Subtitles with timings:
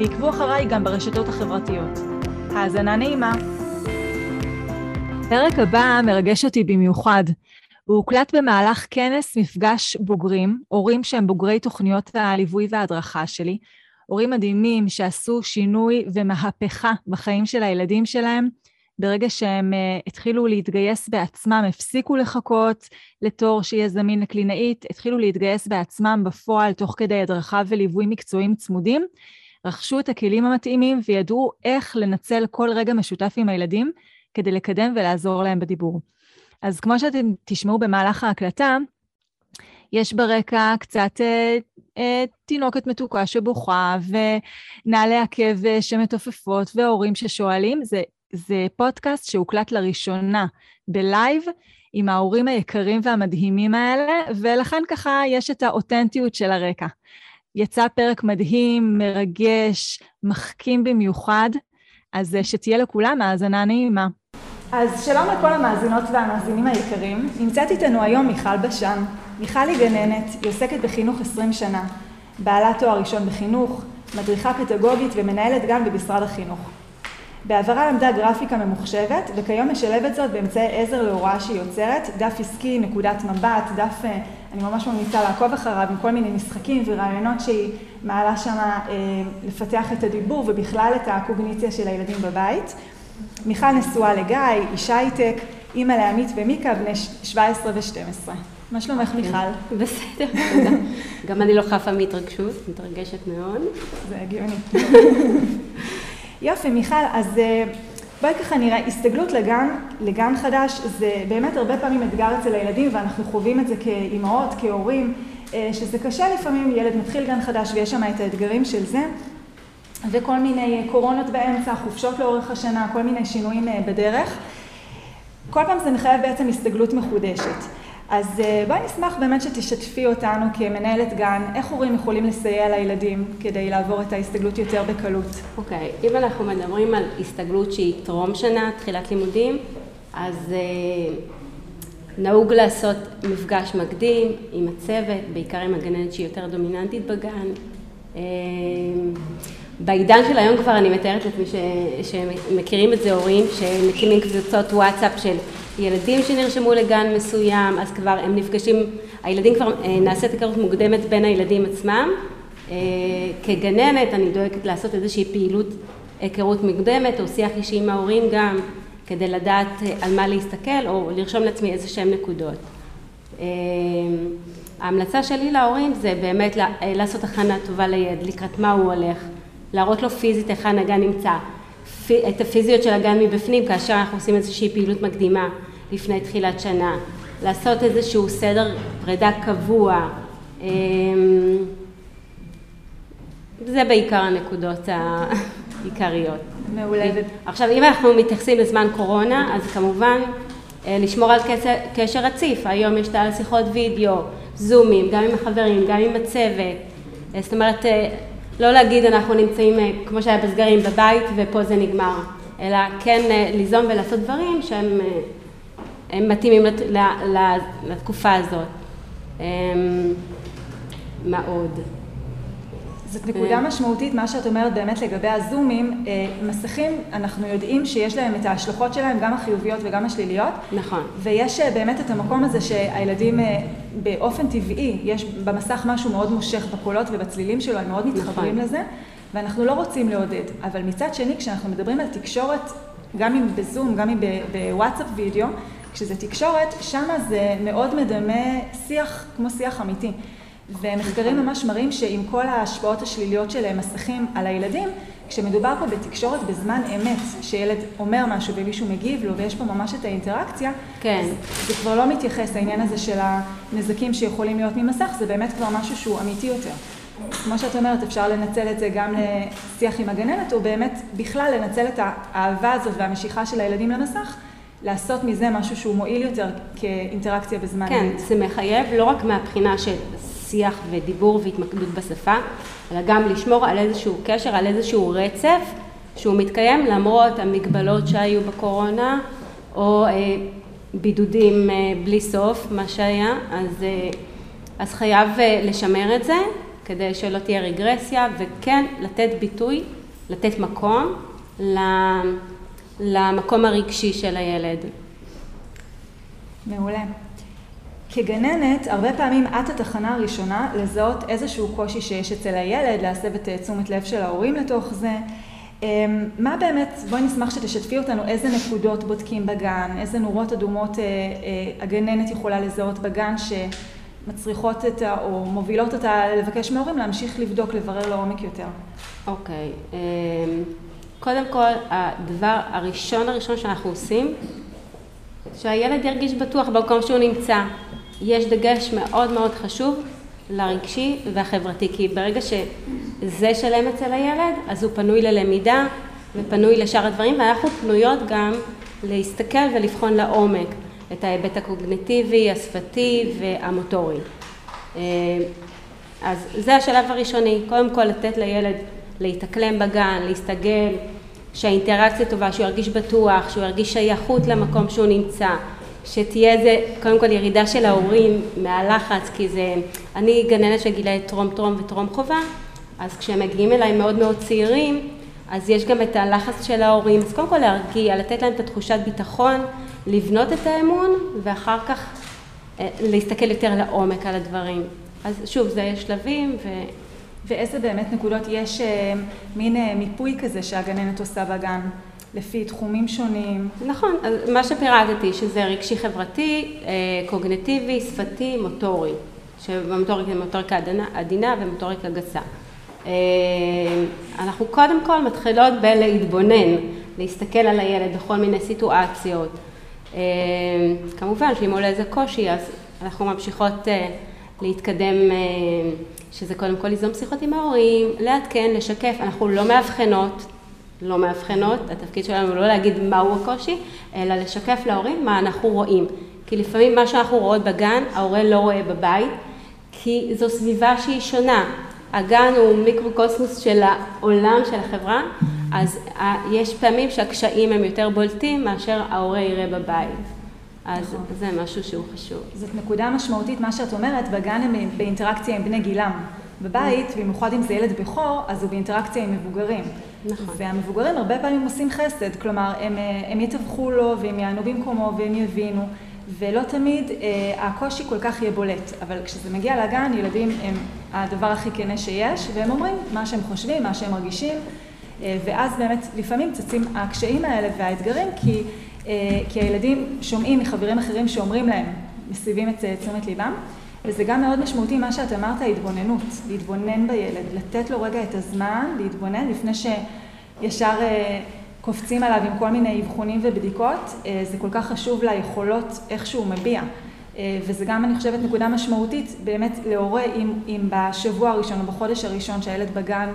[0.00, 1.98] ועקבו אחריי גם ברשתות החברתיות.
[2.50, 3.32] האזנה נעימה.
[5.20, 7.24] הפרק הבא מרגש אותי במיוחד.
[7.84, 13.58] הוא הוקלט במהלך כנס מפגש בוגרים, הורים שהם בוגרי תוכניות הליווי וההדרכה שלי,
[14.06, 18.48] הורים מדהימים שעשו שינוי ומהפכה בחיים של הילדים שלהם,
[18.98, 22.88] ברגע שהם uh, התחילו להתגייס בעצמם, הפסיקו לחכות
[23.22, 29.06] לתור שיהיה זמין לקלינאית, התחילו להתגייס בעצמם בפועל תוך כדי הדרכה וליווי מקצועיים צמודים,
[29.64, 33.92] רכשו את הכלים המתאימים וידעו איך לנצל כל רגע משותף עם הילדים
[34.34, 36.00] כדי לקדם ולעזור להם בדיבור.
[36.62, 38.76] אז כמו שאתם תשמעו במהלך ההקלטה,
[39.92, 41.58] יש ברקע קצת אה,
[41.98, 47.84] אה, תינוקת מתוקה שבוכה, ונעלי עקב שמתופפות, והורים ששואלים.
[47.84, 50.46] זה, זה פודקאסט שהוקלט לראשונה
[50.88, 51.44] בלייב
[51.92, 56.86] עם ההורים היקרים והמדהימים האלה, ולכן ככה יש את האותנטיות של הרקע.
[57.54, 61.50] יצא פרק מדהים, מרגש, מחכים במיוחד,
[62.12, 64.08] אז אה, שתהיה לכולם האזנה נעימה.
[64.72, 67.28] אז שלום לכל המאזינות והמאזינים היקרים.
[67.40, 69.04] נמצאת איתנו היום מיכל בשן.
[69.40, 71.86] מיכל היא גננת, היא עוסקת בחינוך 20 שנה.
[72.38, 73.84] בעלת תואר ראשון בחינוך,
[74.16, 76.58] מדריכה פדגוגית ומנהלת גן במשרד החינוך.
[77.44, 83.24] בעברה למדה גרפיקה ממוחשבת, וכיום משלבת זאת באמצעי עזר להוראה שהיא יוצרת, דף עסקי, נקודת
[83.24, 84.18] מבט, דף, אה,
[84.52, 87.70] אני ממש ממליצה לעקוב אחריו עם כל מיני משחקים ורעיונות שהיא
[88.02, 88.84] מעלה שם אה,
[89.46, 92.74] לפתח את הדיבור ובכלל את הקוגניציה של הילדים בבית.
[93.46, 94.38] מיכל נשואה לגיא,
[94.72, 95.34] אישה הייטק,
[95.74, 98.30] אימא לעמית ומיקה, בני 17 ו-12.
[98.72, 99.36] מה שלומך מיכל?
[99.78, 100.76] בסדר, תודה.
[101.26, 103.62] גם אני לא חפה מהתרגשות, מתרגשת מאוד.
[104.08, 104.54] זה הגיוני.
[106.42, 107.64] יופי, מיכל, אז אה,
[108.20, 109.68] בואי ככה נראה, הסתגלות לגן,
[110.00, 115.14] לגן חדש, זה באמת הרבה פעמים אתגר אצל הילדים, ואנחנו חווים את זה כאימהות, כהורים,
[115.54, 119.02] אה, שזה קשה לפעמים, ילד מתחיל גן חדש ויש שם את האתגרים של זה,
[120.10, 124.38] וכל מיני קורונות באמצע, חופשות לאורך השנה, כל מיני שינויים אה, בדרך.
[125.50, 127.77] כל פעם זה מחייב בעצם הסתגלות מחודשת.
[128.10, 133.70] אז אה, בואי נשמח באמת שתשתפי אותנו כמנהלת גן, איך הורים יכולים לסייע לילדים כדי
[133.70, 135.24] לעבור את ההסתגלות יותר בקלות.
[135.56, 136.06] אוקיי, okay.
[136.06, 139.58] אם אנחנו מדברים על הסתגלות שהיא טרום שנה, תחילת לימודים,
[140.14, 140.52] אז uh,
[142.18, 142.96] נהוג לעשות
[143.30, 147.46] מפגש מקדים עם הצוות, בעיקר עם הגננת שהיא יותר דומיננטית בגן.
[148.14, 148.18] Uh,
[149.80, 151.44] בעידן של היום כבר אני מתארת לעצמי
[152.02, 155.36] שמכירים את זה הורים שמקימים קבוצות וואטסאפ של
[155.78, 158.76] ילדים שנרשמו לגן מסוים, אז כבר הם נפגשים,
[159.22, 162.08] הילדים כבר, אה, נעשית היכרות מוקדמת בין הילדים עצמם.
[162.70, 162.76] אה,
[163.42, 165.66] כגננת אני דואגת לעשות איזושהי פעילות
[166.20, 168.58] היכרות מוקדמת או שיח אישי עם ההורים גם,
[169.06, 172.58] כדי לדעת אה, על מה להסתכל או לרשום לעצמי איזה שהם נקודות.
[174.80, 179.16] ההמלצה שלי להורים זה באמת לעשות הכנה טובה לילד, לקראת מה הוא הולך,
[179.72, 181.32] להראות לו פיזית היכן הגן נמצא,
[182.28, 185.48] את הפיזיות של הגן מבפנים כאשר אנחנו עושים איזושהי פעילות מקדימה
[185.92, 186.96] לפני תחילת שנה,
[187.42, 190.08] לעשות איזשהו סדר פרידה קבוע,
[190.60, 191.58] אמ,
[193.66, 196.40] זה בעיקר הנקודות העיקריות.
[196.74, 197.04] מעולה.
[197.46, 200.20] עכשיו אם אנחנו מתייחסים לזמן קורונה אז כמובן
[200.86, 204.16] אה, לשמור על קשר, קשר רציף, היום יש תעל שיחות וידאו,
[204.54, 206.76] זומים, גם עם החברים, גם עם הצוות,
[207.34, 208.08] אה, זאת אומרת אה,
[208.60, 212.20] לא להגיד אנחנו נמצאים אה, כמו שהיה בסגרים בבית ופה זה נגמר,
[212.60, 215.00] אלא כן אה, ליזום ולעשות דברים שהם
[216.12, 216.62] אה, מתאימים
[217.84, 218.66] לתקופה הזאת.
[219.40, 219.44] אמ,
[221.24, 221.80] מה עוד?
[223.10, 226.04] זאת נקודה משמעותית, מה שאת אומרת באמת לגבי הזומים,
[226.42, 230.52] מסכים, אנחנו יודעים שיש להם את ההשלכות שלהם, גם החיוביות וגם השליליות.
[230.72, 231.02] נכון.
[231.18, 233.40] ויש באמת את המקום הזה שהילדים
[234.02, 238.68] באופן טבעי, יש במסך משהו מאוד מושך בקולות ובצלילים שלו, הם מאוד מתחברים נכון.
[238.68, 238.82] לזה,
[239.34, 240.44] ואנחנו לא רוצים לעודד.
[240.62, 242.72] אבל מצד שני, כשאנחנו מדברים על תקשורת,
[243.16, 244.20] גם אם בזום, גם אם
[244.52, 245.46] בוואטסאפ וידאו,
[245.92, 248.44] כשזה תקשורת, שמה זה מאוד מדמה
[248.86, 250.12] שיח כמו שיח אמיתי.
[250.80, 251.36] ומחקרים.
[251.36, 254.88] ממש מראים שעם כל ההשפעות השליליות של מסכים על הילדים,
[255.28, 260.04] כשמדובר פה בתקשורת בזמן אמת, שילד אומר משהו ומישהו מגיב לו ויש פה ממש את
[260.04, 261.26] האינטראקציה, כן.
[261.66, 265.96] זה כבר לא מתייחס, העניין הזה של הנזקים שיכולים להיות ממסך, זה באמת כבר משהו
[265.96, 266.70] שהוא אמיתי יותר.
[267.44, 271.86] כמו שאת אומרת, אפשר לנצל את זה גם לשיח עם הגננת, או באמת בכלל לנצל
[271.86, 274.36] את האהבה הזאת והמשיכה של הילדים למסך,
[274.82, 279.94] לעשות מזה משהו שהוא מועיל יותר כאינטראקציה בזמן כן, זה מחייב לא רק מהבחינה של
[280.50, 282.34] שיח ודיבור והתמקדות בשפה,
[282.92, 285.60] אלא גם לשמור על איזשהו קשר, על איזשהו רצף
[286.16, 289.20] שהוא מתקיים למרות המגבלות שהיו בקורונה,
[289.74, 290.36] או אה,
[290.94, 294.10] בידודים אה, בלי סוף, מה שהיה, אז, אה,
[294.78, 296.36] אז חייב אה, לשמר את זה
[296.84, 299.82] כדי שלא תהיה רגרסיה, וכן לתת ביטוי,
[300.30, 301.14] לתת מקום
[303.00, 304.78] למקום הרגשי של הילד.
[306.66, 307.27] מעולה.
[308.10, 313.90] כגננת, הרבה פעמים את התחנה הראשונה לזהות איזשהו קושי שיש אצל הילד, להסב את תשומת
[313.90, 315.16] לב של ההורים לתוך זה.
[315.82, 321.04] אמ, מה באמת, בואי נשמח שתשתפי אותנו, איזה נקודות בודקים בגן, איזה נורות אדומות אה,
[321.04, 325.20] אה, הגננת יכולה לזהות בגן שמצריכות את ה...
[325.22, 328.66] או מובילות אותה לבקש מההורים להמשיך לבדוק, לברר לעומק יותר.
[329.26, 329.54] אוקיי.
[329.54, 329.94] Okay.
[329.94, 330.62] אמ,
[331.20, 334.34] קודם כל, הדבר הראשון הראשון שאנחנו עושים,
[335.56, 337.64] שהילד ירגיש בטוח במקום שהוא נמצא.
[338.22, 340.02] יש דגש מאוד מאוד חשוב
[340.50, 345.86] לרגשי והחברתי, כי ברגע שזה שלם אצל הילד, אז הוא פנוי ללמידה
[346.36, 348.52] ופנוי לשאר הדברים, ואנחנו פנויות גם
[349.02, 350.68] להסתכל ולבחון לעומק
[351.12, 354.16] את ההיבט הקוגנטיבי, השפתי והמוטורי.
[354.96, 355.02] אה,
[356.22, 358.76] אז זה השלב הראשוני, קודם כל לתת לילד
[359.20, 360.92] להתאקלם בגן, להסתגל,
[361.54, 365.48] שהאינטראקציה טובה, שהוא ירגיש בטוח, שהוא ירגיש שייכות למקום שהוא נמצא,
[366.12, 369.74] שתהיה איזה, קודם כל ירידה של ההורים מהלחץ, כי זה,
[370.16, 372.38] אני גננת של גילאי טרום טרום וטרום חובה,
[372.98, 375.08] אז כשהם מגיעים אליי מאוד מאוד צעירים,
[375.50, 378.98] אז יש גם את הלחץ של ההורים, אז קודם כל להרגיע, לתת להם את התחושת
[379.04, 379.60] ביטחון,
[380.06, 381.10] לבנות את האמון,
[381.42, 382.06] ואחר כך
[382.80, 384.82] אה, להסתכל יותר לעומק על הדברים.
[385.24, 386.68] אז שוב, זה שלבים, ו...
[387.44, 389.12] ואיזה באמת נקודות יש אה,
[389.56, 391.80] מין אה, מיפוי כזה שהגננת עושה בגן?
[392.34, 393.68] לפי תחומים שונים.
[393.86, 396.90] נכון, אז מה שפירטתי, שזה רגשי חברתי, אה,
[397.26, 399.12] קוגנטיבי, שפתי, מוטורי,
[399.66, 400.78] שבמוטוריקה זה מוטוריקה
[401.14, 402.40] עדינה ומוטוריקה גסה.
[403.06, 403.12] אה,
[404.38, 406.76] אנחנו קודם כל מתחילות בלהתבונן,
[407.18, 409.50] להסתכל על הילד בכל מיני סיטואציות.
[410.14, 410.20] אה,
[411.16, 412.70] כמובן שאם עולה איזה קושי, אז
[413.02, 413.88] אנחנו ממשיכות
[414.62, 415.14] להתקדם,
[416.32, 420.46] שזה קודם כל ליזום שיחות עם ההורים, לעדכן, לשקף, אנחנו לא מאבחנות.
[421.02, 423.78] לא מאבחנות, התפקיד שלנו לא להגיד מהו הקושי,
[424.14, 426.06] אלא לשקף להורים מה אנחנו רואים.
[426.46, 429.30] כי לפעמים מה שאנחנו רואות בגן, ההורה לא רואה בבית,
[429.92, 431.64] כי זו סביבה שהיא שונה.
[432.12, 435.22] הגן הוא מיקרוקוסמוס של העולם של החברה,
[435.72, 435.98] אז
[436.52, 440.08] יש פעמים שהקשיים הם יותר בולטים מאשר ההורה יראה בבית.
[440.84, 441.24] אז נכון.
[441.38, 442.42] זה משהו שהוא חשוב.
[442.54, 446.10] זאת נקודה משמעותית, מה שאת אומרת, בגן הם באינטראקציה עם בני גילם.
[446.62, 449.84] בבית, במיוחד אם זה ילד בכור, אז הוא באינטראקציה עם מבוגרים.
[450.24, 450.54] נכון.
[450.58, 455.34] והמבוגרים הרבה פעמים עושים חסד, כלומר, הם, אה, הם יתווכו לו והם יענו במקומו והם
[455.34, 455.82] יבינו,
[456.38, 458.92] ולא תמיד אה, הקושי כל כך יהיה בולט.
[459.02, 460.74] אבל כשזה מגיע לגן, ילדים הם
[461.12, 464.58] הדבר הכי כנה שיש, והם אומרים מה שהם חושבים, מה שהם מרגישים,
[465.22, 468.62] אה, ואז באמת לפעמים צצים הקשיים האלה והאתגרים, כי,
[469.06, 471.86] אה, כי הילדים שומעים מחברים אחרים שאומרים להם,
[472.30, 473.54] מסביבים את תשומת ליבם.
[474.08, 478.96] וזה גם מאוד משמעותי מה שאת אמרת, ההתבוננות, להתבונן בילד, לתת לו רגע את הזמן
[478.98, 481.40] להתבונן לפני שישר אה,
[481.80, 486.46] קופצים עליו עם כל מיני אבחונים ובדיקות, אה, זה כל כך חשוב ליכולות איך שהוא
[486.46, 486.82] מביע.
[487.38, 492.24] אה, וזה גם, אני חושבת, נקודה משמעותית באמת להורה, אם, אם בשבוע הראשון או בחודש
[492.24, 493.28] הראשון שהילד בגן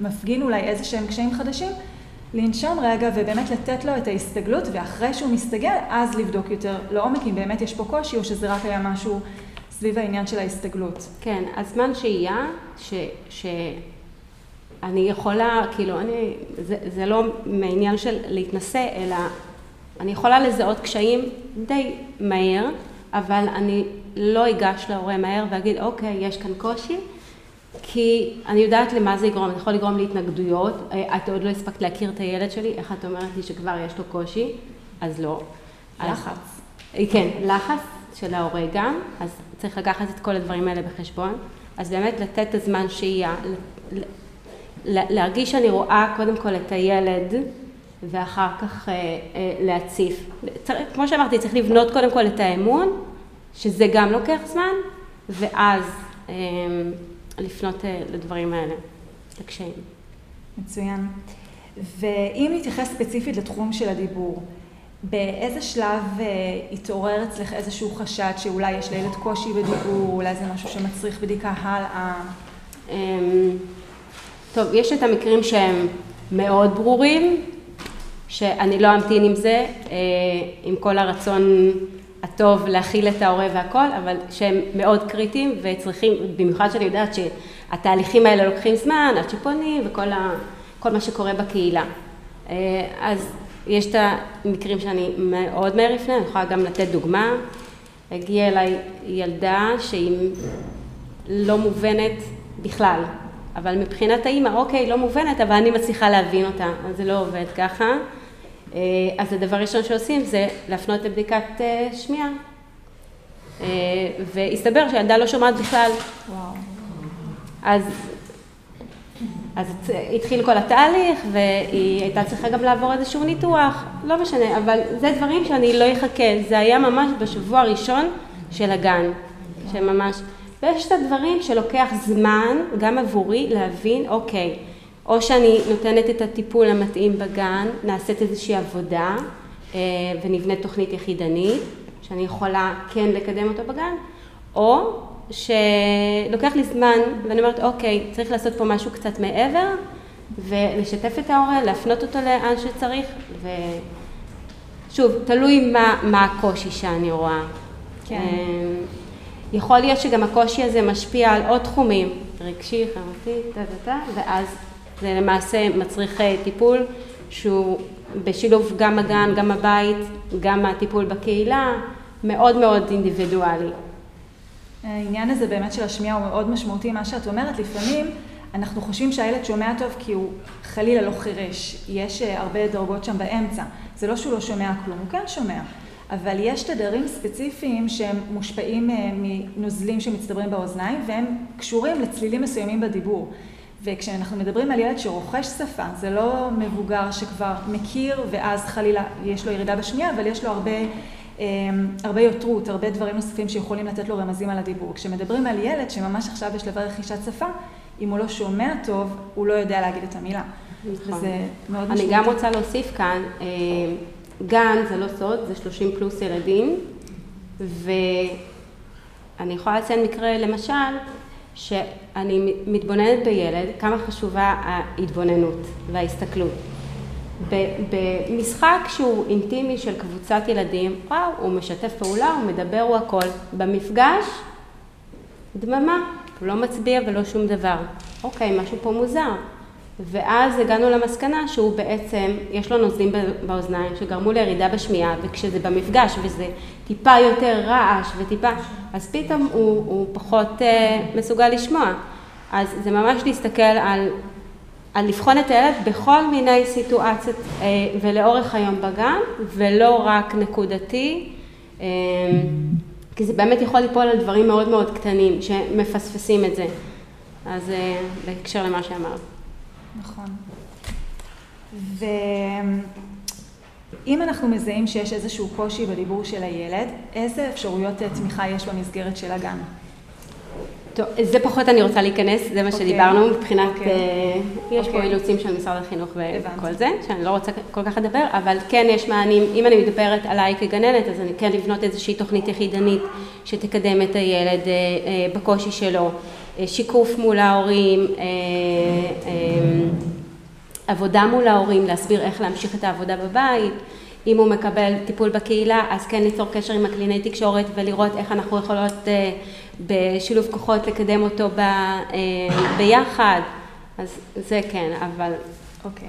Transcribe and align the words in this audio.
מפגין 0.00 0.42
אולי 0.42 0.60
איזה 0.60 0.84
שהם 0.84 1.06
קשיים 1.06 1.32
חדשים, 1.32 1.72
לנשום 2.34 2.78
רגע 2.80 3.10
ובאמת 3.14 3.50
לתת 3.50 3.84
לו 3.84 3.96
את 3.96 4.08
ההסתגלות, 4.08 4.64
ואחרי 4.72 5.14
שהוא 5.14 5.32
מסתגל, 5.32 5.76
אז 5.90 6.14
לבדוק 6.14 6.50
יותר 6.50 6.76
לעומק 6.90 7.20
אם 7.26 7.34
באמת 7.34 7.60
יש 7.60 7.74
פה 7.74 7.84
קושי 7.84 8.16
או 8.16 8.24
שזה 8.24 8.52
רק 8.52 8.64
היה 8.64 8.80
משהו 8.82 9.20
סביב 9.80 9.98
העניין 9.98 10.26
של 10.26 10.38
ההסתגלות. 10.38 11.08
כן, 11.20 11.44
הזמן 11.56 11.94
שהייה, 11.94 12.46
ש, 12.78 12.94
שאני 13.30 15.00
יכולה, 15.10 15.62
כאילו, 15.76 16.00
אני, 16.00 16.32
זה, 16.62 16.76
זה 16.94 17.06
לא 17.06 17.22
מעניין 17.46 17.98
של 17.98 18.16
להתנשא, 18.26 18.86
אלא 18.96 19.16
אני 20.00 20.12
יכולה 20.12 20.40
לזהות 20.40 20.80
קשיים 20.80 21.28
די 21.66 21.94
מהר, 22.20 22.66
אבל 23.12 23.44
אני 23.54 23.84
לא 24.16 24.50
אגש 24.50 24.86
להורה 24.88 25.16
מהר 25.16 25.44
ואגיד, 25.50 25.78
אוקיי, 25.78 26.16
יש 26.20 26.36
כאן 26.36 26.50
קושי, 26.58 26.96
כי 27.82 28.34
אני 28.46 28.60
יודעת 28.60 28.92
למה 28.92 29.16
זה 29.16 29.26
יגרום, 29.26 29.50
זה 29.50 29.56
יכול 29.56 29.72
לגרום 29.72 29.96
להתנגדויות, 29.96 30.74
את 31.16 31.28
עוד 31.28 31.44
לא 31.44 31.48
הספקת 31.48 31.82
להכיר 31.82 32.10
את 32.10 32.20
הילד 32.20 32.50
שלי, 32.50 32.74
איך 32.76 32.92
את 32.92 33.04
אומרת 33.04 33.28
לי 33.36 33.42
שכבר 33.42 33.76
יש 33.86 33.98
לו 33.98 34.04
קושי? 34.04 34.52
אז 35.00 35.20
לא. 35.20 35.40
לחץ. 36.00 36.60
כן, 37.10 37.28
לחץ 37.42 37.99
של 38.14 38.34
ההורה 38.34 38.62
גם, 38.72 39.00
אז 39.20 39.30
צריך 39.58 39.78
לקחת 39.78 40.10
את 40.10 40.20
כל 40.20 40.36
הדברים 40.36 40.68
האלה 40.68 40.82
בחשבון. 40.82 41.34
אז 41.76 41.90
באמת 41.90 42.20
לתת 42.20 42.46
את 42.48 42.54
הזמן 42.54 42.88
שהייה, 42.88 43.36
להרגיש 44.84 45.50
שאני 45.50 45.70
רואה 45.70 46.14
קודם 46.16 46.36
כל 46.36 46.56
את 46.56 46.72
הילד, 46.72 47.34
ואחר 48.10 48.48
כך 48.60 48.88
אה, 48.88 48.94
אה, 48.94 49.18
להציף. 49.60 50.30
צריך, 50.64 50.78
כמו 50.94 51.08
שאמרתי, 51.08 51.38
צריך 51.38 51.54
לבנות 51.54 51.90
קודם 51.92 52.10
כל 52.10 52.26
את 52.26 52.40
האמון, 52.40 53.04
שזה 53.54 53.86
גם 53.92 54.12
לוקח 54.12 54.40
זמן, 54.44 54.74
ואז 55.28 55.82
אה, 56.28 56.34
לפנות 57.38 57.84
אה, 57.84 58.02
לדברים 58.12 58.52
האלה, 58.52 58.74
לקשיים. 59.40 59.72
מצוין. 60.58 61.06
ואם 61.98 62.52
נתייחס 62.58 62.88
ספציפית 62.94 63.36
לתחום 63.36 63.72
של 63.72 63.88
הדיבור, 63.88 64.42
באיזה 65.02 65.62
שלב 65.62 66.02
אה, 66.20 66.26
התעורר 66.72 67.22
אצלך 67.22 67.52
איזשהו 67.52 67.94
חשד 67.94 68.32
שאולי 68.36 68.72
יש 68.72 68.90
לילד 68.90 69.14
קושי 69.14 69.52
בדיבור, 69.52 70.12
אולי 70.12 70.34
זה 70.34 70.44
משהו 70.54 70.68
שמצריך 70.68 71.20
בדיקה 71.20 71.52
הלאה? 71.62 72.14
אמ, 72.90 73.56
טוב, 74.54 74.66
יש 74.74 74.92
את 74.92 75.02
המקרים 75.02 75.42
שהם 75.42 75.86
מאוד 76.32 76.74
ברורים, 76.74 77.44
שאני 78.28 78.78
לא 78.78 78.94
אמתין 78.94 79.24
עם 79.24 79.34
זה, 79.34 79.66
אה, 79.90 79.96
עם 80.62 80.76
כל 80.76 80.98
הרצון 80.98 81.70
הטוב 82.22 82.66
להכיל 82.66 83.08
את 83.08 83.22
ההורה 83.22 83.48
והכל, 83.54 83.92
אבל 84.04 84.16
שהם 84.30 84.60
מאוד 84.74 85.10
קריטיים 85.10 85.58
וצריכים, 85.62 86.12
במיוחד 86.36 86.68
שאני 86.72 86.84
יודעת 86.84 87.14
שהתהליכים 87.14 88.26
האלה 88.26 88.44
לוקחים 88.44 88.76
זמן, 88.76 89.14
עד 89.18 89.30
שפונים 89.30 89.82
וכל 89.86 90.12
ה, 90.12 90.34
מה 90.84 91.00
שקורה 91.00 91.34
בקהילה. 91.34 91.84
אה, 92.50 92.56
אז 93.00 93.32
יש 93.70 93.86
את 93.86 93.94
המקרים 94.44 94.80
שאני 94.80 95.10
מאוד 95.18 95.76
מהר 95.76 95.94
לפני, 95.94 96.16
אני 96.16 96.24
יכולה 96.24 96.44
גם 96.44 96.60
לתת 96.60 96.88
דוגמה. 96.92 97.32
הגיעה 98.10 98.48
אליי 98.48 98.78
ילדה 99.06 99.68
שהיא 99.78 100.30
לא 101.28 101.58
מובנת 101.58 102.22
בכלל, 102.62 103.02
אבל 103.56 103.78
מבחינת 103.78 104.26
האימא, 104.26 104.48
אוקיי, 104.48 104.86
לא 104.86 104.98
מובנת, 104.98 105.40
אבל 105.40 105.52
אני 105.52 105.70
מצליחה 105.70 106.10
להבין 106.10 106.46
אותה, 106.46 106.66
אז 106.88 106.96
זה 106.96 107.04
לא 107.04 107.20
עובד 107.20 107.44
ככה. 107.56 107.92
אה, 108.74 108.80
אז 109.18 109.32
הדבר 109.32 109.56
הראשון 109.56 109.82
שעושים 109.82 110.24
זה 110.24 110.48
להפנות 110.68 111.02
לבדיקת 111.02 111.60
אה, 111.60 111.88
שמיעה. 111.92 112.28
אה, 113.60 113.66
והסתבר 114.34 114.88
שהילדה 114.90 115.16
לא 115.16 115.26
שומעת 115.26 115.54
בכלל. 115.54 115.90
וואו. 116.28 116.52
אז, 117.62 117.82
אז 119.60 119.92
התחיל 120.14 120.44
כל 120.44 120.56
התהליך 120.58 121.18
והיא 121.32 122.02
הייתה 122.02 122.24
צריכה 122.24 122.48
גם 122.48 122.62
לעבור 122.62 122.92
איזשהו 122.92 123.24
ניתוח, 123.24 123.84
לא 124.04 124.22
משנה, 124.22 124.58
אבל 124.58 124.78
זה 124.98 125.14
דברים 125.16 125.44
שאני 125.44 125.78
לא 125.78 125.92
אחכה, 125.92 126.24
זה 126.48 126.58
היה 126.58 126.78
ממש 126.78 127.10
בשבוע 127.18 127.60
הראשון 127.60 128.10
של 128.50 128.70
הגן, 128.70 129.10
שממש, 129.72 130.16
ויש 130.62 130.86
את 130.86 130.92
הדברים 130.92 131.42
שלוקח 131.42 131.88
זמן, 132.06 132.56
גם 132.78 132.98
עבורי, 132.98 133.46
להבין, 133.50 134.08
אוקיי, 134.08 134.58
או 135.06 135.22
שאני 135.22 135.58
נותנת 135.68 136.10
את 136.10 136.22
הטיפול 136.22 136.66
המתאים 136.66 137.18
בגן, 137.18 137.66
נעשית 137.84 138.22
איזושהי 138.22 138.54
עבודה 138.54 139.16
אה, 139.74 139.80
ונבנית 140.24 140.62
תוכנית 140.62 140.92
יחידנית, 140.92 141.62
שאני 142.02 142.22
יכולה 142.22 142.74
כן 142.94 143.08
לקדם 143.08 143.48
אותו 143.48 143.62
בגן, 143.66 143.92
או 144.54 145.00
שלוקח 145.30 146.52
לי 146.56 146.64
זמן 146.64 146.98
ואני 147.28 147.40
אומרת, 147.40 147.60
אוקיי, 147.60 148.06
צריך 148.12 148.30
לעשות 148.30 148.52
פה 148.58 148.64
משהו 148.64 148.90
קצת 148.90 149.18
מעבר, 149.18 149.68
ולשתף 150.38 151.18
את 151.18 151.30
ההורה, 151.30 151.62
להפנות 151.62 152.02
אותו 152.02 152.18
לאן 152.18 152.54
שצריך, 152.58 153.06
ושוב, 154.90 155.12
תלוי 155.24 155.70
מה, 155.70 156.00
מה 156.02 156.24
הקושי 156.24 156.70
שאני 156.70 157.10
רואה. 157.10 157.42
כן. 158.04 158.14
אה, 158.14 158.74
יכול 159.52 159.78
להיות 159.78 159.98
שגם 159.98 160.22
הקושי 160.22 160.62
הזה 160.62 160.82
משפיע 160.82 161.30
על 161.30 161.42
עוד 161.48 161.60
תחומים, 161.60 162.08
רגשי, 162.40 162.84
חברתי, 162.94 163.40
טה-טה-טה, 163.54 163.98
ואז 164.14 164.46
זה 165.00 165.14
למעשה 165.20 165.68
מצריך 165.68 166.20
אה, 166.20 166.36
טיפול 166.44 166.78
שהוא 167.30 167.78
בשילוב 168.24 168.72
גם 168.76 168.98
הגן, 168.98 169.32
גם 169.36 169.50
הבית, 169.50 169.96
גם 170.40 170.66
הטיפול 170.66 171.04
בקהילה, 171.04 171.72
מאוד 172.24 172.56
מאוד 172.56 172.90
אינדיבידואלי. 172.90 173.70
העניין 174.84 175.30
הזה 175.30 175.46
באמת 175.46 175.72
של 175.72 175.82
השמיעה 175.82 176.16
הוא 176.16 176.26
מאוד 176.26 176.50
משמעותי, 176.50 176.92
מה 176.92 177.04
שאת 177.04 177.26
אומרת, 177.26 177.58
לפעמים 177.58 178.06
אנחנו 178.54 178.80
חושבים 178.80 179.12
שהילד 179.12 179.44
שומע 179.44 179.72
טוב 179.78 179.94
כי 179.98 180.12
הוא 180.12 180.32
חלילה 180.64 181.02
לא 181.02 181.10
חירש, 181.18 181.84
יש 181.88 182.22
אה, 182.22 182.40
הרבה 182.40 182.68
דרגות 182.68 183.04
שם 183.04 183.18
באמצע, 183.18 183.62
זה 183.96 184.06
לא 184.06 184.16
שהוא 184.16 184.32
לא 184.32 184.40
שומע 184.40 184.72
כלום, 184.84 184.98
הוא 184.98 185.06
כן 185.10 185.22
שומע, 185.26 185.60
אבל 186.10 186.36
יש 186.38 186.62
תדרים 186.62 187.08
ספציפיים 187.08 187.88
שהם 187.88 188.16
מושפעים 188.32 188.90
אה, 188.90 189.10
מנוזלים 189.14 190.00
שמצטברים 190.00 190.50
באוזניים 190.50 190.98
והם 191.06 191.26
קשורים 191.56 192.00
לצלילים 192.00 192.42
מסוימים 192.42 192.80
בדיבור. 192.80 193.32
וכשאנחנו 193.82 194.36
מדברים 194.36 194.70
על 194.70 194.80
ילד 194.80 194.98
שרוכש 194.98 195.46
שפה, 195.46 195.84
זה 195.96 196.10
לא 196.10 196.48
מבוגר 196.58 197.10
שכבר 197.10 197.54
מכיר 197.68 198.20
ואז 198.30 198.64
חלילה 198.64 199.04
יש 199.24 199.46
לו 199.46 199.52
ירידה 199.52 199.76
בשמיעה, 199.76 200.10
אבל 200.10 200.26
יש 200.26 200.44
לו 200.44 200.50
הרבה, 200.50 200.70
הרבה 202.04 202.20
יותרות, 202.20 202.68
הרבה 202.68 202.90
דברים 202.90 203.16
נוספים 203.16 203.48
שיכולים 203.48 203.86
לתת 203.86 204.08
לו 204.08 204.16
רמזים 204.16 204.50
על 204.50 204.58
הדיבור. 204.58 204.94
כשמדברים 204.94 205.46
על 205.46 205.58
ילד 205.58 205.90
שממש 205.90 206.28
עכשיו 206.28 206.50
בשלבי 206.54 206.80
רכישת 206.80 207.18
שפה, 207.24 207.46
אם 208.00 208.10
הוא 208.10 208.18
לא 208.18 208.28
שומע 208.28 208.74
טוב, 208.84 209.16
הוא 209.34 209.46
לא 209.46 209.52
יודע 209.52 209.80
להגיד 209.80 210.02
את 210.02 210.16
המילה. 210.16 210.42
נכון. 210.92 211.14
וזה 211.14 211.36
מאוד 211.68 211.82
משמעותי. 211.82 212.02
אני 212.02 212.12
גם 212.12 212.24
רוצה 212.24 212.50
להוסיף 212.50 212.96
כאן, 212.96 213.22
אה, 213.40 213.46
גן 214.46 214.76
זה 214.88 214.96
לא 214.96 215.06
סוד, 215.18 215.38
זה 215.48 215.54
30 215.54 215.90
פלוס 215.98 216.22
ילדים, 216.22 216.76
ואני 217.60 219.54
יכולה 219.54 219.80
לציין 219.80 220.02
מקרה, 220.02 220.38
למשל, 220.38 220.72
שאני 221.54 222.54
מתבוננת 222.66 223.24
בילד, 223.24 223.68
כמה 223.78 223.98
חשובה 223.98 224.54
ההתבוננות 224.64 225.66
וההסתכלות. 225.92 226.52
במשחק 227.48 228.78
שהוא 228.88 229.24
אינטימי 229.28 229.78
של 229.78 229.98
קבוצת 229.98 230.42
ילדים, 230.48 231.00
וואו, 231.08 231.30
הוא 231.38 231.50
משתף 231.50 231.92
פעולה, 231.98 232.32
הוא 232.32 232.44
מדבר, 232.44 232.80
הוא 232.80 232.96
הכל. 232.96 233.26
במפגש, 233.52 234.24
דממה, 235.56 236.12
הוא 236.40 236.48
לא 236.48 236.54
מצביע 236.54 237.00
ולא 237.06 237.24
שום 237.24 237.46
דבר. 237.46 237.76
אוקיי, 238.24 238.60
משהו 238.60 238.76
פה 238.82 238.92
מוזר. 238.92 239.30
ואז 240.00 240.58
הגענו 240.58 240.90
למסקנה 240.90 241.48
שהוא 241.48 241.76
בעצם, 241.76 242.36
יש 242.50 242.72
לו 242.72 242.78
נוזלים 242.78 243.12
באוזניים 243.46 243.92
שגרמו 244.00 244.32
לירידה 244.32 244.68
בשמיעה, 244.68 245.14
וכשזה 245.22 245.58
במפגש 245.58 246.16
וזה 246.22 246.46
טיפה 246.86 247.18
יותר 247.18 247.60
רעש 247.64 248.06
וטיפה, 248.18 248.50
אז 248.92 249.12
פתאום 249.12 249.48
הוא, 249.52 249.84
הוא 249.86 250.06
פחות 250.12 250.48
uh, 250.58 251.18
מסוגל 251.18 251.48
לשמוע. 251.48 251.92
אז 252.52 252.68
זה 252.84 252.90
ממש 252.90 253.22
להסתכל 253.26 253.62
על, 253.62 254.08
על 254.94 255.06
לבחון 255.06 255.38
את 255.38 255.50
הילד 255.50 255.74
בכל 255.86 256.26
מיני 256.26 256.66
סיטואציות 256.66 257.36
uh, 257.36 257.62
ולאורך 258.00 258.54
היום 258.54 258.76
בגן, 258.80 259.18
ולא 259.46 259.96
רק 259.96 260.34
נקודתי, 260.34 261.28
uh, 261.78 261.82
כי 263.16 263.24
זה 263.24 263.32
באמת 263.32 263.62
יכול 263.62 263.80
ליפול 263.80 264.02
על 264.02 264.18
דברים 264.18 264.46
מאוד 264.46 264.68
מאוד 264.68 264.98
קטנים 264.98 265.42
שמפספסים 265.42 266.44
את 266.44 266.56
זה. 266.56 266.66
אז 267.46 267.62
uh, 267.68 267.72
בהקשר 268.26 268.62
למה 268.62 268.82
שאמרת. 268.82 269.20
נכון. 269.98 270.26
ואם 274.04 274.22
אנחנו 274.22 274.48
מזהים 274.48 274.86
שיש 274.86 275.12
איזשהו 275.12 275.48
קושי 275.56 275.86
בדיבור 275.86 276.24
של 276.24 276.42
הילד, 276.42 276.88
איזה 277.14 277.48
אפשרויות 277.50 277.94
תמיכה 278.14 278.48
יש 278.48 278.66
במסגרת 278.66 279.16
של 279.16 279.32
הגן? 279.32 279.56
טוב, 281.00 281.08
זה 281.22 281.40
פחות 281.40 281.68
אני 281.68 281.82
רוצה 281.82 282.02
להיכנס, 282.02 282.40
זה 282.52 282.62
מה 282.62 282.68
okay. 282.68 282.72
אוקיי. 282.72 282.86
שדיברנו 282.86 283.28
מבחינת, 283.28 283.76
okay. 283.76 283.78
אוקיי. 283.78 284.42
יש. 284.70 284.88
פה 284.88 284.92
אוקיי. 284.92 285.08
אילוצים 285.08 285.38
של 285.38 285.56
משרד 285.56 285.76
החינוך 285.76 286.08
וכל 286.56 286.72
זה, 286.72 286.88
שאני 287.06 287.24
לא 287.24 287.30
רוצה 287.30 287.52
כל 287.70 287.82
כך 287.82 287.96
לדבר, 287.96 288.24
אבל 288.30 288.56
כן 288.68 288.86
יש 288.90 289.08
מענים, 289.08 289.42
אם 289.54 289.66
אני 289.66 289.76
מדברת 289.76 290.20
עליי 290.24 290.54
כגננת, 290.60 291.08
אז 291.08 291.20
אני 291.20 291.30
כן 291.38 291.52
לבנות 291.52 291.84
איזושהי 291.84 292.14
תוכנית 292.14 292.48
יחידנית 292.48 293.02
שתקדם 293.44 294.02
את 294.02 294.16
הילד 294.16 294.60
uh, 294.64 294.66
uh, 294.66 295.38
בקושי 295.38 295.70
שלו, 295.70 296.10
שיקוף 296.66 297.18
מול 297.18 297.38
ההורים, 297.38 298.06
עבודה 300.86 301.26
מול 301.26 301.48
ההורים, 301.48 301.86
להסביר 301.86 302.20
איך 302.20 302.40
להמשיך 302.40 302.74
את 302.74 302.84
העבודה 302.84 303.16
בבית, 303.16 303.72
אם 304.26 304.38
הוא 304.38 304.48
מקבל 304.48 304.92
טיפול 305.06 305.28
בקהילה, 305.28 305.84
אז 305.90 306.06
כן 306.06 306.22
ליצור 306.22 306.46
קשר 306.52 306.72
עם 306.72 306.86
הקלינאי 306.86 307.20
תקשורת 307.20 307.66
ולראות 307.74 308.16
איך 308.16 308.32
אנחנו 308.32 308.58
יכולות 308.58 308.92
בשילוב 309.86 310.46
כוחות 310.50 310.86
לקדם 310.86 311.22
אותו 311.22 311.48
ב, 311.48 311.58
אה, 311.58 312.06
ביחד, 312.76 313.40
אז 313.98 314.18
זה 314.36 314.60
כן, 314.72 314.92
אבל 315.00 315.32
אוקיי. 315.84 316.08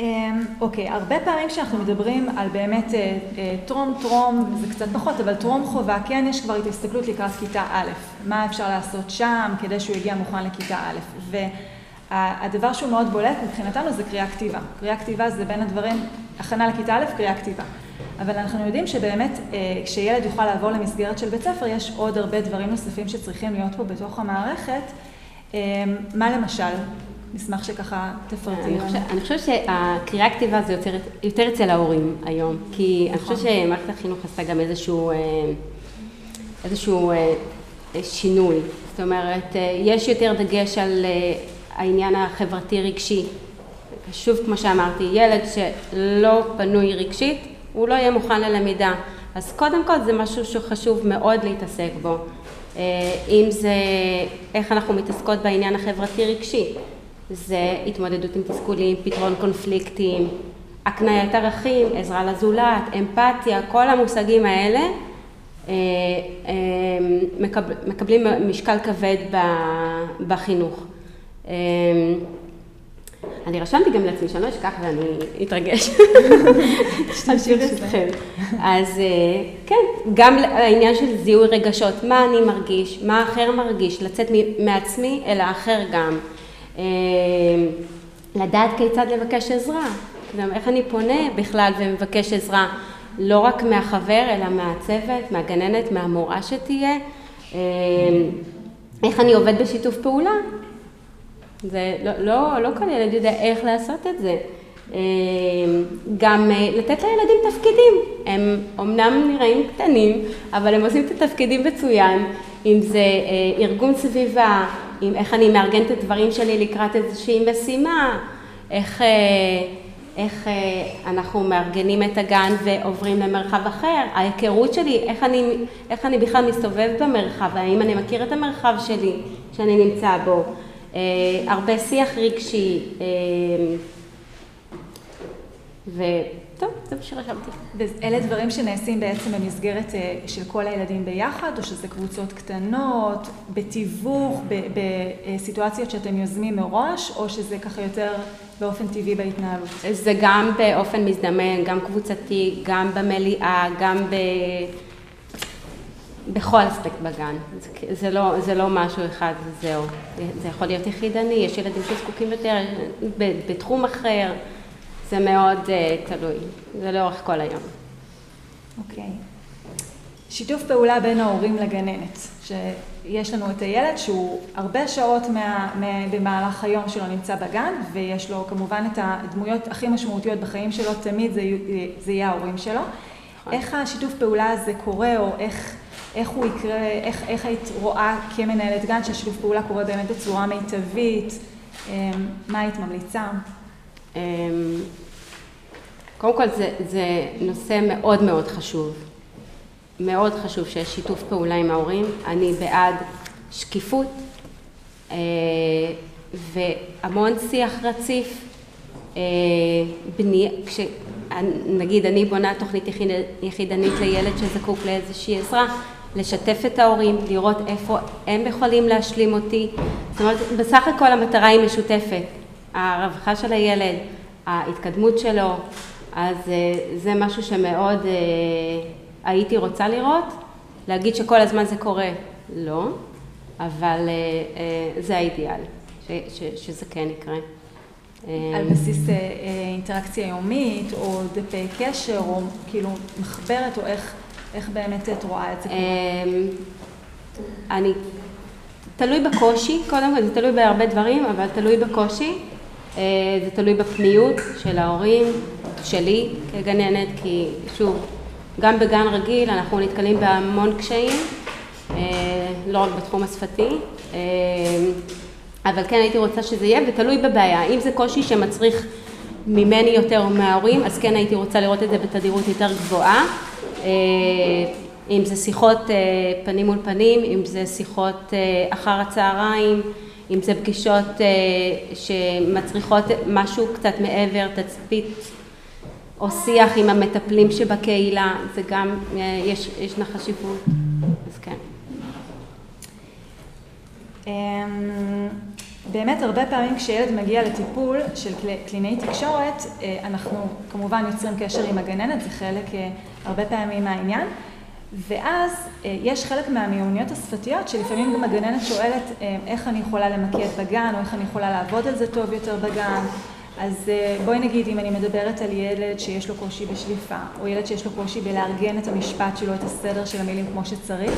אמ, 0.00 0.44
אוקיי, 0.60 0.88
הרבה 0.88 1.16
פעמים 1.24 1.48
כשאנחנו 1.48 1.78
מדברים 1.78 2.38
על 2.38 2.48
באמת 2.48 2.94
אה, 2.94 3.18
אה, 3.38 3.56
טרום 3.66 3.98
טרום, 4.00 4.56
זה 4.60 4.74
קצת 4.74 4.86
פחות, 4.92 5.20
אבל 5.20 5.34
טרום 5.34 5.64
חובה, 5.64 5.98
כן 6.06 6.24
יש 6.28 6.40
כבר 6.40 6.58
את 6.58 6.66
הסתכלות 6.66 7.08
לקראת 7.08 7.30
כיתה 7.40 7.62
א', 7.72 7.90
מה 8.26 8.46
אפשר 8.46 8.68
לעשות 8.68 9.10
שם 9.10 9.52
כדי 9.62 9.80
שהוא 9.80 9.96
יגיע 9.96 10.14
מוכן 10.14 10.44
לכיתה 10.44 10.76
א', 10.76 10.98
והדבר 12.10 12.72
שהוא 12.72 12.90
מאוד 12.90 13.06
בולט 13.12 13.36
מבחינתנו 13.44 13.92
זה 13.92 14.02
קריאה 14.02 14.26
כתיבה. 14.26 14.58
קריאה 14.80 14.96
כתיבה 14.96 15.30
זה 15.30 15.44
בין 15.44 15.62
הדברים, 15.62 16.06
הכנה 16.40 16.68
לכיתה 16.68 16.96
א', 16.96 17.04
קריאה 17.16 17.34
כתיבה. 17.34 17.64
אבל 18.18 18.36
אנחנו 18.36 18.66
יודעים 18.66 18.86
שבאמת 18.86 19.30
אה, 19.52 19.82
כשילד 19.84 20.24
יוכל 20.24 20.44
לעבור 20.44 20.70
למסגרת 20.70 21.18
של 21.18 21.28
בית 21.28 21.42
ספר, 21.42 21.66
יש 21.66 21.92
עוד 21.96 22.18
הרבה 22.18 22.40
דברים 22.40 22.70
נוספים 22.70 23.08
שצריכים 23.08 23.52
להיות 23.52 23.74
פה 23.76 23.84
בתוך 23.84 24.18
המערכת. 24.18 24.82
אה, 25.54 25.60
מה 26.14 26.36
למשל? 26.38 26.64
נשמח 27.34 27.64
שככה 27.64 28.12
תפרטי. 28.28 28.76
אני 29.10 29.20
חושבת 29.20 29.40
שהקריאה 29.40 30.30
כתיבה 30.30 30.62
זה 30.62 30.72
יותר, 30.72 30.96
יותר 31.22 31.48
אצל 31.48 31.70
ההורים 31.70 32.16
היום, 32.24 32.56
כי 32.72 33.08
אני 33.10 33.18
חושבת 33.18 33.38
נכון. 33.38 33.50
שמערכת 33.64 33.90
החינוך 33.90 34.18
עשתה 34.24 34.44
גם 34.44 34.60
איזשהו, 34.60 35.10
אה, 35.10 35.16
איזשהו 36.64 37.12
שינוי. 38.02 38.56
זאת 38.90 39.00
אומרת, 39.00 39.56
יש 39.84 40.08
יותר 40.08 40.34
דגש 40.38 40.78
על 40.78 41.06
העניין 41.74 42.14
החברתי-רגשי. 42.14 43.24
שוב, 44.12 44.38
כמו 44.44 44.56
שאמרתי, 44.56 45.04
ילד 45.12 45.40
שלא 45.54 46.46
פנוי 46.56 46.94
רגשית, 46.94 47.55
הוא 47.76 47.88
לא 47.88 47.94
יהיה 47.94 48.10
מוכן 48.10 48.40
ללמידה. 48.40 48.94
אז 49.34 49.52
קודם 49.52 49.84
כל 49.84 50.00
זה 50.04 50.12
משהו 50.12 50.44
שחשוב 50.44 51.06
מאוד 51.06 51.44
להתעסק 51.44 51.90
בו. 52.02 52.16
אם 53.28 53.46
זה 53.48 53.74
איך 54.54 54.72
אנחנו 54.72 54.94
מתעסקות 54.94 55.38
בעניין 55.38 55.74
החברתי-רגשי, 55.74 56.74
זה 57.30 57.76
התמודדות 57.86 58.36
עם 58.36 58.42
תסכולים, 58.42 58.96
פתרון 59.04 59.34
קונפליקטים, 59.40 60.28
הקניית 60.86 61.34
ערכים, 61.34 61.86
עזרה 61.96 62.24
לזולת, 62.24 62.82
אמפתיה, 62.98 63.60
כל 63.68 63.88
המושגים 63.88 64.46
האלה 64.46 64.80
מקבלים 67.86 68.26
משקל 68.48 68.76
כבד 68.78 69.16
בחינוך. 70.26 70.82
אני 73.46 73.60
רשמתי 73.60 73.90
גם 73.90 74.04
לעצמי 74.04 74.28
שאני 74.28 74.42
לא 74.42 74.48
אשכח 74.48 74.72
ואני 74.82 75.06
אתרגש. 75.42 75.90
אמשיך 77.32 77.72
אתכם. 77.72 78.06
אז 78.62 79.00
כן, 79.66 79.74
גם 80.14 80.38
העניין 80.38 80.94
של 80.94 81.16
זיהוי 81.16 81.46
רגשות, 81.46 81.94
מה 82.04 82.24
אני 82.24 82.40
מרגיש, 82.40 83.02
מה 83.02 83.20
האחר 83.20 83.52
מרגיש, 83.52 84.02
לצאת 84.02 84.26
מעצמי 84.58 85.22
אל 85.26 85.40
האחר 85.40 85.78
גם. 85.92 86.18
לדעת 88.34 88.70
כיצד 88.76 89.06
לבקש 89.12 89.50
עזרה, 89.50 89.86
איך 90.54 90.68
אני 90.68 90.82
פונה 90.82 91.28
בכלל 91.36 91.72
ומבקש 91.78 92.32
עזרה, 92.32 92.68
לא 93.18 93.38
רק 93.38 93.62
מהחבר 93.62 94.24
אלא 94.30 94.48
מהצוות, 94.48 95.30
מהגננת, 95.30 95.92
מהמורה 95.92 96.42
שתהיה, 96.42 96.96
איך 99.02 99.20
אני 99.20 99.34
עובד 99.34 99.62
בשיתוף 99.62 99.96
פעולה, 99.96 100.34
זה 101.70 101.96
לא, 102.04 102.12
לא, 102.18 102.58
לא 102.62 102.68
כל 102.78 102.84
ילד 102.90 103.14
יודע 103.14 103.30
איך 103.30 103.64
לעשות 103.64 104.06
את 104.06 104.20
זה. 104.20 104.36
גם 106.18 106.50
לתת 106.76 107.02
לילדים 107.02 107.50
תפקידים, 107.50 107.94
הם 108.26 108.58
אומנם 108.78 109.32
נראים 109.32 109.66
קטנים, 109.74 110.22
אבל 110.52 110.74
הם 110.74 110.84
עושים 110.84 111.06
את 111.06 111.22
התפקידים 111.22 111.64
מצוין, 111.64 112.26
אם 112.66 112.80
זה 112.80 113.04
ארגון 113.58 113.94
סביבה, 113.94 114.66
עם 115.00 115.14
איך 115.14 115.34
אני 115.34 115.48
מארגן 115.48 115.82
את 115.82 115.90
הדברים 115.90 116.32
שלי 116.32 116.58
לקראת 116.58 116.96
איזושהי 116.96 117.46
משימה, 117.50 118.18
איך, 118.70 119.02
איך 120.16 120.48
אנחנו 121.06 121.40
מארגנים 121.40 122.02
את 122.02 122.18
הגן 122.18 122.52
ועוברים 122.64 123.20
למרחב 123.20 123.66
אחר, 123.66 124.02
ההיכרות 124.14 124.74
שלי, 124.74 124.98
איך 124.98 125.22
אני, 125.22 125.54
איך 125.90 126.06
אני 126.06 126.18
בכלל 126.18 126.48
מסתובב 126.48 126.90
במרחב, 127.00 127.50
האם 127.54 127.82
אני 127.82 127.94
מכיר 127.94 128.22
את 128.22 128.32
המרחב 128.32 128.74
שלי 128.86 129.12
שאני 129.56 129.84
נמצא 129.84 130.16
בו, 130.24 130.44
הרבה 131.46 131.78
שיח 131.78 132.08
רגשי, 132.18 132.80
וטוב, 135.86 136.70
זה 136.88 136.96
מה 136.96 137.02
שרשמתי. 137.02 137.50
ואלה 137.78 138.20
דברים 138.20 138.50
שנעשים 138.50 139.00
בעצם 139.00 139.32
במסגרת 139.32 139.94
של 140.26 140.42
כל 140.46 140.66
הילדים 140.66 141.04
ביחד, 141.04 141.52
או 141.58 141.62
שזה 141.62 141.88
קבוצות 141.88 142.32
קטנות, 142.32 143.28
בתיווך, 143.54 144.40
בסיטואציות 145.36 145.90
שאתם 145.90 146.16
יוזמים 146.16 146.56
מראש, 146.56 147.12
או 147.16 147.28
שזה 147.28 147.58
ככה 147.58 147.82
יותר 147.82 148.12
באופן 148.60 148.88
טבעי 148.88 149.14
בהתנהלות? 149.14 149.68
זה 149.90 150.14
גם 150.20 150.50
באופן 150.58 151.04
מזדמן, 151.04 151.64
גם 151.64 151.80
קבוצתי, 151.80 152.62
גם 152.62 152.90
במליאה, 152.94 153.68
גם 153.80 153.96
ב... 154.10 154.14
בכל 156.32 156.68
אספקט 156.68 156.98
בגן, 157.02 157.36
זה 157.92 158.10
לא, 158.10 158.40
זה 158.40 158.54
לא 158.54 158.68
משהו 158.68 159.06
אחד 159.06 159.32
וזהו, 159.44 159.82
זה 160.42 160.48
יכול 160.48 160.66
להיות 160.66 160.86
יחידני, 160.86 161.34
יש 161.34 161.58
ילדים 161.58 161.82
שזקוקים 161.88 162.32
יותר 162.32 162.56
בתחום 163.18 163.84
אחר, 163.84 164.32
זה 165.10 165.18
מאוד 165.18 165.58
uh, 165.64 166.08
תלוי, 166.08 166.36
זה 166.80 166.92
לאורך 166.92 167.22
כל 167.24 167.40
היום. 167.40 167.62
אוקיי. 168.78 169.04
Okay. 169.04 169.36
שיתוף 170.30 170.62
פעולה 170.62 171.00
בין 171.00 171.20
ההורים 171.20 171.56
לגננת, 171.56 172.18
שיש 172.42 173.34
לנו 173.34 173.50
את 173.50 173.62
הילד 173.62 173.96
שהוא 173.96 174.40
הרבה 174.54 174.88
שעות 174.88 175.22
מה, 175.22 175.70
מה, 175.80 176.06
במהלך 176.10 176.64
היום 176.64 176.88
שלו 176.88 177.06
נמצא 177.06 177.36
בגן, 177.36 177.72
ויש 177.92 178.30
לו 178.30 178.46
כמובן 178.48 178.84
את 178.92 178.98
הדמויות 179.02 179.68
הכי 179.68 179.88
משמעותיות 179.88 180.40
בחיים 180.40 180.72
שלו, 180.72 180.94
תמיד 180.94 181.32
זה, 181.32 181.42
זה 181.98 182.12
יהיה 182.12 182.28
ההורים 182.28 182.58
שלו. 182.58 182.80
נכון. 183.40 183.52
איך 183.52 183.74
השיתוף 183.74 184.14
פעולה 184.18 184.50
הזה 184.50 184.72
קורה, 184.84 185.18
או 185.18 185.32
איך... 185.38 185.76
איך 186.16 186.28
הוא 186.28 186.46
יקרה, 186.46 186.86
איך, 186.86 187.22
איך 187.28 187.46
היית 187.46 187.70
רואה 187.80 188.18
כמנהלת 188.36 188.84
גן 188.84 189.04
שהשיתוף 189.04 189.36
פעולה 189.40 189.62
קורה 189.62 189.84
באמת 189.84 190.10
בצורה 190.10 190.46
מיטבית, 190.46 191.38
מה 192.48 192.60
היית 192.60 192.74
ממליצה? 192.78 193.24
קודם 196.18 196.36
כל 196.36 196.48
זה, 196.56 196.70
זה 196.88 197.26
נושא 197.40 197.80
מאוד 197.88 198.22
מאוד 198.22 198.48
חשוב, 198.48 198.96
מאוד 200.00 200.32
חשוב 200.32 200.68
שיש 200.68 200.94
שיתוף 200.94 201.22
פעולה 201.28 201.54
עם 201.54 201.70
ההורים, 201.70 202.04
אני 202.26 202.52
בעד 202.52 202.94
שקיפות 203.50 204.06
והמון 206.34 207.32
שיח 207.50 207.72
רציף, 207.82 208.44
בני, 210.16 210.50
כש, 210.66 210.80
נגיד 211.66 212.06
אני 212.06 212.24
בונה 212.24 212.52
תוכנית 212.58 212.84
יחידנית 213.42 213.92
לילד 214.00 214.32
שזקוק 214.38 214.78
לאיזושהי 214.86 215.38
עזרה, 215.38 215.76
לשתף 216.16 216.62
את 216.66 216.78
ההורים, 216.78 217.18
לראות 217.28 217.56
איפה 217.66 217.98
הם 218.26 218.46
יכולים 218.46 218.88
להשלים 218.88 219.32
אותי. 219.32 219.68
זאת 220.12 220.20
אומרת, 220.20 220.36
בסך 220.58 220.88
הכל 220.88 221.12
המטרה 221.12 221.46
היא 221.46 221.60
משותפת. 221.60 222.22
הרווחה 222.74 223.36
של 223.36 223.52
הילד, 223.52 223.94
ההתקדמות 224.46 225.18
שלו, 225.18 225.54
אז 226.12 226.36
זה 226.96 227.14
משהו 227.14 227.42
שמאוד 227.42 228.06
הייתי 229.24 229.56
רוצה 229.56 229.88
לראות. 229.88 230.24
להגיד 230.88 231.16
שכל 231.16 231.40
הזמן 231.40 231.64
זה 231.64 231.76
קורה, 231.76 232.10
לא, 232.56 232.88
אבל 233.60 234.08
זה 235.00 235.16
האידיאל, 235.16 235.60
ש, 236.08 236.10
ש, 236.28 236.42
שזה 236.56 236.86
כן 236.90 237.08
יקרה. 237.10 237.36
על 238.26 238.64
בסיס 238.70 238.98
אינטראקציה 239.72 240.26
יומית, 240.28 240.92
או 240.92 241.20
דפי 241.34 241.66
קשר, 241.78 242.18
או 242.18 242.40
כאילו 242.70 242.90
מחברת, 243.20 243.78
או 243.78 243.86
איך... 243.86 244.14
איך 244.56 244.68
באמת 244.72 245.08
את 245.08 245.24
רואה 245.24 245.52
את 245.52 245.62
זה 245.62 245.68
קורה? 245.68 245.76
אני, 247.70 247.92
תלוי 248.96 249.20
בקושי, 249.20 249.80
קודם 249.90 250.16
כל 250.16 250.22
זה 250.22 250.34
תלוי 250.34 250.52
בהרבה 250.52 250.86
דברים, 250.86 251.26
אבל 251.26 251.46
תלוי 251.54 251.76
בקושי. 251.76 252.32
זה 253.44 253.48
תלוי 253.54 253.74
בפניות 253.74 254.34
של 254.62 254.78
ההורים, 254.78 255.24
שלי 255.84 256.28
כגננת, 256.52 257.08
כי 257.22 257.46
שוב, 257.78 258.06
גם 258.60 258.78
בגן 258.78 259.06
רגיל 259.06 259.50
אנחנו 259.50 259.80
נתקלים 259.80 260.20
בהמון 260.20 260.74
קשיים, 260.78 261.20
לא 262.66 262.78
רק 262.78 262.90
בתחום 262.96 263.22
השפתי, 263.22 263.68
אבל 265.64 265.82
כן 265.88 265.96
הייתי 265.96 266.18
רוצה 266.18 266.42
שזה 266.42 266.66
יהיה, 266.66 266.80
ותלוי 266.88 267.18
בבעיה. 267.18 267.62
אם 267.62 267.80
זה 267.80 267.92
קושי 267.92 268.22
שמצריך 268.22 268.86
ממני 269.46 269.90
יותר 269.90 270.28
מההורים, 270.28 270.84
אז 270.84 270.98
כן 270.98 271.16
הייתי 271.16 271.34
רוצה 271.34 271.60
לראות 271.60 271.82
את 271.82 271.90
זה 271.90 271.98
בתדירות 271.98 272.48
יותר 272.48 272.72
גבוהה. 272.72 273.24
אם 275.10 275.24
זה 275.24 275.36
שיחות 275.36 275.78
פנים 276.44 276.66
מול 276.66 276.78
פנים, 276.84 277.24
אם 277.24 277.44
זה 277.44 277.66
שיחות 277.66 278.32
אחר 278.70 278.90
הצהריים, 278.90 279.82
אם 280.30 280.42
זה 280.42 280.54
פגישות 280.54 281.04
שמצריכות 281.94 283.04
משהו 283.26 283.66
קצת 283.74 283.94
מעבר, 284.00 284.46
תצפית 284.54 285.06
או 286.20 286.30
שיח 286.30 286.72
עם 286.76 286.90
המטפלים 286.90 287.50
שבקהילה, 287.50 288.34
זה 288.54 288.62
גם, 288.68 288.98
יש, 289.44 289.70
ישנה 289.80 290.04
חשיבות, 290.04 290.64
אז 291.26 291.38
כן. 291.38 291.56
באמת 295.92 296.22
הרבה 296.22 296.46
פעמים 296.46 296.76
כשילד 296.76 297.12
מגיע 297.14 297.42
לטיפול 297.42 297.98
של 298.14 298.32
קלינאי 298.66 298.96
תקשורת, 298.96 299.62
אנחנו 300.04 300.46
כמובן 300.72 301.04
יוצרים 301.12 301.34
קשר 301.38 301.68
עם 301.68 301.78
הגננת, 301.78 302.22
זה 302.22 302.30
חלק 302.30 302.64
הרבה 303.24 303.44
פעמים 303.44 303.84
מהעניין, 303.84 304.26
ואז 304.92 305.52
יש 305.84 306.24
חלק 306.24 306.48
מהמיומנויות 306.48 307.10
השפתיות 307.10 307.68
שלפעמים 307.68 308.14
גם 308.14 308.24
הגננת 308.24 308.62
שואלת 308.62 309.12
איך 309.46 309.68
אני 309.68 309.78
יכולה 309.78 310.08
למקד 310.08 310.48
בגן, 310.58 310.92
או 310.94 311.00
איך 311.00 311.14
אני 311.14 311.24
יכולה 311.24 311.50
לעבוד 311.50 311.86
על 311.86 311.94
זה 311.94 312.06
טוב 312.06 312.32
יותר 312.32 312.56
בגן. 312.56 313.00
אז 313.60 313.90
בואי 314.24 314.38
נגיד 314.38 314.68
אם 314.68 314.78
אני 314.78 314.90
מדברת 314.90 315.40
על 315.40 315.52
ילד 315.52 315.98
שיש 315.98 316.28
לו 316.28 316.34
קושי 316.34 316.66
בשליפה, 316.66 317.18
או 317.40 317.46
ילד 317.46 317.66
שיש 317.66 317.84
לו 317.84 317.90
קושי 317.90 318.20
בלארגן 318.20 318.78
את 318.78 318.88
המשפט 318.88 319.36
שלו, 319.36 319.54
את 319.54 319.64
הסדר 319.64 320.04
של 320.04 320.20
המילים 320.20 320.46
כמו 320.52 320.64
שצריך, 320.64 321.12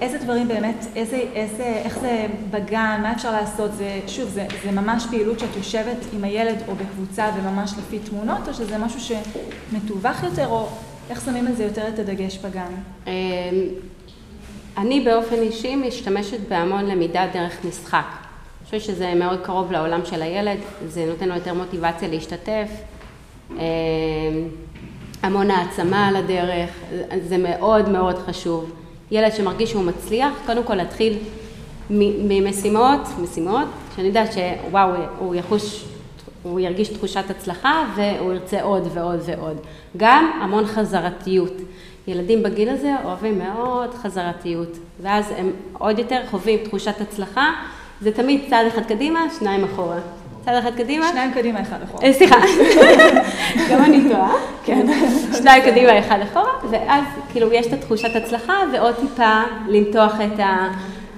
איזה 0.00 0.18
דברים 0.18 0.48
באמת, 0.48 0.86
איזה, 0.96 1.16
איזה, 1.34 1.64
איך 1.64 1.98
זה 1.98 2.26
בגן, 2.50 3.00
מה 3.02 3.12
אפשר 3.12 3.32
לעשות, 3.32 3.72
זה, 3.72 4.00
שוב, 4.06 4.28
זה, 4.28 4.46
זה 4.64 4.70
ממש 4.70 5.06
פעילות 5.10 5.38
שאת 5.38 5.56
יושבת 5.56 5.96
עם 6.12 6.24
הילד 6.24 6.56
או 6.68 6.74
בקבוצה 6.74 7.30
וממש 7.36 7.72
לפי 7.78 7.98
תמונות, 7.98 8.48
או 8.48 8.54
שזה 8.54 8.78
משהו 8.78 9.00
שמתווך 9.00 10.22
יותר, 10.22 10.48
או 10.48 10.68
איך 11.10 11.24
שמים 11.24 11.46
על 11.46 11.54
זה 11.54 11.64
יותר 11.64 11.88
את 11.88 11.98
הדגש 11.98 12.38
בגן? 12.38 12.72
אני 14.76 15.00
באופן 15.00 15.34
אישי 15.34 15.76
משתמשת 15.76 16.40
בהמון 16.48 16.86
למידה 16.86 17.26
דרך 17.32 17.64
משחק. 17.64 18.04
אני 18.60 18.64
חושבת 18.64 18.80
שזה 18.80 19.14
מאוד 19.14 19.40
קרוב 19.40 19.72
לעולם 19.72 20.00
של 20.04 20.22
הילד, 20.22 20.58
זה 20.88 21.06
נותן 21.06 21.28
לו 21.28 21.34
יותר 21.34 21.54
מוטיבציה 21.54 22.08
להשתתף. 22.08 22.68
המון 25.22 25.50
העצמה 25.50 26.08
על 26.08 26.16
הדרך, 26.16 26.70
זה 27.28 27.38
מאוד 27.38 27.88
מאוד 27.88 28.18
חשוב. 28.18 28.72
ילד 29.10 29.32
שמרגיש 29.32 29.70
שהוא 29.70 29.84
מצליח, 29.84 30.32
קודם 30.46 30.64
כל 30.64 30.74
להתחיל 30.74 31.18
ממשימות, 31.90 33.00
משימות, 33.22 33.66
שאני 33.96 34.06
יודעת 34.06 34.30
שוואו, 34.32 34.90
הוא 35.18 35.34
יחוש, 35.34 35.84
הוא 36.42 36.60
ירגיש 36.60 36.88
תחושת 36.88 37.30
הצלחה 37.30 37.84
והוא 37.96 38.32
ירצה 38.32 38.62
עוד 38.62 38.88
ועוד 38.94 39.20
ועוד. 39.24 39.56
גם 39.96 40.30
המון 40.42 40.66
חזרתיות. 40.66 41.52
ילדים 42.08 42.42
בגיל 42.42 42.68
הזה 42.68 42.94
אוהבים 43.04 43.38
מאוד 43.38 43.94
חזרתיות, 43.94 44.78
ואז 45.02 45.32
הם 45.36 45.50
עוד 45.72 45.98
יותר 45.98 46.20
חווים 46.30 46.58
תחושת 46.64 47.00
הצלחה, 47.00 47.52
זה 48.00 48.12
תמיד 48.12 48.44
צעד 48.50 48.66
אחד 48.66 48.82
קדימה, 48.82 49.20
שניים 49.38 49.64
אחורה. 49.64 49.98
צעד 50.44 50.54
אחד 50.56 50.74
קדימה. 50.76 51.08
שניים 51.08 51.32
קדימה, 51.32 51.60
אחד 51.60 51.76
אחורה. 51.84 52.04
אה, 52.04 52.12
סליחה, 52.12 52.36
גם 53.70 53.84
אני 53.84 54.08
טועה, 54.08 54.32
כן. 54.64 54.86
שניים 55.38 55.62
קדימה, 55.62 55.98
אחד 55.98 56.18
אחורה, 56.22 56.52
ואז 56.70 57.04
כאילו 57.32 57.52
יש 57.52 57.66
את 57.66 57.72
התחושת 57.72 58.16
הצלחה 58.16 58.54
ועוד 58.72 58.94
טיפה 58.94 59.42
למתוח 59.68 60.14
את 60.14 60.40
ה... 60.40 60.68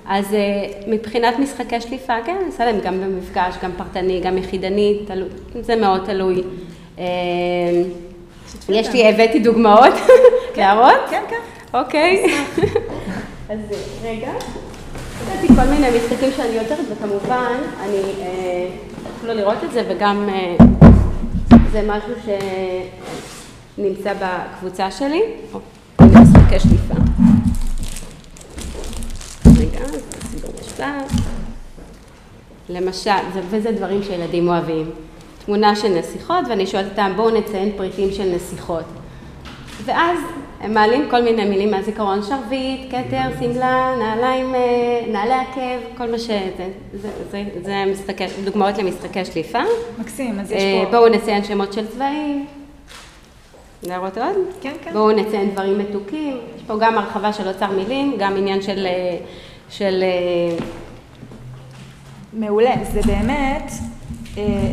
אז 0.06 0.35
אה, 0.35 0.38
מבחינת 0.87 1.38
משחקי 1.38 1.80
שליפה, 1.80 2.12
כן, 2.26 2.37
אני 2.37 2.46
עושה 2.46 2.64
להם 2.64 2.80
גם 2.80 3.00
במפגש, 3.00 3.54
גם 3.62 3.70
פרטני, 3.76 4.20
גם 4.20 4.38
יחידני, 4.38 4.98
תלו, 5.06 5.26
זה 5.61 5.76
מאוד 5.76 6.04
תלוי. 6.04 6.42
אה, 6.98 7.04
יש 8.68 8.88
לי, 8.92 9.09
הבאתי 9.09 9.38
דוגמאות 9.38 9.94
להראות? 10.56 11.11
כן, 11.11 11.22
כן. 11.28 11.78
אוקיי. 11.78 12.24
אז 13.50 13.59
רגע. 14.04 14.30
הבאתי 15.22 15.48
כל 15.48 15.64
מיני 15.70 15.87
משחקים 15.96 16.30
שאני 16.37 16.59
עוזרת, 16.59 16.78
וכמובן, 16.90 17.56
אני, 17.80 18.00
תוכלו 19.20 19.35
לראות 19.35 19.64
את 19.64 19.72
זה, 19.72 19.83
וגם 19.88 20.28
זה 21.72 21.83
משהו 21.88 22.35
שנמצא 23.76 24.12
בקבוצה 24.14 24.90
שלי. 24.90 25.22
משחקי 26.00 26.61
שליפה. 26.61 26.94
רגע, 29.59 29.78
סידור 30.30 30.52
בשלב. 30.61 31.20
למשל, 32.68 33.11
וזה 33.50 33.72
דברים 33.72 34.02
שילדים 34.02 34.48
אוהבים. 34.48 34.90
תמונה 35.46 35.76
של 35.76 35.88
נסיכות, 35.88 36.44
ואני 36.48 36.66
שואלת 36.66 36.90
אותם, 36.90 37.12
בואו 37.16 37.30
נציין 37.30 37.72
פריטים 37.76 38.12
של 38.12 38.35
נסיכות. 38.35 38.85
ואז 39.85 40.18
הם 40.60 40.74
מעלים 40.74 41.10
כל 41.10 41.22
מיני 41.22 41.44
מילים 41.44 41.70
מהזיכרון, 41.70 42.22
שרביט, 42.22 42.80
כתר, 42.90 43.40
שמלה, 43.40 43.94
נעליים, 43.98 44.54
נעלי 45.08 45.34
עקב, 45.34 45.96
כל 45.96 46.10
מה 46.10 46.18
ש... 46.18 46.26
זה, 46.26 46.68
זה, 46.92 47.08
זה, 47.30 47.44
זה 47.62 47.84
משחקי, 47.92 48.24
דוגמאות 48.44 48.78
למשחקי 48.78 49.24
שליפה. 49.24 49.58
מקסים, 49.98 50.40
אז 50.40 50.52
יש 50.52 50.62
פה... 50.62 50.90
בואו 50.90 51.08
נציין 51.08 51.44
שמות 51.44 51.72
של 51.72 51.86
צבעים. 51.86 52.46
להראות 53.82 54.18
עוד? 54.18 54.36
כן, 54.60 54.72
כן. 54.84 54.92
בואו 54.92 55.10
נציין 55.10 55.50
דברים 55.50 55.78
מתוקים. 55.78 56.38
יש 56.56 56.62
פה 56.66 56.76
גם 56.80 56.98
הרחבה 56.98 57.32
של 57.32 57.48
אוצר 57.48 57.70
מילים, 57.70 58.14
גם 58.18 58.36
עניין 58.36 58.62
של... 58.62 58.86
של... 59.70 60.04
מעולה. 62.32 62.74
זה 62.92 63.00
באמת, 63.06 63.72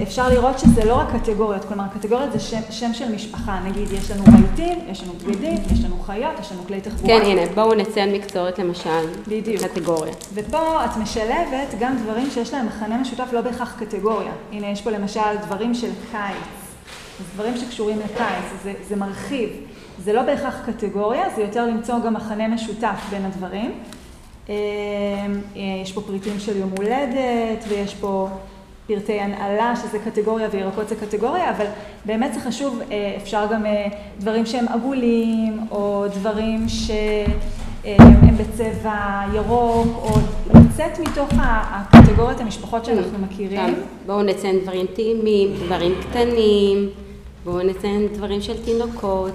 אפשר 0.03 0.29
לראות 0.29 0.59
שזה 0.59 0.85
לא 0.85 0.93
רק 0.93 1.07
קטגוריות, 1.15 1.65
כלומר 1.65 1.83
קטגוריות 1.93 2.31
זה 2.31 2.39
שם, 2.39 2.59
שם 2.69 2.93
של 2.93 3.15
משפחה, 3.15 3.59
נגיד 3.65 3.91
יש 3.91 4.11
לנו 4.11 4.23
רהיטים, 4.23 4.79
יש 4.91 5.03
לנו 5.03 5.13
בגדים, 5.13 5.57
יש 5.73 5.83
לנו 5.83 5.99
חיות, 5.99 6.39
יש 6.39 6.51
לנו 6.51 6.63
כלי 6.67 6.81
תחבורה. 6.81 7.19
כן, 7.19 7.25
הנה, 7.25 7.41
בואו 7.55 7.73
נציין 7.73 8.13
מקצועות 8.13 8.59
למשל, 8.59 9.07
בדיוק. 9.27 9.63
קטגוריה. 9.63 10.13
ופה 10.33 10.85
את 10.85 10.97
משלבת 10.97 11.75
גם 11.79 11.97
דברים 12.03 12.29
שיש 12.31 12.53
להם 12.53 12.65
מכנה 12.65 12.97
משותף, 12.97 13.27
לא 13.31 13.41
בהכרח 13.41 13.75
קטגוריה. 13.79 14.31
הנה, 14.51 14.67
יש 14.67 14.81
פה 14.81 14.89
למשל 14.89 15.37
דברים 15.41 15.73
של 15.73 15.89
קיץ, 16.11 16.75
דברים 17.35 17.57
שקשורים 17.57 17.99
לקיץ, 17.99 18.63
זה, 18.63 18.73
זה 18.87 18.95
מרחיב. 18.95 19.49
זה 20.03 20.13
לא 20.13 20.21
בהכרח 20.21 20.55
קטגוריה, 20.65 21.29
זה 21.35 21.41
יותר 21.41 21.65
למצוא 21.65 21.95
גם 22.05 22.13
מכנה 22.13 22.47
משותף 22.47 22.99
בין 23.09 23.25
הדברים. 23.25 23.71
יש 25.83 25.91
פה 25.93 26.01
פריטים 26.01 26.39
של 26.39 26.57
יום 26.57 26.69
הולדת, 26.77 27.65
ויש 27.67 27.95
פה 27.95 28.27
פרטי 28.87 29.19
הנעלה, 29.19 29.73
שזה 29.75 29.99
קטגוריה, 29.99 30.47
וירקות 30.51 30.89
זה 30.89 30.95
קטגוריה, 30.95 31.49
אבל 31.49 31.65
באמת 32.05 32.33
זה 32.33 32.39
חשוב, 32.39 32.79
אפשר 33.23 33.45
גם 33.51 33.65
דברים 34.19 34.45
שהם 34.45 34.65
עגולים, 34.67 35.59
או 35.71 36.05
דברים 36.13 36.65
שהם 36.69 38.37
בצבע 38.37 39.21
ירוק, 39.33 39.87
או 39.95 40.09
לצאת 40.53 40.99
מתוך 40.99 41.29
הקטגוריות 41.39 42.39
המשפחות 42.39 42.85
שאנחנו 42.85 43.19
מכירים. 43.19 43.75
בואו 44.05 44.23
נציין 44.23 44.59
דברים 44.59 44.85
טעימים, 44.95 45.53
דברים 45.65 45.91
קטנים, 46.01 46.89
בואו 47.45 47.63
נציין 47.63 48.07
דברים 48.13 48.41
של 48.41 48.63
תינוקות. 48.65 49.33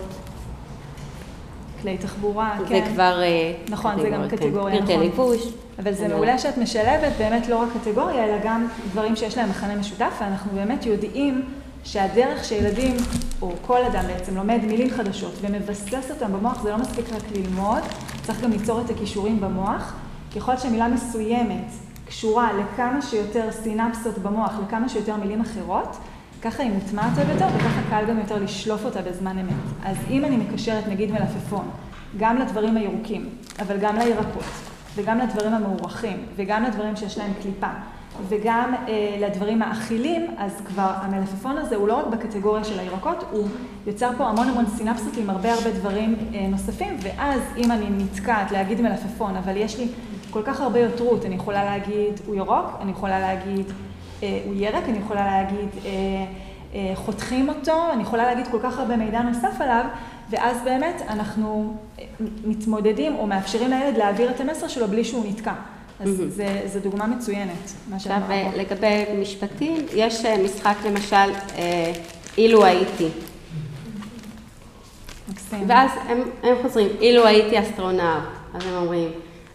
כלי 1.82 1.98
תחבורה, 1.98 2.56
כן. 2.68 2.84
זה 2.84 2.90
כבר 2.92 3.20
נכון, 3.68 4.00
זה 4.00 4.10
גם 4.10 4.28
קטגוריה, 4.28 4.74
נכון. 4.74 4.86
פרטי 4.86 5.06
לבוש. 5.08 5.52
אבל 5.78 5.92
זה 5.92 6.08
מעולה 6.08 6.38
שאת 6.38 6.58
משלבת 6.58 7.12
באמת 7.18 7.48
לא 7.48 7.56
רק 7.56 7.68
קטגוריה, 7.80 8.24
אלא 8.24 8.36
גם 8.44 8.66
דברים 8.92 9.16
שיש 9.16 9.38
להם 9.38 9.50
מכנה 9.50 9.76
משותף, 9.76 10.12
ואנחנו 10.20 10.50
באמת 10.54 10.86
יודעים 10.86 11.42
שהדרך 11.84 12.44
שילדים, 12.44 12.96
או 13.42 13.52
כל 13.66 13.84
אדם 13.84 14.04
בעצם, 14.06 14.36
לומד 14.36 14.58
מילים 14.66 14.90
חדשות 14.90 15.32
ומבסס 15.40 16.10
אותם 16.10 16.32
במוח, 16.32 16.62
זה 16.62 16.70
לא 16.70 16.76
מספיק 16.78 17.12
רק 17.12 17.22
ללמוד, 17.36 17.82
צריך 18.22 18.40
גם 18.40 18.50
ליצור 18.50 18.80
את 18.80 18.90
הכישורים 18.90 19.40
במוח. 19.40 19.94
ככל 20.36 20.56
שמילה 20.56 20.88
מסוימת 20.88 21.70
קשורה 22.06 22.50
לכמה 22.52 23.02
שיותר 23.02 23.52
סינפסות 23.52 24.18
במוח, 24.18 24.52
לכמה 24.66 24.88
שיותר 24.88 25.16
מילים 25.16 25.40
אחרות, 25.40 25.96
ככה 26.42 26.62
היא 26.62 26.72
מוטמעת 26.72 27.18
עוד 27.18 27.28
יותר, 27.28 27.46
וככה 27.56 27.80
קל 27.90 28.04
גם 28.08 28.18
יותר 28.18 28.42
לשלוף 28.42 28.84
אותה 28.84 29.02
בזמן 29.02 29.38
אמת. 29.38 29.54
אז 29.84 29.96
אם 30.10 30.24
אני 30.24 30.36
מקשרת, 30.36 30.88
נגיד 30.88 31.10
מלפפון, 31.10 31.70
גם 32.18 32.36
לדברים 32.36 32.76
הירוקים, 32.76 33.28
אבל 33.60 33.76
גם 33.78 33.96
לירקות, 33.96 34.44
וגם 34.94 35.18
לדברים 35.18 35.52
המאורחים, 35.54 36.16
וגם 36.36 36.62
לדברים 36.62 36.96
שיש 36.96 37.18
להם 37.18 37.32
קליפה, 37.42 37.66
וגם 38.28 38.74
אה, 38.88 39.16
לדברים 39.20 39.62
האכילים, 39.62 40.26
אז 40.38 40.60
כבר 40.66 40.90
המלפפון 40.94 41.58
הזה 41.58 41.76
הוא 41.76 41.88
לא 41.88 41.94
רק 41.94 42.06
בקטגוריה 42.06 42.64
של 42.64 42.78
הירקות, 42.78 43.24
הוא 43.30 43.48
יוצר 43.86 44.10
פה 44.18 44.28
המון 44.28 44.48
המון 44.48 44.66
סינפסות 44.66 45.16
עם 45.16 45.30
הרבה 45.30 45.52
הרבה 45.52 45.70
דברים 45.70 46.16
אה, 46.34 46.46
נוספים, 46.48 46.96
ואז 47.02 47.40
אם 47.56 47.70
אני 47.72 47.86
נתקעת 47.90 48.50
להגיד 48.52 48.80
מלפפון, 48.80 49.36
אבל 49.36 49.56
יש 49.56 49.78
לי 49.78 49.88
כל 50.30 50.42
כך 50.44 50.60
הרבה 50.60 50.78
יותרות, 50.78 51.24
אני 51.24 51.34
יכולה 51.34 51.64
להגיד 51.64 52.20
הוא 52.26 52.34
ירוק, 52.34 52.66
אני 52.80 52.90
יכולה 52.90 53.20
להגיד 53.20 53.72
הוא 54.46 54.54
ירק, 54.56 54.84
אני 54.88 54.98
יכולה 54.98 55.26
להגיד 55.26 55.68
חותכים 56.94 57.48
אותו, 57.48 57.92
אני 57.92 58.02
יכולה 58.02 58.24
להגיד 58.24 58.46
כל 58.50 58.58
כך 58.62 58.78
הרבה 58.78 58.96
מידע 58.96 59.22
נוסף 59.22 59.60
עליו, 59.60 59.84
ואז 60.30 60.56
באמת 60.64 61.02
אנחנו 61.08 61.76
מתמודדים 62.44 63.14
או 63.14 63.26
מאפשרים 63.26 63.70
לילד 63.70 63.96
להעביר 63.96 64.30
את 64.30 64.40
המסר 64.40 64.68
שלו 64.68 64.88
בלי 64.88 65.04
שהוא 65.04 65.24
נתקע. 65.28 65.52
אז 66.00 66.22
זו 66.72 66.80
דוגמה 66.80 67.06
מצוינת. 67.06 67.72
עכשיו, 67.94 68.18
לגבי 68.56 69.04
משפטים, 69.20 69.76
יש 69.94 70.24
משחק 70.24 70.74
למשל, 70.86 71.32
אילו 72.38 72.64
הייתי. 72.64 73.08
מקסים. 75.28 75.64
ואז 75.66 75.90
הם, 76.08 76.22
הם 76.42 76.56
חוזרים, 76.62 76.88
אילו 77.00 77.26
הייתי 77.26 77.60
אסטרונאוט, 77.60 78.22
אז 78.54 78.66
הם 78.66 78.74
אומרים, 78.74 79.08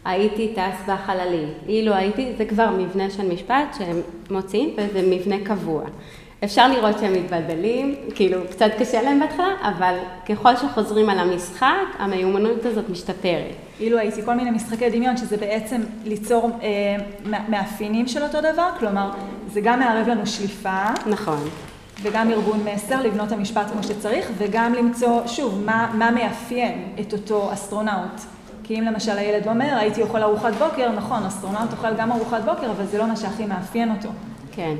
הייתי 0.07 0.53
טס 0.55 0.89
בחללי, 0.89 1.45
אילו 1.67 1.93
הייתי, 1.93 2.33
זה 2.37 2.45
כבר 2.45 2.69
מבנה 2.77 3.09
של 3.09 3.33
משפט 3.33 3.75
שהם 3.77 4.01
מוציאים 4.31 4.69
וזה 4.77 5.01
מבנה 5.09 5.35
קבוע. 5.43 5.83
אפשר 6.43 6.67
לראות 6.67 6.99
שהם 6.99 7.13
מתבלבלים, 7.13 7.95
כאילו 8.15 8.39
קצת 8.51 8.71
קשה 8.79 9.01
להם 9.01 9.19
בהתחלה, 9.19 9.53
אבל 9.61 9.95
ככל 10.29 10.55
שחוזרים 10.55 11.09
על 11.09 11.19
המשחק, 11.19 11.85
המיומנות 11.99 12.65
הזאת 12.65 12.89
משתפרת. 12.89 13.55
אילו 13.79 13.97
הייתי 13.97 14.21
כל 14.21 14.33
מיני 14.33 14.51
משחקי 14.51 14.89
דמיון, 14.89 15.17
שזה 15.17 15.37
בעצם 15.37 15.81
ליצור 16.05 16.49
אה, 16.63 17.37
מאפיינים 17.49 18.07
של 18.07 18.23
אותו 18.23 18.37
דבר, 18.41 18.69
כלומר, 18.79 19.11
זה 19.47 19.61
גם 19.61 19.79
מערב 19.79 20.07
לנו 20.07 20.25
שליפה. 20.27 20.85
נכון. 21.05 21.49
וגם 22.01 22.31
ארגון 22.31 22.59
מסר, 22.73 23.01
לבנות 23.01 23.31
המשפט 23.31 23.71
כמו 23.71 23.83
שצריך, 23.83 24.31
וגם 24.37 24.73
למצוא, 24.73 25.27
שוב, 25.27 25.63
מה, 25.65 25.91
מה 25.93 26.11
מאפיין 26.11 26.93
את 26.99 27.13
אותו 27.13 27.53
אסטרונאוט. 27.53 28.36
כי 28.67 28.79
אם 28.79 28.83
למשל 28.83 29.17
הילד 29.17 29.47
אומר, 29.47 29.75
הייתי 29.77 30.01
אוכל 30.01 30.23
ארוחת 30.23 30.53
בוקר, 30.53 30.91
נכון, 30.91 31.23
אסטרונאוט 31.23 31.71
אוכל 31.71 31.93
גם 31.97 32.11
ארוחת 32.11 32.41
בוקר, 32.45 32.71
אבל 32.71 32.85
זה 32.85 32.97
לא 32.97 33.07
מה 33.07 33.15
שהכי 33.15 33.45
מאפיין 33.45 33.91
אותו. 33.91 34.09
כן. 34.51 34.75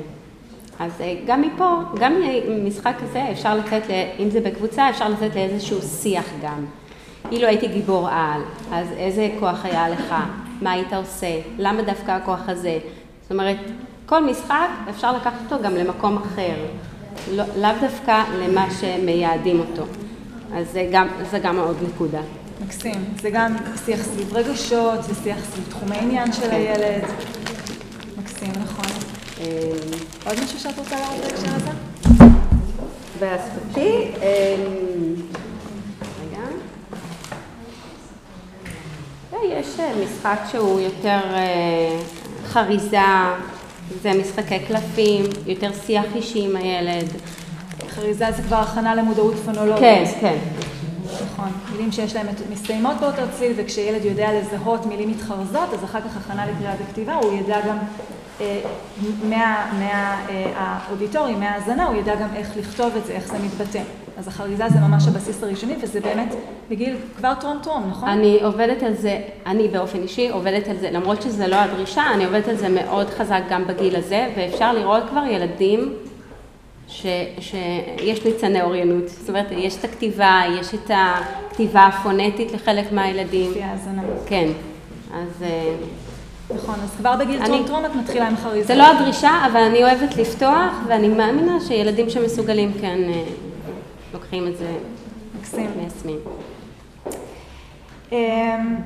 אז 0.80 0.92
גם 1.26 1.42
מפה, 1.42 1.80
גם 2.00 2.14
ממשחק 2.48 2.94
כזה 3.02 3.26
אפשר 3.32 3.56
לצאת, 3.56 3.82
אם 4.18 4.30
זה 4.30 4.40
בקבוצה, 4.40 4.90
אפשר 4.90 5.08
לצאת 5.08 5.34
לאיזשהו 5.34 5.82
שיח 5.82 6.24
גם. 6.42 6.64
אילו 7.32 7.46
הייתי 7.46 7.68
גיבור 7.68 8.08
על, 8.08 8.42
אז 8.72 8.86
איזה 8.96 9.28
כוח 9.40 9.64
היה 9.64 9.88
לך? 9.88 10.14
מה 10.62 10.72
היית 10.72 10.92
עושה? 10.92 11.40
למה 11.58 11.82
דווקא 11.82 12.10
הכוח 12.10 12.48
הזה? 12.48 12.78
זאת 13.22 13.32
אומרת, 13.32 13.56
כל 14.06 14.24
משחק 14.24 14.68
אפשר 14.90 15.16
לקחת 15.16 15.52
אותו 15.52 15.64
גם 15.64 15.74
למקום 15.74 16.16
אחר. 16.16 16.54
לא, 17.34 17.72
דווקא 17.80 18.22
למה 18.38 18.66
שמייעדים 18.80 19.60
אותו. 19.60 19.82
אז 20.54 20.72
זה 20.72 20.88
גם, 20.92 21.08
זה 21.30 21.38
גם 21.38 21.58
עוד 21.58 21.76
נקודה. 21.88 22.20
מקסים. 22.64 23.04
זה 23.22 23.30
גם 23.30 23.56
שיח 23.84 24.02
סביב 24.02 24.36
רגשות, 24.36 25.04
זה 25.04 25.14
שיח 25.22 25.38
סביב 25.52 25.64
תחומי 25.68 25.96
עניין 25.96 26.32
של 26.32 26.50
הילד. 26.50 27.04
מקסים, 28.18 28.52
נכון. 28.62 28.86
עוד 30.26 30.44
משהו 30.44 30.58
שאת 30.58 30.78
רוצה 30.78 30.96
להראות 31.00 31.20
בהקשר 31.20 31.54
הזה? 31.54 31.70
והשפתי, 33.18 34.10
רגע. 36.20 36.42
משחק 40.04 40.38
שהוא 40.52 40.80
יותר 40.80 41.20
חריזה, 42.46 42.98
זה 44.02 44.12
משחקי 44.20 44.58
קלפים, 44.58 45.24
יותר 45.46 45.70
שיח 45.86 46.04
אישי 46.14 46.44
עם 46.44 46.56
הילד. 46.56 47.06
חריזה 47.88 48.26
זה 48.36 48.42
כבר 48.42 48.56
הכנה 48.56 48.94
למודעות 48.94 49.34
פונולוגית. 49.44 49.80
כן, 49.80 50.04
כן. 50.20 50.36
נכון, 51.24 51.48
מילים 51.72 51.92
שיש 51.92 52.16
להן 52.16 52.26
מסתיימות 52.50 52.96
באותו 53.00 53.22
צליל, 53.38 53.52
וכשילד 53.56 54.04
יודע 54.04 54.28
לזהות 54.32 54.86
מילים 54.86 55.10
מתחרזות, 55.10 55.74
אז 55.74 55.84
אחר 55.84 56.00
כך 56.00 56.16
הכנה 56.16 56.46
לקריאה 56.46 56.74
וכתיבה, 56.82 57.14
הוא 57.14 57.32
ידע 57.32 57.60
גם 57.68 57.78
מהאודיטורי, 59.28 61.32
מה, 61.32 61.38
מההאזנה, 61.38 61.86
הוא 61.86 61.96
ידע 61.96 62.14
גם 62.14 62.28
איך 62.36 62.56
לכתוב 62.56 62.96
את 62.96 63.06
זה, 63.06 63.12
איך 63.12 63.28
זה 63.28 63.38
מתבטא. 63.38 63.80
אז 64.18 64.28
החריזה 64.28 64.64
זה 64.68 64.80
ממש 64.80 65.08
הבסיס 65.08 65.42
הראשוני, 65.42 65.74
וזה 65.82 66.00
באמת 66.00 66.34
בגיל 66.70 66.96
כבר 67.16 67.34
טרום 67.40 67.58
טרום, 67.62 67.86
נכון? 67.90 68.08
אני 68.08 68.38
עובדת 68.42 68.82
על 68.82 68.94
זה, 68.94 69.18
אני 69.46 69.68
באופן 69.68 70.02
אישי 70.02 70.28
עובדת 70.28 70.68
על 70.68 70.76
זה, 70.76 70.90
למרות 70.90 71.22
שזה 71.22 71.46
לא 71.46 71.56
הדרישה, 71.56 72.02
אני 72.14 72.24
עובדת 72.24 72.48
על 72.48 72.56
זה 72.56 72.68
מאוד 72.68 73.10
חזק 73.10 73.42
גם 73.50 73.66
בגיל 73.66 73.96
הזה, 73.96 74.28
ואפשר 74.36 74.72
לראות 74.72 75.02
כבר 75.10 75.24
ילדים 75.24 75.92
ש, 76.88 77.06
שיש 77.40 78.24
ניצני 78.24 78.62
אוריינות, 78.62 79.08
זאת 79.08 79.28
אומרת, 79.28 79.46
יש 79.50 79.76
את 79.76 79.84
הכתיבה, 79.84 80.42
יש 80.60 80.74
את 80.74 80.90
הכתיבה 80.94 81.82
הפונטית 81.82 82.52
לחלק 82.52 82.92
מהילדים. 82.92 83.50
לפי 83.50 83.62
ההאזנה. 83.62 84.02
כן, 84.26 84.48
אז... 85.14 85.44
נכון, 86.54 86.74
אז 86.84 86.96
כבר 86.98 87.16
בגיל 87.16 87.46
טרום 87.46 87.66
טרום 87.66 87.84
את 87.84 87.94
מתחילה 87.94 88.28
עם 88.28 88.36
חריזה. 88.36 88.66
זה 88.66 88.74
לא 88.74 88.86
הדרישה, 88.86 89.30
אבל 89.52 89.60
אני 89.60 89.84
אוהבת 89.84 90.16
לפתוח, 90.16 90.72
ואני 90.88 91.08
מאמינה 91.08 91.60
שילדים 91.60 92.10
שמסוגלים 92.10 92.72
כן 92.80 92.98
לוקחים 94.12 94.48
את 94.48 94.56
זה, 94.56 94.68
מקסים. 95.38 95.70
מיישמים. 95.76 96.18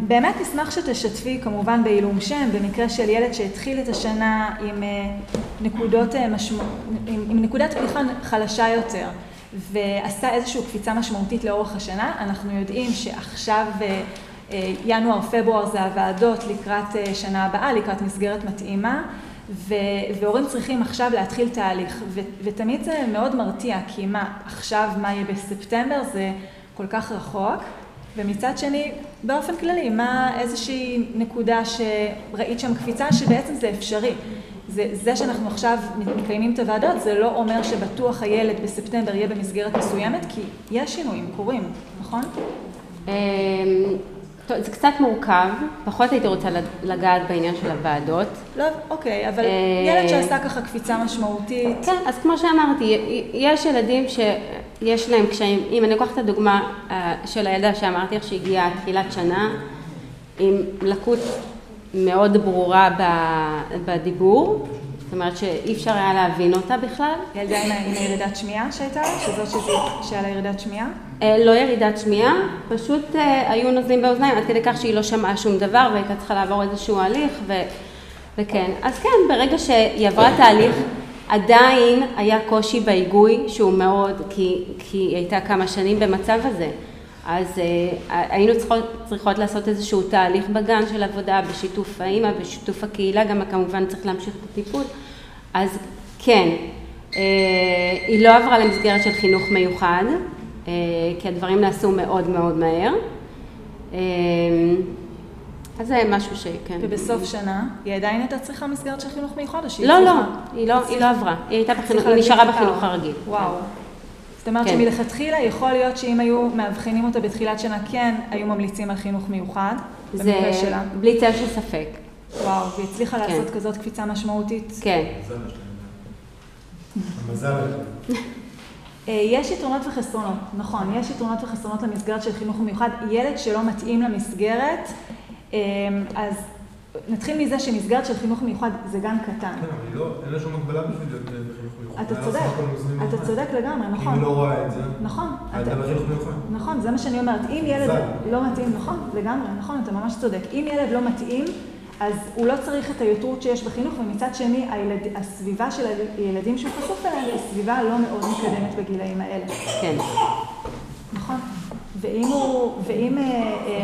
באמת 0.00 0.34
נשמח 0.40 0.70
שתשתפי 0.70 1.40
כמובן 1.42 1.84
בעילום 1.84 2.20
שם, 2.20 2.48
במקרה 2.52 2.88
של 2.88 3.08
ילד 3.08 3.32
שהתחיל 3.32 3.80
את 3.80 3.88
השנה 3.88 4.54
עם 4.60 4.82
נקודות 5.60 6.14
משמעות, 6.30 6.66
עם 7.06 7.42
נקודת 7.42 7.74
פתיחה 7.74 8.00
חלשה 8.22 8.68
יותר, 8.68 9.08
ועשה 9.72 10.30
איזושהי 10.30 10.62
קפיצה 10.62 10.94
משמעותית 10.94 11.44
לאורך 11.44 11.76
השנה. 11.76 12.12
אנחנו 12.18 12.58
יודעים 12.58 12.90
שעכשיו 12.92 13.66
ינואר-פברואר 14.84 15.66
זה 15.66 15.82
הוועדות 15.82 16.44
לקראת 16.50 17.14
שנה 17.14 17.44
הבאה, 17.44 17.72
לקראת 17.72 18.02
מסגרת 18.02 18.44
מתאימה, 18.44 19.02
והורים 20.20 20.46
צריכים 20.46 20.82
עכשיו 20.82 21.10
להתחיל 21.14 21.48
תהליך, 21.48 22.02
ותמיד 22.42 22.84
זה 22.84 23.04
מאוד 23.12 23.36
מרתיע, 23.36 23.78
כי 23.86 24.06
מה, 24.06 24.32
עכשיו 24.46 24.88
מה 25.00 25.12
יהיה 25.12 25.24
בספטמבר, 25.24 26.02
זה 26.12 26.32
כל 26.76 26.86
כך 26.86 27.12
רחוק, 27.12 27.62
ומצד 28.16 28.58
שני, 28.58 28.92
באופן 29.22 29.56
כללי, 29.56 29.90
מה 29.90 30.40
איזושהי 30.40 31.06
נקודה 31.14 31.62
שראית 31.64 32.60
שם 32.60 32.74
קפיצה, 32.74 33.12
שבעצם 33.12 33.54
זה 33.54 33.70
אפשרי. 33.70 34.12
זה, 34.68 34.88
זה 34.92 35.16
שאנחנו 35.16 35.48
עכשיו 35.48 35.78
מקיימים 36.16 36.54
את 36.54 36.58
הוועדות, 36.58 37.00
זה 37.00 37.18
לא 37.18 37.34
אומר 37.34 37.62
שבטוח 37.62 38.22
הילד 38.22 38.60
בספטמבר 38.62 39.14
יהיה 39.14 39.28
במסגרת 39.28 39.76
מסוימת, 39.76 40.26
כי 40.28 40.40
יש 40.70 40.94
שינויים, 40.94 41.30
קורים, 41.36 41.62
נכון? 42.00 42.22
טוב, 44.46 44.60
זה 44.60 44.70
קצת 44.70 44.92
מורכב, 45.00 45.48
פחות 45.84 46.12
הייתי 46.12 46.26
רוצה 46.26 46.48
לגעת 46.84 47.22
בעניין 47.28 47.54
של 47.60 47.70
הוועדות. 47.70 48.26
לא, 48.56 48.64
אוקיי, 48.90 49.28
אבל 49.28 49.44
ילד 49.86 50.08
שעשה 50.08 50.38
ככה 50.38 50.62
קפיצה 50.62 51.04
משמעותית. 51.04 51.76
כן, 51.86 51.96
אז 52.06 52.18
כמו 52.22 52.38
שאמרתי, 52.38 53.00
יש 53.32 53.64
ילדים 53.64 54.04
שיש 54.08 55.10
להם 55.10 55.26
קשיים, 55.26 55.60
אם 55.70 55.84
אני 55.84 55.92
לוקחת 55.92 56.12
את 56.12 56.18
הדוגמה 56.18 56.72
של 57.26 57.46
הילדה 57.46 57.74
שאמרתי 57.74 58.16
לך 58.16 58.24
שהגיעה 58.24 58.70
תחילת 58.82 59.12
שנה, 59.12 59.50
עם 60.38 60.56
לקות 60.82 61.18
מאוד 61.94 62.36
ברורה 62.36 62.90
בדיבור, 63.84 64.66
זאת 65.12 65.20
אומרת 65.20 65.36
שאי 65.36 65.72
אפשר 65.72 65.90
היה 65.92 66.14
להבין 66.14 66.54
אותה 66.54 66.76
בכלל. 66.76 67.14
ילדה 67.34 67.62
עם 67.62 67.70
הירידת 67.70 68.36
שמיעה 68.36 68.72
שהייתה? 68.72 69.02
שזאת 69.04 69.62
שהיה 70.02 70.22
לה 70.22 70.28
ירידת 70.28 70.60
שמיעה? 70.60 70.86
לא 71.20 71.50
ירידת 71.50 71.98
שמיעה, 71.98 72.32
פשוט 72.68 73.04
היו 73.48 73.70
נוזלים 73.70 74.02
באוזניים 74.02 74.38
עד 74.38 74.44
כדי 74.48 74.62
כך 74.64 74.80
שהיא 74.80 74.94
לא 74.94 75.02
שמעה 75.02 75.36
שום 75.36 75.58
דבר 75.58 75.90
והייתה 75.92 76.16
צריכה 76.18 76.34
לעבור 76.34 76.62
איזשהו 76.62 77.00
הליך 77.00 77.32
ו... 77.46 77.52
וכן. 78.38 78.70
אז 78.82 78.98
כן, 78.98 79.08
ברגע 79.28 79.58
שהיא 79.58 80.08
עברה 80.08 80.30
תהליך, 80.36 80.76
עדיין 81.28 82.02
היה 82.16 82.38
קושי 82.48 82.80
בהיגוי 82.80 83.44
שהוא 83.48 83.72
מאוד, 83.72 84.22
כי, 84.30 84.64
כי 84.78 84.98
היא 84.98 85.16
הייתה 85.16 85.40
כמה 85.40 85.68
שנים 85.68 86.00
במצב 86.00 86.38
הזה. 86.44 86.70
אז 87.26 87.46
היינו 88.08 88.52
צריכות, 88.58 88.84
צריכות 89.08 89.38
לעשות 89.38 89.68
איזשהו 89.68 90.02
תהליך 90.02 90.48
בגן 90.48 90.82
של 90.92 91.02
עבודה 91.02 91.40
בשיתוף 91.50 92.00
האימא, 92.00 92.32
בשיתוף 92.40 92.84
הקהילה, 92.84 93.24
גם 93.24 93.42
כמובן 93.50 93.86
צריך 93.86 94.06
להמשיך 94.06 94.34
את 94.34 94.50
הטיפול. 94.52 94.82
אז 95.54 95.78
כן, 96.18 96.48
היא 98.06 98.24
לא 98.24 98.36
עברה 98.36 98.58
למסגרת 98.58 99.02
של 99.02 99.12
חינוך 99.12 99.42
מיוחד, 99.50 100.04
כי 101.18 101.28
הדברים 101.28 101.60
נעשו 101.60 101.90
מאוד 101.90 102.28
מאוד 102.28 102.58
מהר. 102.58 102.92
אז 105.80 105.86
זה 105.88 106.02
משהו 106.10 106.36
שכן. 106.36 106.78
ובסוף 106.80 107.24
שנה, 107.24 107.68
היא 107.84 107.94
עדיין 107.94 108.20
הייתה 108.20 108.38
צריכה 108.38 108.66
מסגרת 108.66 109.00
של 109.00 109.08
חינוך 109.08 109.36
מיוחד 109.36 109.64
או 109.64 109.70
שהיא 109.70 109.86
צריכה? 109.86 110.00
לא, 110.00 110.06
לא, 110.06 110.20
היא 110.54 110.68
לא, 110.68 110.74
היא 110.88 111.00
לא 111.00 111.10
עברה. 111.10 111.36
היא 111.48 111.56
הייתה 111.56 111.74
בחינוך, 111.74 112.06
היא 112.06 112.16
נשארה 112.16 112.52
בחינוך 112.52 112.82
הרגיל. 112.82 113.12
וואו. 113.26 113.52
זאת 114.38 114.48
אומרת 114.48 114.68
שמלכתחילה 114.68 115.40
יכול 115.40 115.72
להיות 115.72 115.96
שאם 115.96 116.20
היו 116.20 116.48
מאבחנים 116.48 117.04
אותה 117.04 117.20
בתחילת 117.20 117.60
שנה, 117.60 117.78
כן 117.90 118.14
היו 118.30 118.46
ממליצים 118.46 118.90
על 118.90 118.96
חינוך 118.96 119.28
מיוחד, 119.28 119.74
שלה. 120.52 120.82
בלי 121.00 121.20
צל 121.20 121.32
של 121.32 121.46
ספק. 121.46 121.86
וואו, 122.40 122.66
והיא 122.76 122.86
הצליחה 122.90 123.18
לעשות 123.18 123.50
כזאת 123.50 123.76
קפיצה 123.76 124.06
משמעותית. 124.06 124.72
כן. 124.80 125.04
המזל. 127.28 127.60
יש 129.06 129.50
יתרונות 129.50 129.82
וחסרונות, 129.86 130.38
נכון, 130.56 130.94
יש 130.94 131.10
יתרונות 131.10 131.38
וחסרונות 131.44 131.82
למסגרת 131.82 132.22
של 132.22 132.32
חינוך 132.32 132.60
מיוחד. 132.60 132.88
ילד 133.10 133.38
שלא 133.38 133.64
מתאים 133.64 134.02
למסגרת, 134.02 134.88
אז 136.14 136.34
נתחיל 137.08 137.38
מזה 137.38 137.60
שמסגרת 137.60 138.06
של 138.06 138.14
חינוך 138.14 138.42
מיוחד 138.42 138.70
זה 138.90 138.98
גן 138.98 139.16
קטן. 139.22 139.32
כן, 139.40 139.48
אבל 139.50 139.98
לא, 139.98 140.14
אין 140.24 140.32
לה 140.32 140.40
שום 140.40 140.54
הגבלה 140.54 140.82
בשביל 140.82 141.08
להיות 141.08 141.22
בחינוך 141.24 141.72
מיוחד. 141.80 142.02
אתה 142.02 142.24
צודק, 142.24 142.40
אתה 143.08 143.26
צודק 143.26 143.46
לגמרי, 143.58 143.88
נכון. 143.88 144.12
אם 144.12 144.18
היא 144.18 144.22
לא 144.22 144.34
רואה 144.34 144.66
את 144.66 144.72
זה, 144.72 144.80
נכון. 145.02 145.28
הייתה 145.52 145.74
בחינוך 145.74 146.02
מיוחד. 146.08 146.30
נכון, 146.52 146.80
זה 146.80 146.90
מה 146.90 146.98
שאני 146.98 147.20
אומרת. 147.20 147.40
אם 147.50 147.62
ילד 147.66 147.90
לא 148.30 148.46
מתאים, 148.46 148.72
נכון, 148.76 149.10
לגמרי, 149.14 149.48
נכון, 149.58 149.80
אתה 149.82 149.92
ממש 149.92 150.14
צודק. 150.20 150.40
אם 150.52 150.68
ילד 150.72 150.90
לא 150.92 151.00
מתאים, 151.08 151.44
אז 152.02 152.14
הוא 152.34 152.46
לא 152.46 152.54
צריך 152.64 152.90
את 152.90 153.00
היותרות 153.00 153.42
שיש 153.42 153.62
בחינוך, 153.62 153.94
ומצד 153.98 154.34
שני, 154.34 154.66
הסביבה 155.14 155.70
של 155.70 155.86
הילדים 156.18 156.58
שהוא 156.58 156.72
חשוף 156.82 157.06
אליהם 157.06 157.24
היא 157.24 157.38
סביבה 157.50 157.82
לא 157.82 157.98
מאוד 157.98 158.24
מקדמת 158.30 158.74
בגילאים 158.74 159.20
האלה. 159.20 159.44
כן. 159.80 159.94
נכון. 161.12 161.36
ואם 162.00 162.24
הוא, 162.24 162.72
ואם 162.86 163.18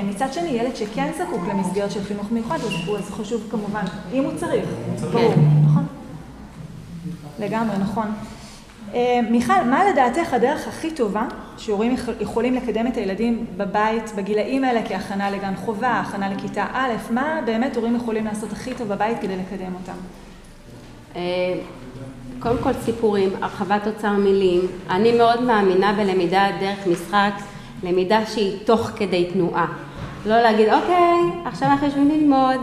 מצד 0.09 0.33
שני 0.33 0.49
ילד 0.49 0.77
שכן 0.77 1.13
זקוק 1.19 1.41
למסגרת 1.49 1.91
של 1.91 2.05
חינוך 2.05 2.33
מיוחד, 2.33 2.59
אז 2.99 3.11
חשוב 3.11 3.43
כמובן, 3.51 3.85
אם 4.13 4.25
הוא 4.25 4.33
צריך, 4.37 4.69
ברור, 5.13 5.35
נכון? 5.65 5.87
לגמרי, 7.39 7.77
נכון. 7.79 8.07
מיכל, 9.31 9.65
מה 9.71 9.85
לדעתך 9.85 10.35
הדרך 10.35 10.69
הכי 10.69 10.91
טובה 10.91 11.27
שהורים 11.59 11.95
יכולים 12.21 12.55
לקדם 12.55 12.87
את 12.87 12.97
הילדים 12.97 13.47
בבית, 13.57 14.13
בגילאים 14.17 14.65
האלה 14.65 14.81
כהכנה 14.89 15.31
לגן 15.31 15.57
חובה, 15.57 16.03
הכנה 16.07 16.31
לכיתה 16.35 16.67
א', 16.73 16.93
מה 17.11 17.41
באמת 17.45 17.77
הורים 17.77 17.97
יכולים 17.97 18.25
לעשות 18.25 18.53
הכי 18.53 18.75
טוב 18.75 18.89
בבית 18.89 19.19
כדי 19.21 19.37
לקדם 19.37 19.73
אותם? 19.75 19.99
קודם 22.41 22.59
כל 22.63 22.73
סיפורים, 22.73 23.31
הרחבת 23.41 23.87
אוצר 23.87 24.13
מילים. 24.13 24.61
אני 24.91 25.13
מאוד 25.13 25.43
מאמינה 25.43 25.93
בלמידה 25.93 26.49
דרך 26.61 26.87
משחק. 26.87 27.33
למידה 27.83 28.27
שהיא 28.27 28.59
תוך 28.65 28.91
כדי 28.97 29.31
תנועה. 29.33 29.67
לא 30.27 30.43
להגיד, 30.43 30.69
אוקיי, 30.69 31.43
עכשיו 31.45 31.69
אנחנו 31.69 31.87
יושבים 31.87 32.09
ללמוד, 32.09 32.61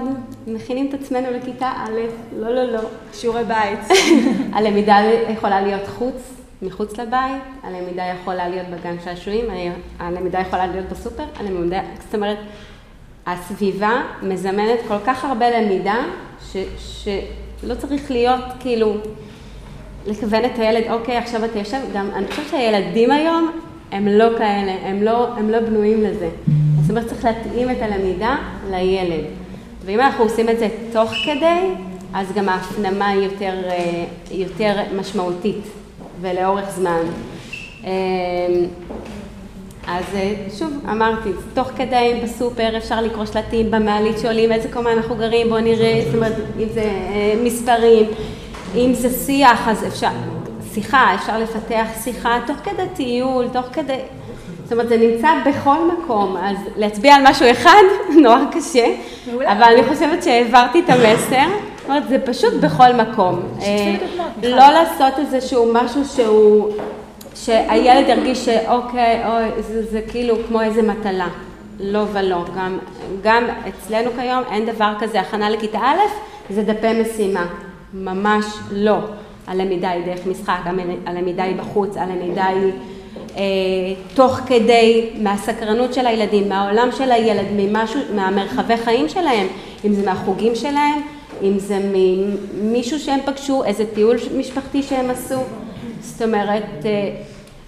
מכינים 0.47 0.88
את 0.89 0.93
עצמנו 0.93 1.27
לכיתה 1.31 1.71
א', 1.75 1.99
לא, 2.38 2.55
לא, 2.55 2.63
לא. 2.63 2.79
שיעורי 3.13 3.43
בית. 3.43 3.79
הלמידה 4.55 4.97
יכולה 5.29 5.62
להיות 5.62 5.88
חוץ, 5.88 6.44
מחוץ 6.61 6.99
לבית, 6.99 7.43
הלמידה 7.63 8.03
יכולה 8.03 8.49
להיות 8.49 8.67
בגן 8.67 8.95
שעשועים, 9.03 9.45
הלמידה 9.99 10.39
יכולה 10.39 10.67
להיות 10.67 10.85
בסופר, 10.89 11.23
הלמידה, 11.39 11.79
זאת 12.05 12.15
אומרת, 12.15 12.37
הסביבה 13.25 14.01
מזמנת 14.21 14.79
כל 14.87 14.97
כך 15.05 15.25
הרבה 15.25 15.59
למידה, 15.59 15.97
ש, 16.51 16.57
שלא 16.79 17.75
צריך 17.75 18.11
להיות 18.11 18.43
כאילו, 18.59 18.93
לכוון 20.07 20.45
את 20.45 20.59
הילד, 20.59 20.91
אוקיי, 20.91 21.17
עכשיו 21.17 21.45
אתה 21.45 21.59
יושב, 21.59 21.79
גם 21.93 22.09
אני 22.15 22.27
חושבת 22.27 22.49
שהילדים 22.49 23.11
היום, 23.11 23.51
הם 23.91 24.07
לא 24.07 24.37
כאלה, 24.37 24.71
הם 24.83 25.03
לא, 25.03 25.27
הם 25.37 25.49
לא 25.49 25.59
בנויים 25.59 26.03
לזה. 26.03 26.29
זאת 26.81 26.89
אומרת, 26.89 27.07
צריך 27.07 27.25
להתאים 27.25 27.71
את 27.71 27.81
הלמידה 27.81 28.35
לילד. 28.69 29.23
ואם 29.85 29.99
אנחנו 29.99 30.23
עושים 30.23 30.49
את 30.49 30.59
זה 30.59 30.67
תוך 30.91 31.11
כדי, 31.25 31.69
אז 32.13 32.33
גם 32.35 32.49
ההפנמה 32.49 33.07
היא 33.07 33.21
יותר, 33.21 33.53
יותר 34.31 34.75
משמעותית 34.97 35.65
ולאורך 36.21 36.69
זמן. 36.69 37.01
אז 39.88 40.04
אה, 40.15 40.34
שוב, 40.60 40.73
אמרתי, 40.91 41.30
תוך 41.54 41.67
כדי 41.78 42.19
בסופר 42.23 42.78
אפשר 42.78 43.01
לקרוא 43.01 43.25
שלטים 43.25 43.71
במעלית 43.71 44.19
שעולים 44.19 44.51
איזה 44.51 44.69
קומה 44.73 44.93
אנחנו 44.93 45.15
גרים, 45.15 45.49
בואו 45.49 45.62
נראה, 45.62 46.01
זאת 46.06 46.15
אומרת, 46.15 46.34
אם 46.60 46.67
זה 46.73 46.82
אה, 46.82 47.34
מספרים, 47.43 48.06
אם 48.75 48.93
זה 48.93 49.10
שיח, 49.10 49.67
אז 49.67 49.88
אפשר, 49.88 50.10
שיחה, 50.73 51.15
אפשר 51.15 51.39
לפתח 51.39 51.86
שיחה 52.04 52.39
תוך 52.47 52.58
כדי 52.63 52.84
טיול, 52.93 53.47
תוך 53.54 53.65
כדי, 53.73 53.97
זאת 54.63 54.71
אומרת, 54.71 54.89
זה 54.89 54.97
נמצא 54.97 55.30
בכל 55.45 55.78
מקום, 55.93 56.38
אז 56.38 56.58
להצביע 56.78 57.15
על 57.15 57.21
משהו 57.28 57.51
אחד, 57.51 57.84
נורא 58.23 58.39
קשה. 58.51 58.86
אבל 59.28 59.63
אני 59.63 59.84
חושבת 59.84 60.23
שהעברתי 60.23 60.80
את 60.80 60.89
המסר, 60.89 61.47
זאת 61.85 61.89
אומרת, 61.89 62.09
זה 62.09 62.19
פשוט 62.25 62.53
בכל 62.53 62.93
מקום. 62.93 63.39
אה, 63.61 63.95
לא 64.43 64.69
לעשות 64.69 65.13
איזשהו 65.19 65.73
משהו 65.73 66.05
שהוא... 66.05 66.71
שהילד 67.35 68.09
ירגיש 68.09 68.45
שאוקיי, 68.45 69.21
אוי, 69.25 69.63
זה, 69.63 69.85
זה 69.91 70.01
כאילו 70.11 70.35
כמו 70.47 70.61
איזה 70.61 70.81
מטלה. 70.81 71.27
לא 71.79 72.05
ולא. 72.13 72.45
גם, 72.57 72.77
גם 73.23 73.43
אצלנו 73.69 74.11
כיום 74.19 74.43
אין 74.51 74.65
דבר 74.65 74.93
כזה, 74.99 75.19
הכנה 75.19 75.49
לכיתה 75.49 75.77
א', 75.77 75.99
זה 76.49 76.63
דפי 76.63 77.01
משימה. 77.01 77.45
ממש 77.93 78.45
לא. 78.71 78.97
הלמידה 79.47 79.89
היא 79.89 80.05
דרך 80.05 80.27
משחק, 80.27 80.59
הלמידה 81.05 81.43
היא 81.43 81.55
בחוץ, 81.55 81.97
הלמידה 81.97 82.45
היא 82.45 82.71
אה, 83.37 83.43
תוך 84.13 84.31
כדי, 84.31 85.09
מהסקרנות 85.19 85.93
של 85.93 86.07
הילדים, 86.07 86.49
מהעולם 86.49 86.89
של 86.91 87.11
הילד, 87.11 87.45
ממשהו, 87.55 88.01
מהמרחבי 88.15 88.77
חיים 88.77 89.09
שלהם, 89.09 89.47
אם 89.85 89.93
זה 89.93 90.05
מהחוגים 90.05 90.55
שלהם, 90.55 91.01
אם 91.41 91.59
זה 91.59 91.79
ממישהו 91.93 92.99
שהם 92.99 93.19
פגשו, 93.25 93.63
איזה 93.63 93.85
טיול 93.93 94.17
משפחתי 94.37 94.83
שהם 94.83 95.09
עשו. 95.09 95.39
זאת 96.01 96.21
אומרת, 96.21 96.63
אה, 96.85 97.15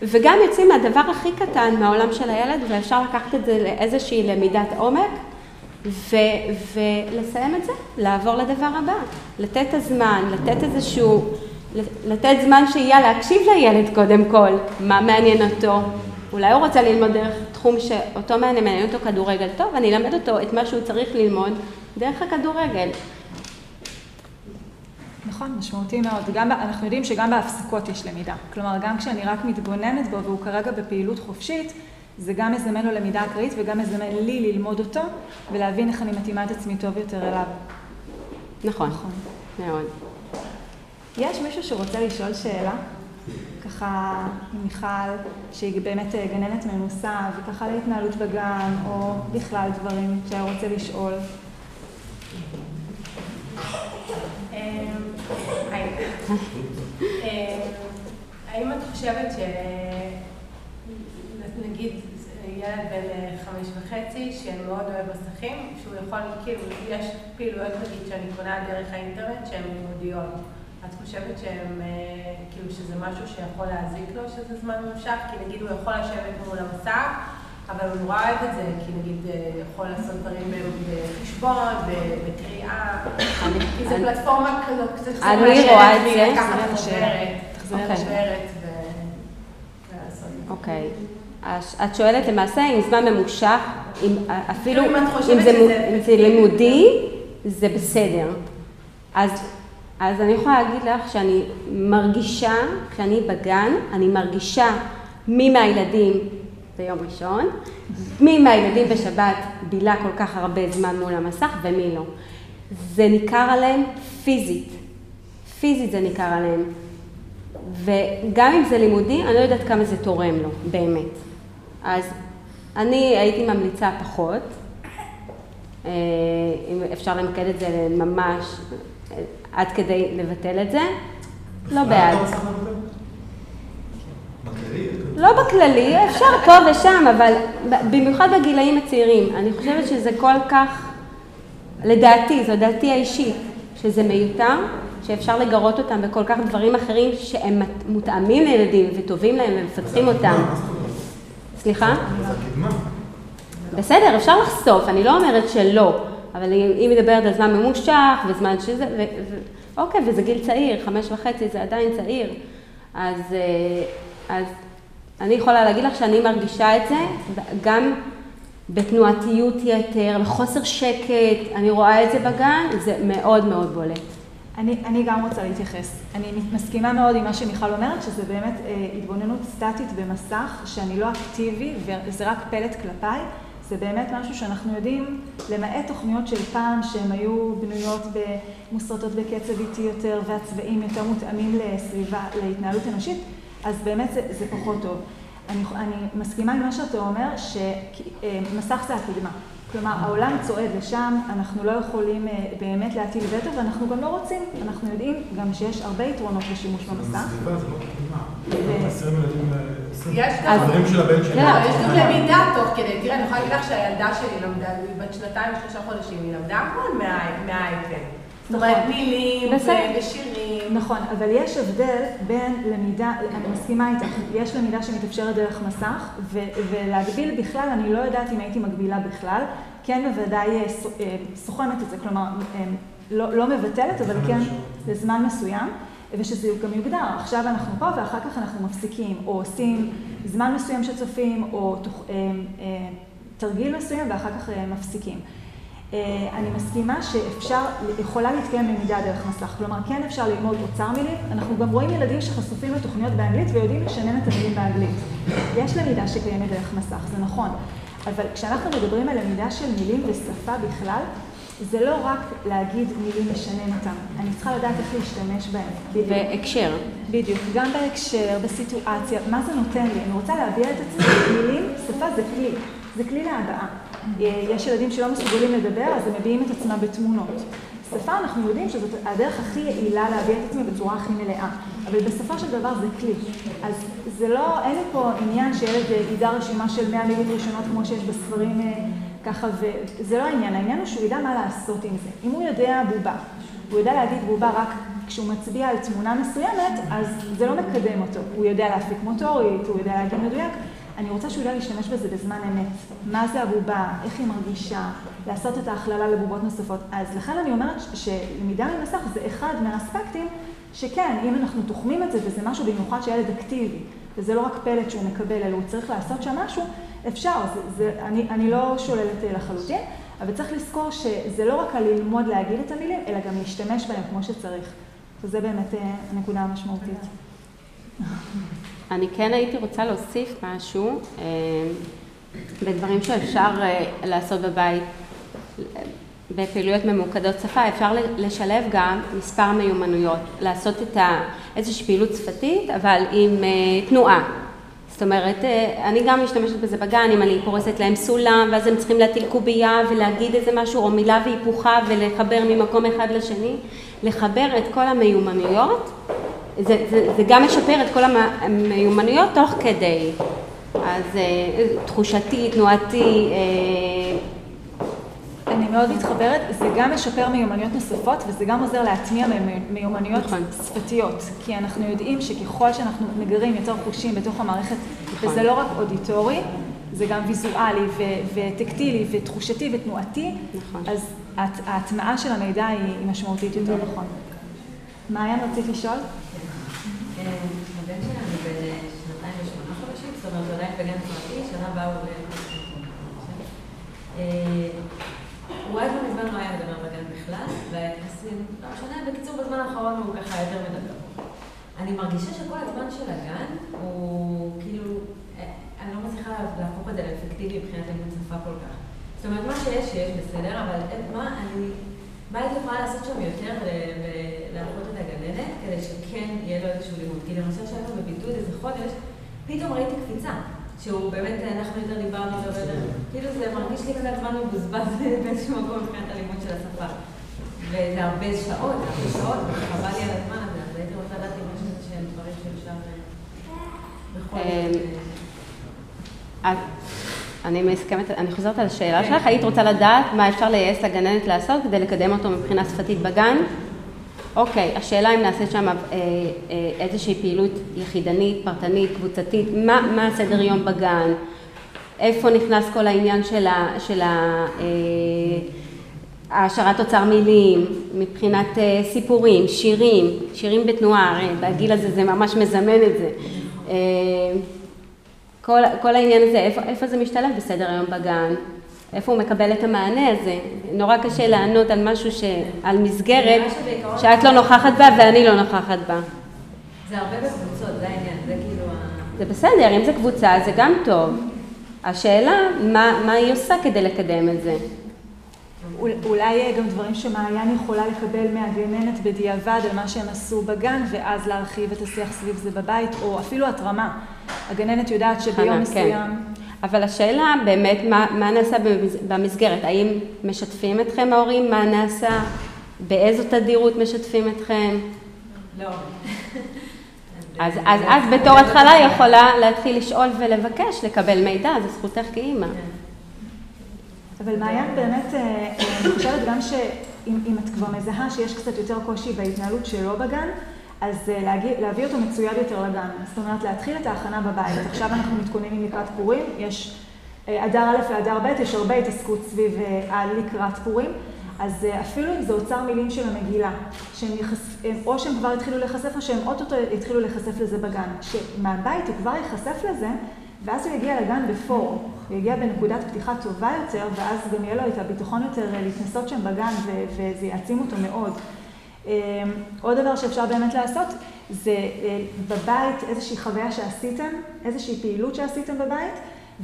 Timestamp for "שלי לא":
211.24-211.50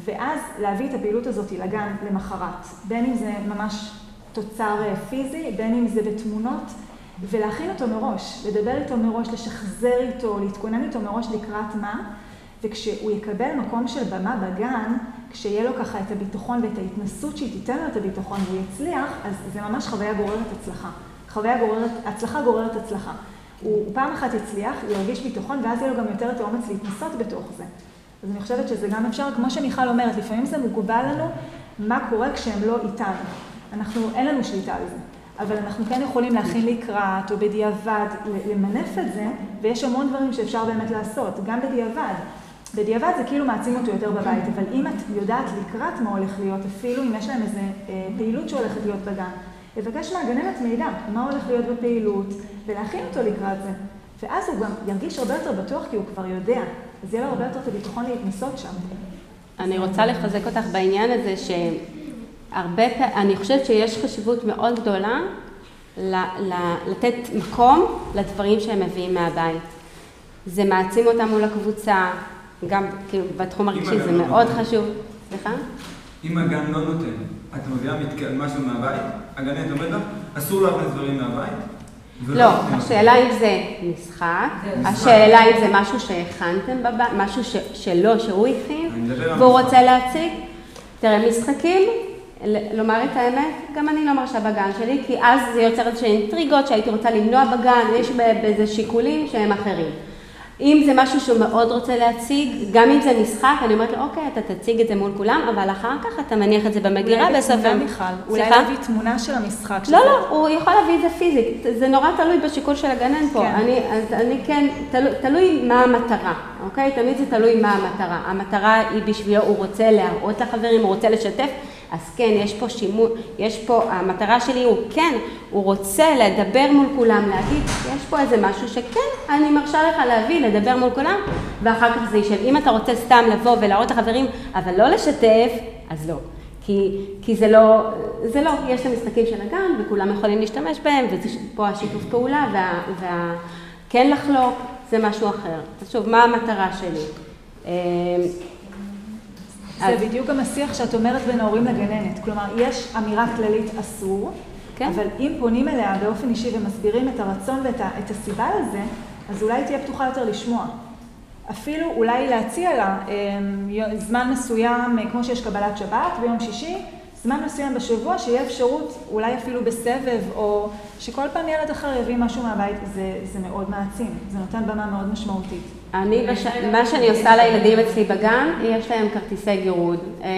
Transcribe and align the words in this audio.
ואז 0.06 0.40
להביא 0.60 0.90
את 0.90 0.94
הפעילות 0.94 1.28
הזאת 1.28 1.52
לגן 1.52 1.96
למחרת, 2.10 2.66
בין 2.88 3.06
אם 3.06 3.14
זה 3.14 3.32
ממש 3.48 3.92
תוצר 4.34 4.84
אה, 4.86 4.96
פיזי, 4.96 5.52
בין 5.58 5.74
אם 5.74 5.88
זה 5.88 6.02
בתמונות, 6.02 6.72
ולהכין 7.22 7.70
אותו 7.70 7.88
מראש, 7.88 8.46
לדבר 8.48 8.82
איתו 8.82 8.98
מראש, 8.98 9.28
לשחזר 9.28 9.98
איתו, 10.00 10.40
להתכונן 10.40 10.84
איתו 10.84 11.00
מראש 11.00 11.28
לקראת 11.28 11.76
מה, 11.82 12.14
וכשהוא 12.64 13.12
יקבל 13.12 13.56
מקום 13.56 13.88
של 13.88 14.04
במה 14.04 14.36
בגן, 14.36 14.94
כשיהיה 15.32 15.64
לו 15.64 15.76
ככה 15.80 16.00
את 16.00 16.12
הביטחון 16.12 16.62
ואת 16.64 16.78
ההתנסות 16.78 17.38
שהיא 17.38 17.52
תיתן 17.52 17.78
לו 17.78 17.88
את 17.88 17.98
הביטחון 17.98 18.40
והוא 18.46 18.62
יצליח, 18.62 19.10
אז 19.26 19.34
זה 19.54 19.62
ממש 19.62 19.88
חוויה 19.88 20.14
גוררת 20.14 20.48
הצלחה. 20.60 20.90
חוויה 21.30 21.58
גוררת, 21.58 21.92
הצלחה 22.06 22.42
גוררת 22.42 22.76
הצלחה. 22.76 23.12
הוא, 23.62 23.86
פעם 23.94 24.14
אחת 24.14 24.34
יצליח, 24.34 24.76
הוא 24.82 24.92
ירגיש 24.92 25.22
ביטחון, 25.22 25.60
ואז 25.64 25.80
יהיה 25.82 25.92
לו 25.92 25.98
גם 25.98 26.08
יותר 26.12 26.32
את 26.32 26.40
האומץ 26.40 26.68
להתנסות 26.70 27.12
בתוך 27.18 27.44
זה. 27.58 27.64
אז 28.24 28.30
אני 28.32 28.42
חושבת 28.42 28.68
שזה 28.68 28.88
גם 28.88 29.06
אפשר, 29.06 29.28
כמו 29.36 29.52
שמיכל 29.52 29.88
אומרת, 29.88 30.18
לפעמים 30.18 30.46
זה 30.46 30.58
מוגבל 30.58 31.06
לנו 31.12 31.30
מה 31.80 32.08
קורה 32.10 32.34
כשהם 32.34 32.60
לא 32.68 32.78
איתנו. 32.84 33.14
אנחנו, 33.74 34.02
אין 34.16 34.26
לנו 34.26 34.44
שליטה 34.44 34.76
על 34.76 34.84
זה. 34.90 34.96
אבל 35.40 35.58
אנחנו 35.58 35.86
כן 35.86 36.02
יכולים 36.02 36.34
להכין 36.34 36.66
לקראת, 36.66 37.32
או 37.32 37.38
בדיעבד, 37.38 38.08
למנף 38.50 38.98
את 38.98 39.14
זה, 39.14 39.28
ויש 39.62 39.84
המון 39.84 40.10
דברים 40.10 40.34
שאפשר 40.34 40.66
באמת 40.66 40.92
לעשות, 40.92 41.44
גם 41.46 41.60
בדיעבד. 41.62 42.14
בדיעבד 42.76 43.12
זה 43.18 43.24
כאילו 43.24 43.46
מעצים 43.46 43.76
אותו 43.76 43.92
יותר 43.92 44.12
בבית, 44.12 44.44
אבל 44.56 44.64
אם 44.74 44.88
את 44.88 44.94
יודעת 45.16 45.46
לקראת 45.62 46.00
מה 46.00 46.10
הולך 46.10 46.32
להיות, 46.40 46.60
אפילו 46.78 47.04
אם 47.04 47.16
יש 47.16 47.28
להם 47.28 47.42
איזו 47.42 47.58
אה, 47.90 48.08
פעילות 48.18 48.50
שהולכת 48.50 48.82
להיות 48.86 49.00
בגן, 49.00 49.30
לבקש 49.78 50.14
מהגננת 50.14 50.62
מידע, 50.62 50.88
מה 51.14 51.24
הולך 51.24 51.44
להיות 51.48 51.66
בפעילות, 51.66 52.28
ולהכין 52.66 53.06
אותו 53.10 53.20
לקראת 53.20 53.58
זה. 53.64 53.72
ואז 54.24 54.50
הוא 54.50 54.60
גם 54.60 54.72
ירגיש 54.88 55.20
הרבה 55.20 55.34
יותר 55.34 55.52
בטוח 55.52 55.84
כי 55.90 55.96
הוא 55.96 56.06
כבר 56.14 56.26
יודע, 56.26 56.62
אז 57.04 57.14
יהיה 57.14 57.24
לו 57.24 57.30
הרבה 57.30 57.46
יותר 57.46 57.60
את 57.60 57.68
הביטחון 57.68 58.06
להתנסות 58.06 58.58
שם. 58.58 58.70
אני 59.60 59.78
רוצה 59.78 60.06
לחזק 60.06 60.46
אותך 60.46 60.66
בעניין 60.72 61.12
הזה 61.12 61.36
שהרבה 61.38 62.90
פעמים, 62.90 63.18
אני 63.18 63.36
חושבת 63.36 63.66
שיש 63.66 63.98
חשיבות 64.04 64.44
מאוד 64.44 64.80
גדולה 64.80 65.20
ל- 65.98 66.16
ל- 66.40 66.92
לתת 66.92 67.16
מקום 67.36 67.86
לדברים 68.16 68.60
שהם 68.60 68.80
מביאים 68.80 69.14
מהבית. 69.14 69.62
זה 70.46 70.64
מעצים 70.64 71.08
אותם 71.08 71.28
מול 71.30 71.44
הקבוצה, 71.44 72.12
גם 72.68 72.86
כאילו 73.10 73.26
בתחום 73.38 73.70
הרגשי 73.70 74.00
זה 74.00 74.12
מאוד 74.12 74.48
חשוב. 74.48 74.86
סליחה? 75.30 75.50
אם 76.24 76.38
הגן 76.38 76.72
לא 76.72 76.80
נותן, 76.80 77.06
את 77.56 77.62
מביאה 77.72 77.94
משהו 78.38 78.62
מהבית, 78.66 79.02
הגננת 79.38 79.72
אומרת 79.72 79.92
לך, 79.92 80.02
אסור 80.38 80.62
להכניס 80.62 80.88
דברים 80.94 81.18
מהבית? 81.18 81.54
לא, 82.28 82.50
השאלה 82.72 83.16
אם 83.16 83.40
זה 83.40 83.62
משחק, 83.84 84.50
השאלה 84.86 85.40
אם 85.46 85.60
זה 85.60 85.68
משהו 85.72 86.00
שהכנתם 86.00 86.78
בבית, 86.80 87.08
משהו 87.18 87.44
ש- 87.44 87.56
שלו, 87.74 88.20
שהוא 88.20 88.48
הכין, 88.48 89.12
והוא. 89.38 89.60
רוצה 89.60 89.82
להציג. 89.82 90.32
תראה, 91.00 91.28
משחקים, 91.30 91.90
לומר 92.74 93.04
את 93.04 93.16
האמת, 93.18 93.54
גם 93.76 93.90
אני 93.90 94.06
לא 94.06 94.14
מרשה 94.14 94.40
בגן 94.40 94.70
שלי, 94.80 95.02
כי 95.08 95.18
אז 95.22 95.40
זה 95.54 95.62
יוצר 95.62 95.88
איזשהן 95.88 96.12
אינטריגות 96.12 96.68
שהייתי 96.68 96.90
רוצה 96.90 97.12
למנוע 97.12 97.44
בגן, 97.46 97.86
יש 97.96 98.10
בזה 98.44 98.68
שיקולים 98.68 99.28
שהם 99.28 99.52
אחרים. 99.52 99.92
אם 100.64 100.84
זה 100.86 100.92
משהו 100.96 101.20
שהוא 101.20 101.40
מאוד 101.40 101.72
רוצה 101.72 101.98
להציג, 101.98 102.50
גם 102.72 102.90
אם 102.90 103.02
זה 103.02 103.14
משחק, 103.22 103.56
אני 103.66 103.74
אומרת 103.74 103.92
לו, 103.92 104.04
אוקיי, 104.04 104.24
אתה 104.34 104.54
תציג 104.54 104.82
את 104.82 104.88
זה 104.88 104.96
מול 104.96 105.12
כולם, 105.18 105.42
אבל 105.54 105.70
אחר 105.70 105.96
כך 106.04 106.20
אתה 106.28 106.36
מניח 106.36 106.66
את 106.66 106.74
זה 106.74 106.80
במגירה 106.80 107.28
אולי 107.28 107.38
בסוף... 107.38 107.56
היום." 107.64 107.80
מיכל, 107.80 108.04
אולי? 108.30 108.50
להביא 108.50 108.76
תמונה 108.76 109.20
של 109.20 109.34
המשחק. 109.34 109.80
לא, 109.90 110.00
לא, 110.06 110.28
הוא 110.30 110.50
יכול 110.50 110.74
להביא 110.74 110.96
את 110.96 111.02
זה 111.02 111.10
פיזית, 111.18 111.66
זה 111.80 111.88
נורא 111.88 112.10
תלוי 112.18 112.40
בשיקול 112.40 112.76
של 112.76 112.88
הגנן 112.88 113.30
פה. 113.34 113.40
כן. 113.40 113.46
אני, 113.56 113.80
אז 113.92 114.14
אני 114.14 114.38
כן, 114.46 114.68
תלוי 115.22 115.62
מה 115.68 115.84
המטרה, 115.84 116.34
אוקיי? 116.66 116.92
תמיד 116.92 117.18
זה 117.18 117.26
תלוי 117.30 117.62
מה 117.62 117.72
המטרה. 117.72 118.22
המטרה 118.26 118.84
היא 118.90 119.04
בשבילו, 119.06 119.42
הוא 119.42 119.58
רוצה 119.58 119.92
להראות 119.92 120.42
לחברים, 120.42 120.82
הוא 120.82 120.96
רוצה 120.96 121.10
לשתף, 121.10 121.50
אז 121.94 122.00
כן, 122.16 122.30
יש 122.34 122.54
פה 122.54 122.70
שימוש, 122.70 123.10
יש 123.40 123.60
פה, 123.60 123.84
המטרה 123.90 124.40
שלי 124.40 124.64
הוא 124.64 124.78
כן, 124.90 125.14
הוא 125.52 125.64
רוצה 125.64 126.16
לדבר 126.16 126.72
מול 126.72 126.86
כולם, 126.96 127.30
להגיד, 127.30 127.64
יש 127.66 128.06
פה 128.10 128.20
איזה 128.20 128.38
משהו 128.42 128.68
שכן, 128.68 129.30
אני 129.30 129.50
מרשה 129.50 129.84
לך 129.84 129.96
להביא, 130.08 130.48
לדבר 130.48 130.78
מול 130.78 130.90
כולם, 130.90 131.20
ואחר 131.64 131.94
כך 131.94 132.10
זה 132.12 132.18
יישב. 132.18 132.38
אם 132.46 132.58
אתה 132.58 132.72
רוצה 132.72 132.96
סתם 132.96 133.24
לבוא 133.32 133.58
ולהראות 133.62 133.92
לחברים, 133.92 134.26
אבל 134.56 134.72
לא 134.78 134.88
לשתף, 134.88 135.52
אז 135.90 136.10
לא. 136.10 136.16
כי, 136.66 136.98
כי 137.22 137.36
זה 137.36 137.48
לא, 137.48 137.82
זה 138.24 138.42
לא, 138.42 138.52
יש 138.70 138.82
את 138.82 138.86
המשחקים 138.86 139.26
של 139.26 139.42
הגן 139.42 139.72
וכולם 139.80 140.14
יכולים 140.14 140.40
להשתמש 140.40 140.80
בהם, 140.84 141.06
ופה 141.54 141.68
השיתוף 141.68 142.04
פעולה 142.10 142.48
וה, 142.54 142.84
וה... 143.00 143.36
כן 143.90 144.10
לחלוק, 144.10 144.54
זה 144.90 145.00
משהו 145.00 145.30
אחר. 145.30 145.60
אז 145.82 145.92
שוב, 145.92 146.10
מה 146.10 146.24
המטרה 146.24 146.70
שלי? 146.80 147.04
אה, 149.82 149.88
זה 149.88 149.94
אז- 149.94 150.02
בדיוק 150.02 150.28
גם 150.28 150.40
השיח 150.40 150.74
שאת 150.74 150.94
אומרת 150.94 151.22
בין 151.22 151.40
ההורים 151.40 151.66
לגננת. 151.66 152.20
כלומר, 152.24 152.44
יש 152.58 152.94
אמירה 152.98 153.26
כללית 153.36 153.72
אסור, 153.80 154.32
כן. 154.76 154.88
אבל 154.96 155.08
אם 155.20 155.32
פונים 155.40 155.68
אליה 155.68 155.96
באופן 156.04 156.30
אישי 156.30 156.58
ומסבירים 156.58 157.10
את 157.10 157.20
הרצון 157.20 157.60
ואת 157.64 157.82
ה, 157.82 157.90
את 158.00 158.10
הסיבה 158.10 158.50
לזה, 158.60 158.82
אז 159.30 159.44
אולי 159.44 159.54
היא 159.54 159.66
תהיה 159.66 159.80
פתוחה 159.80 160.06
יותר 160.06 160.24
לשמוע. 160.30 160.66
אפילו 161.52 161.88
אולי 161.98 162.28
להציע 162.28 162.74
לה 162.78 162.98
יו- 163.70 163.86
זמן 163.98 164.30
מסוים, 164.32 165.00
אה, 165.00 165.12
כמו 165.12 165.24
שיש 165.24 165.42
קבלת 165.42 165.78
שבת 165.78 166.12
ביום 166.22 166.40
שישי, 166.40 166.78
זמן 167.24 167.40
מסוים 167.46 167.74
בשבוע 167.74 168.18
שיהיה 168.18 168.44
אפשרות, 168.44 168.98
אולי 169.12 169.38
אפילו 169.38 169.64
בסבב, 169.64 170.22
או 170.36 170.70
שכל 171.00 171.28
פעם 171.34 171.50
ילד 171.50 171.70
אחר 171.72 172.02
יביא 172.02 172.16
משהו 172.18 172.44
מהבית, 172.44 172.76
זה, 172.94 173.20
זה 173.24 173.40
מאוד 173.40 173.70
מעצים, 173.70 174.18
זה 174.32 174.38
נותן 174.38 174.64
במה 174.68 174.86
מאוד 174.86 175.12
משמעותית. 175.12 175.62
אני, 175.94 176.28
בש... 176.28 176.46
מה 176.72 176.86
שאני 176.86 177.10
עושה 177.10 177.36
לילדים 177.36 177.80
אצלי 177.80 178.04
בגן, 178.04 178.54
יש 178.64 178.92
להם 178.92 179.10
כרטיסי 179.10 179.58
גירוד. 179.58 180.00
אה, 180.24 180.30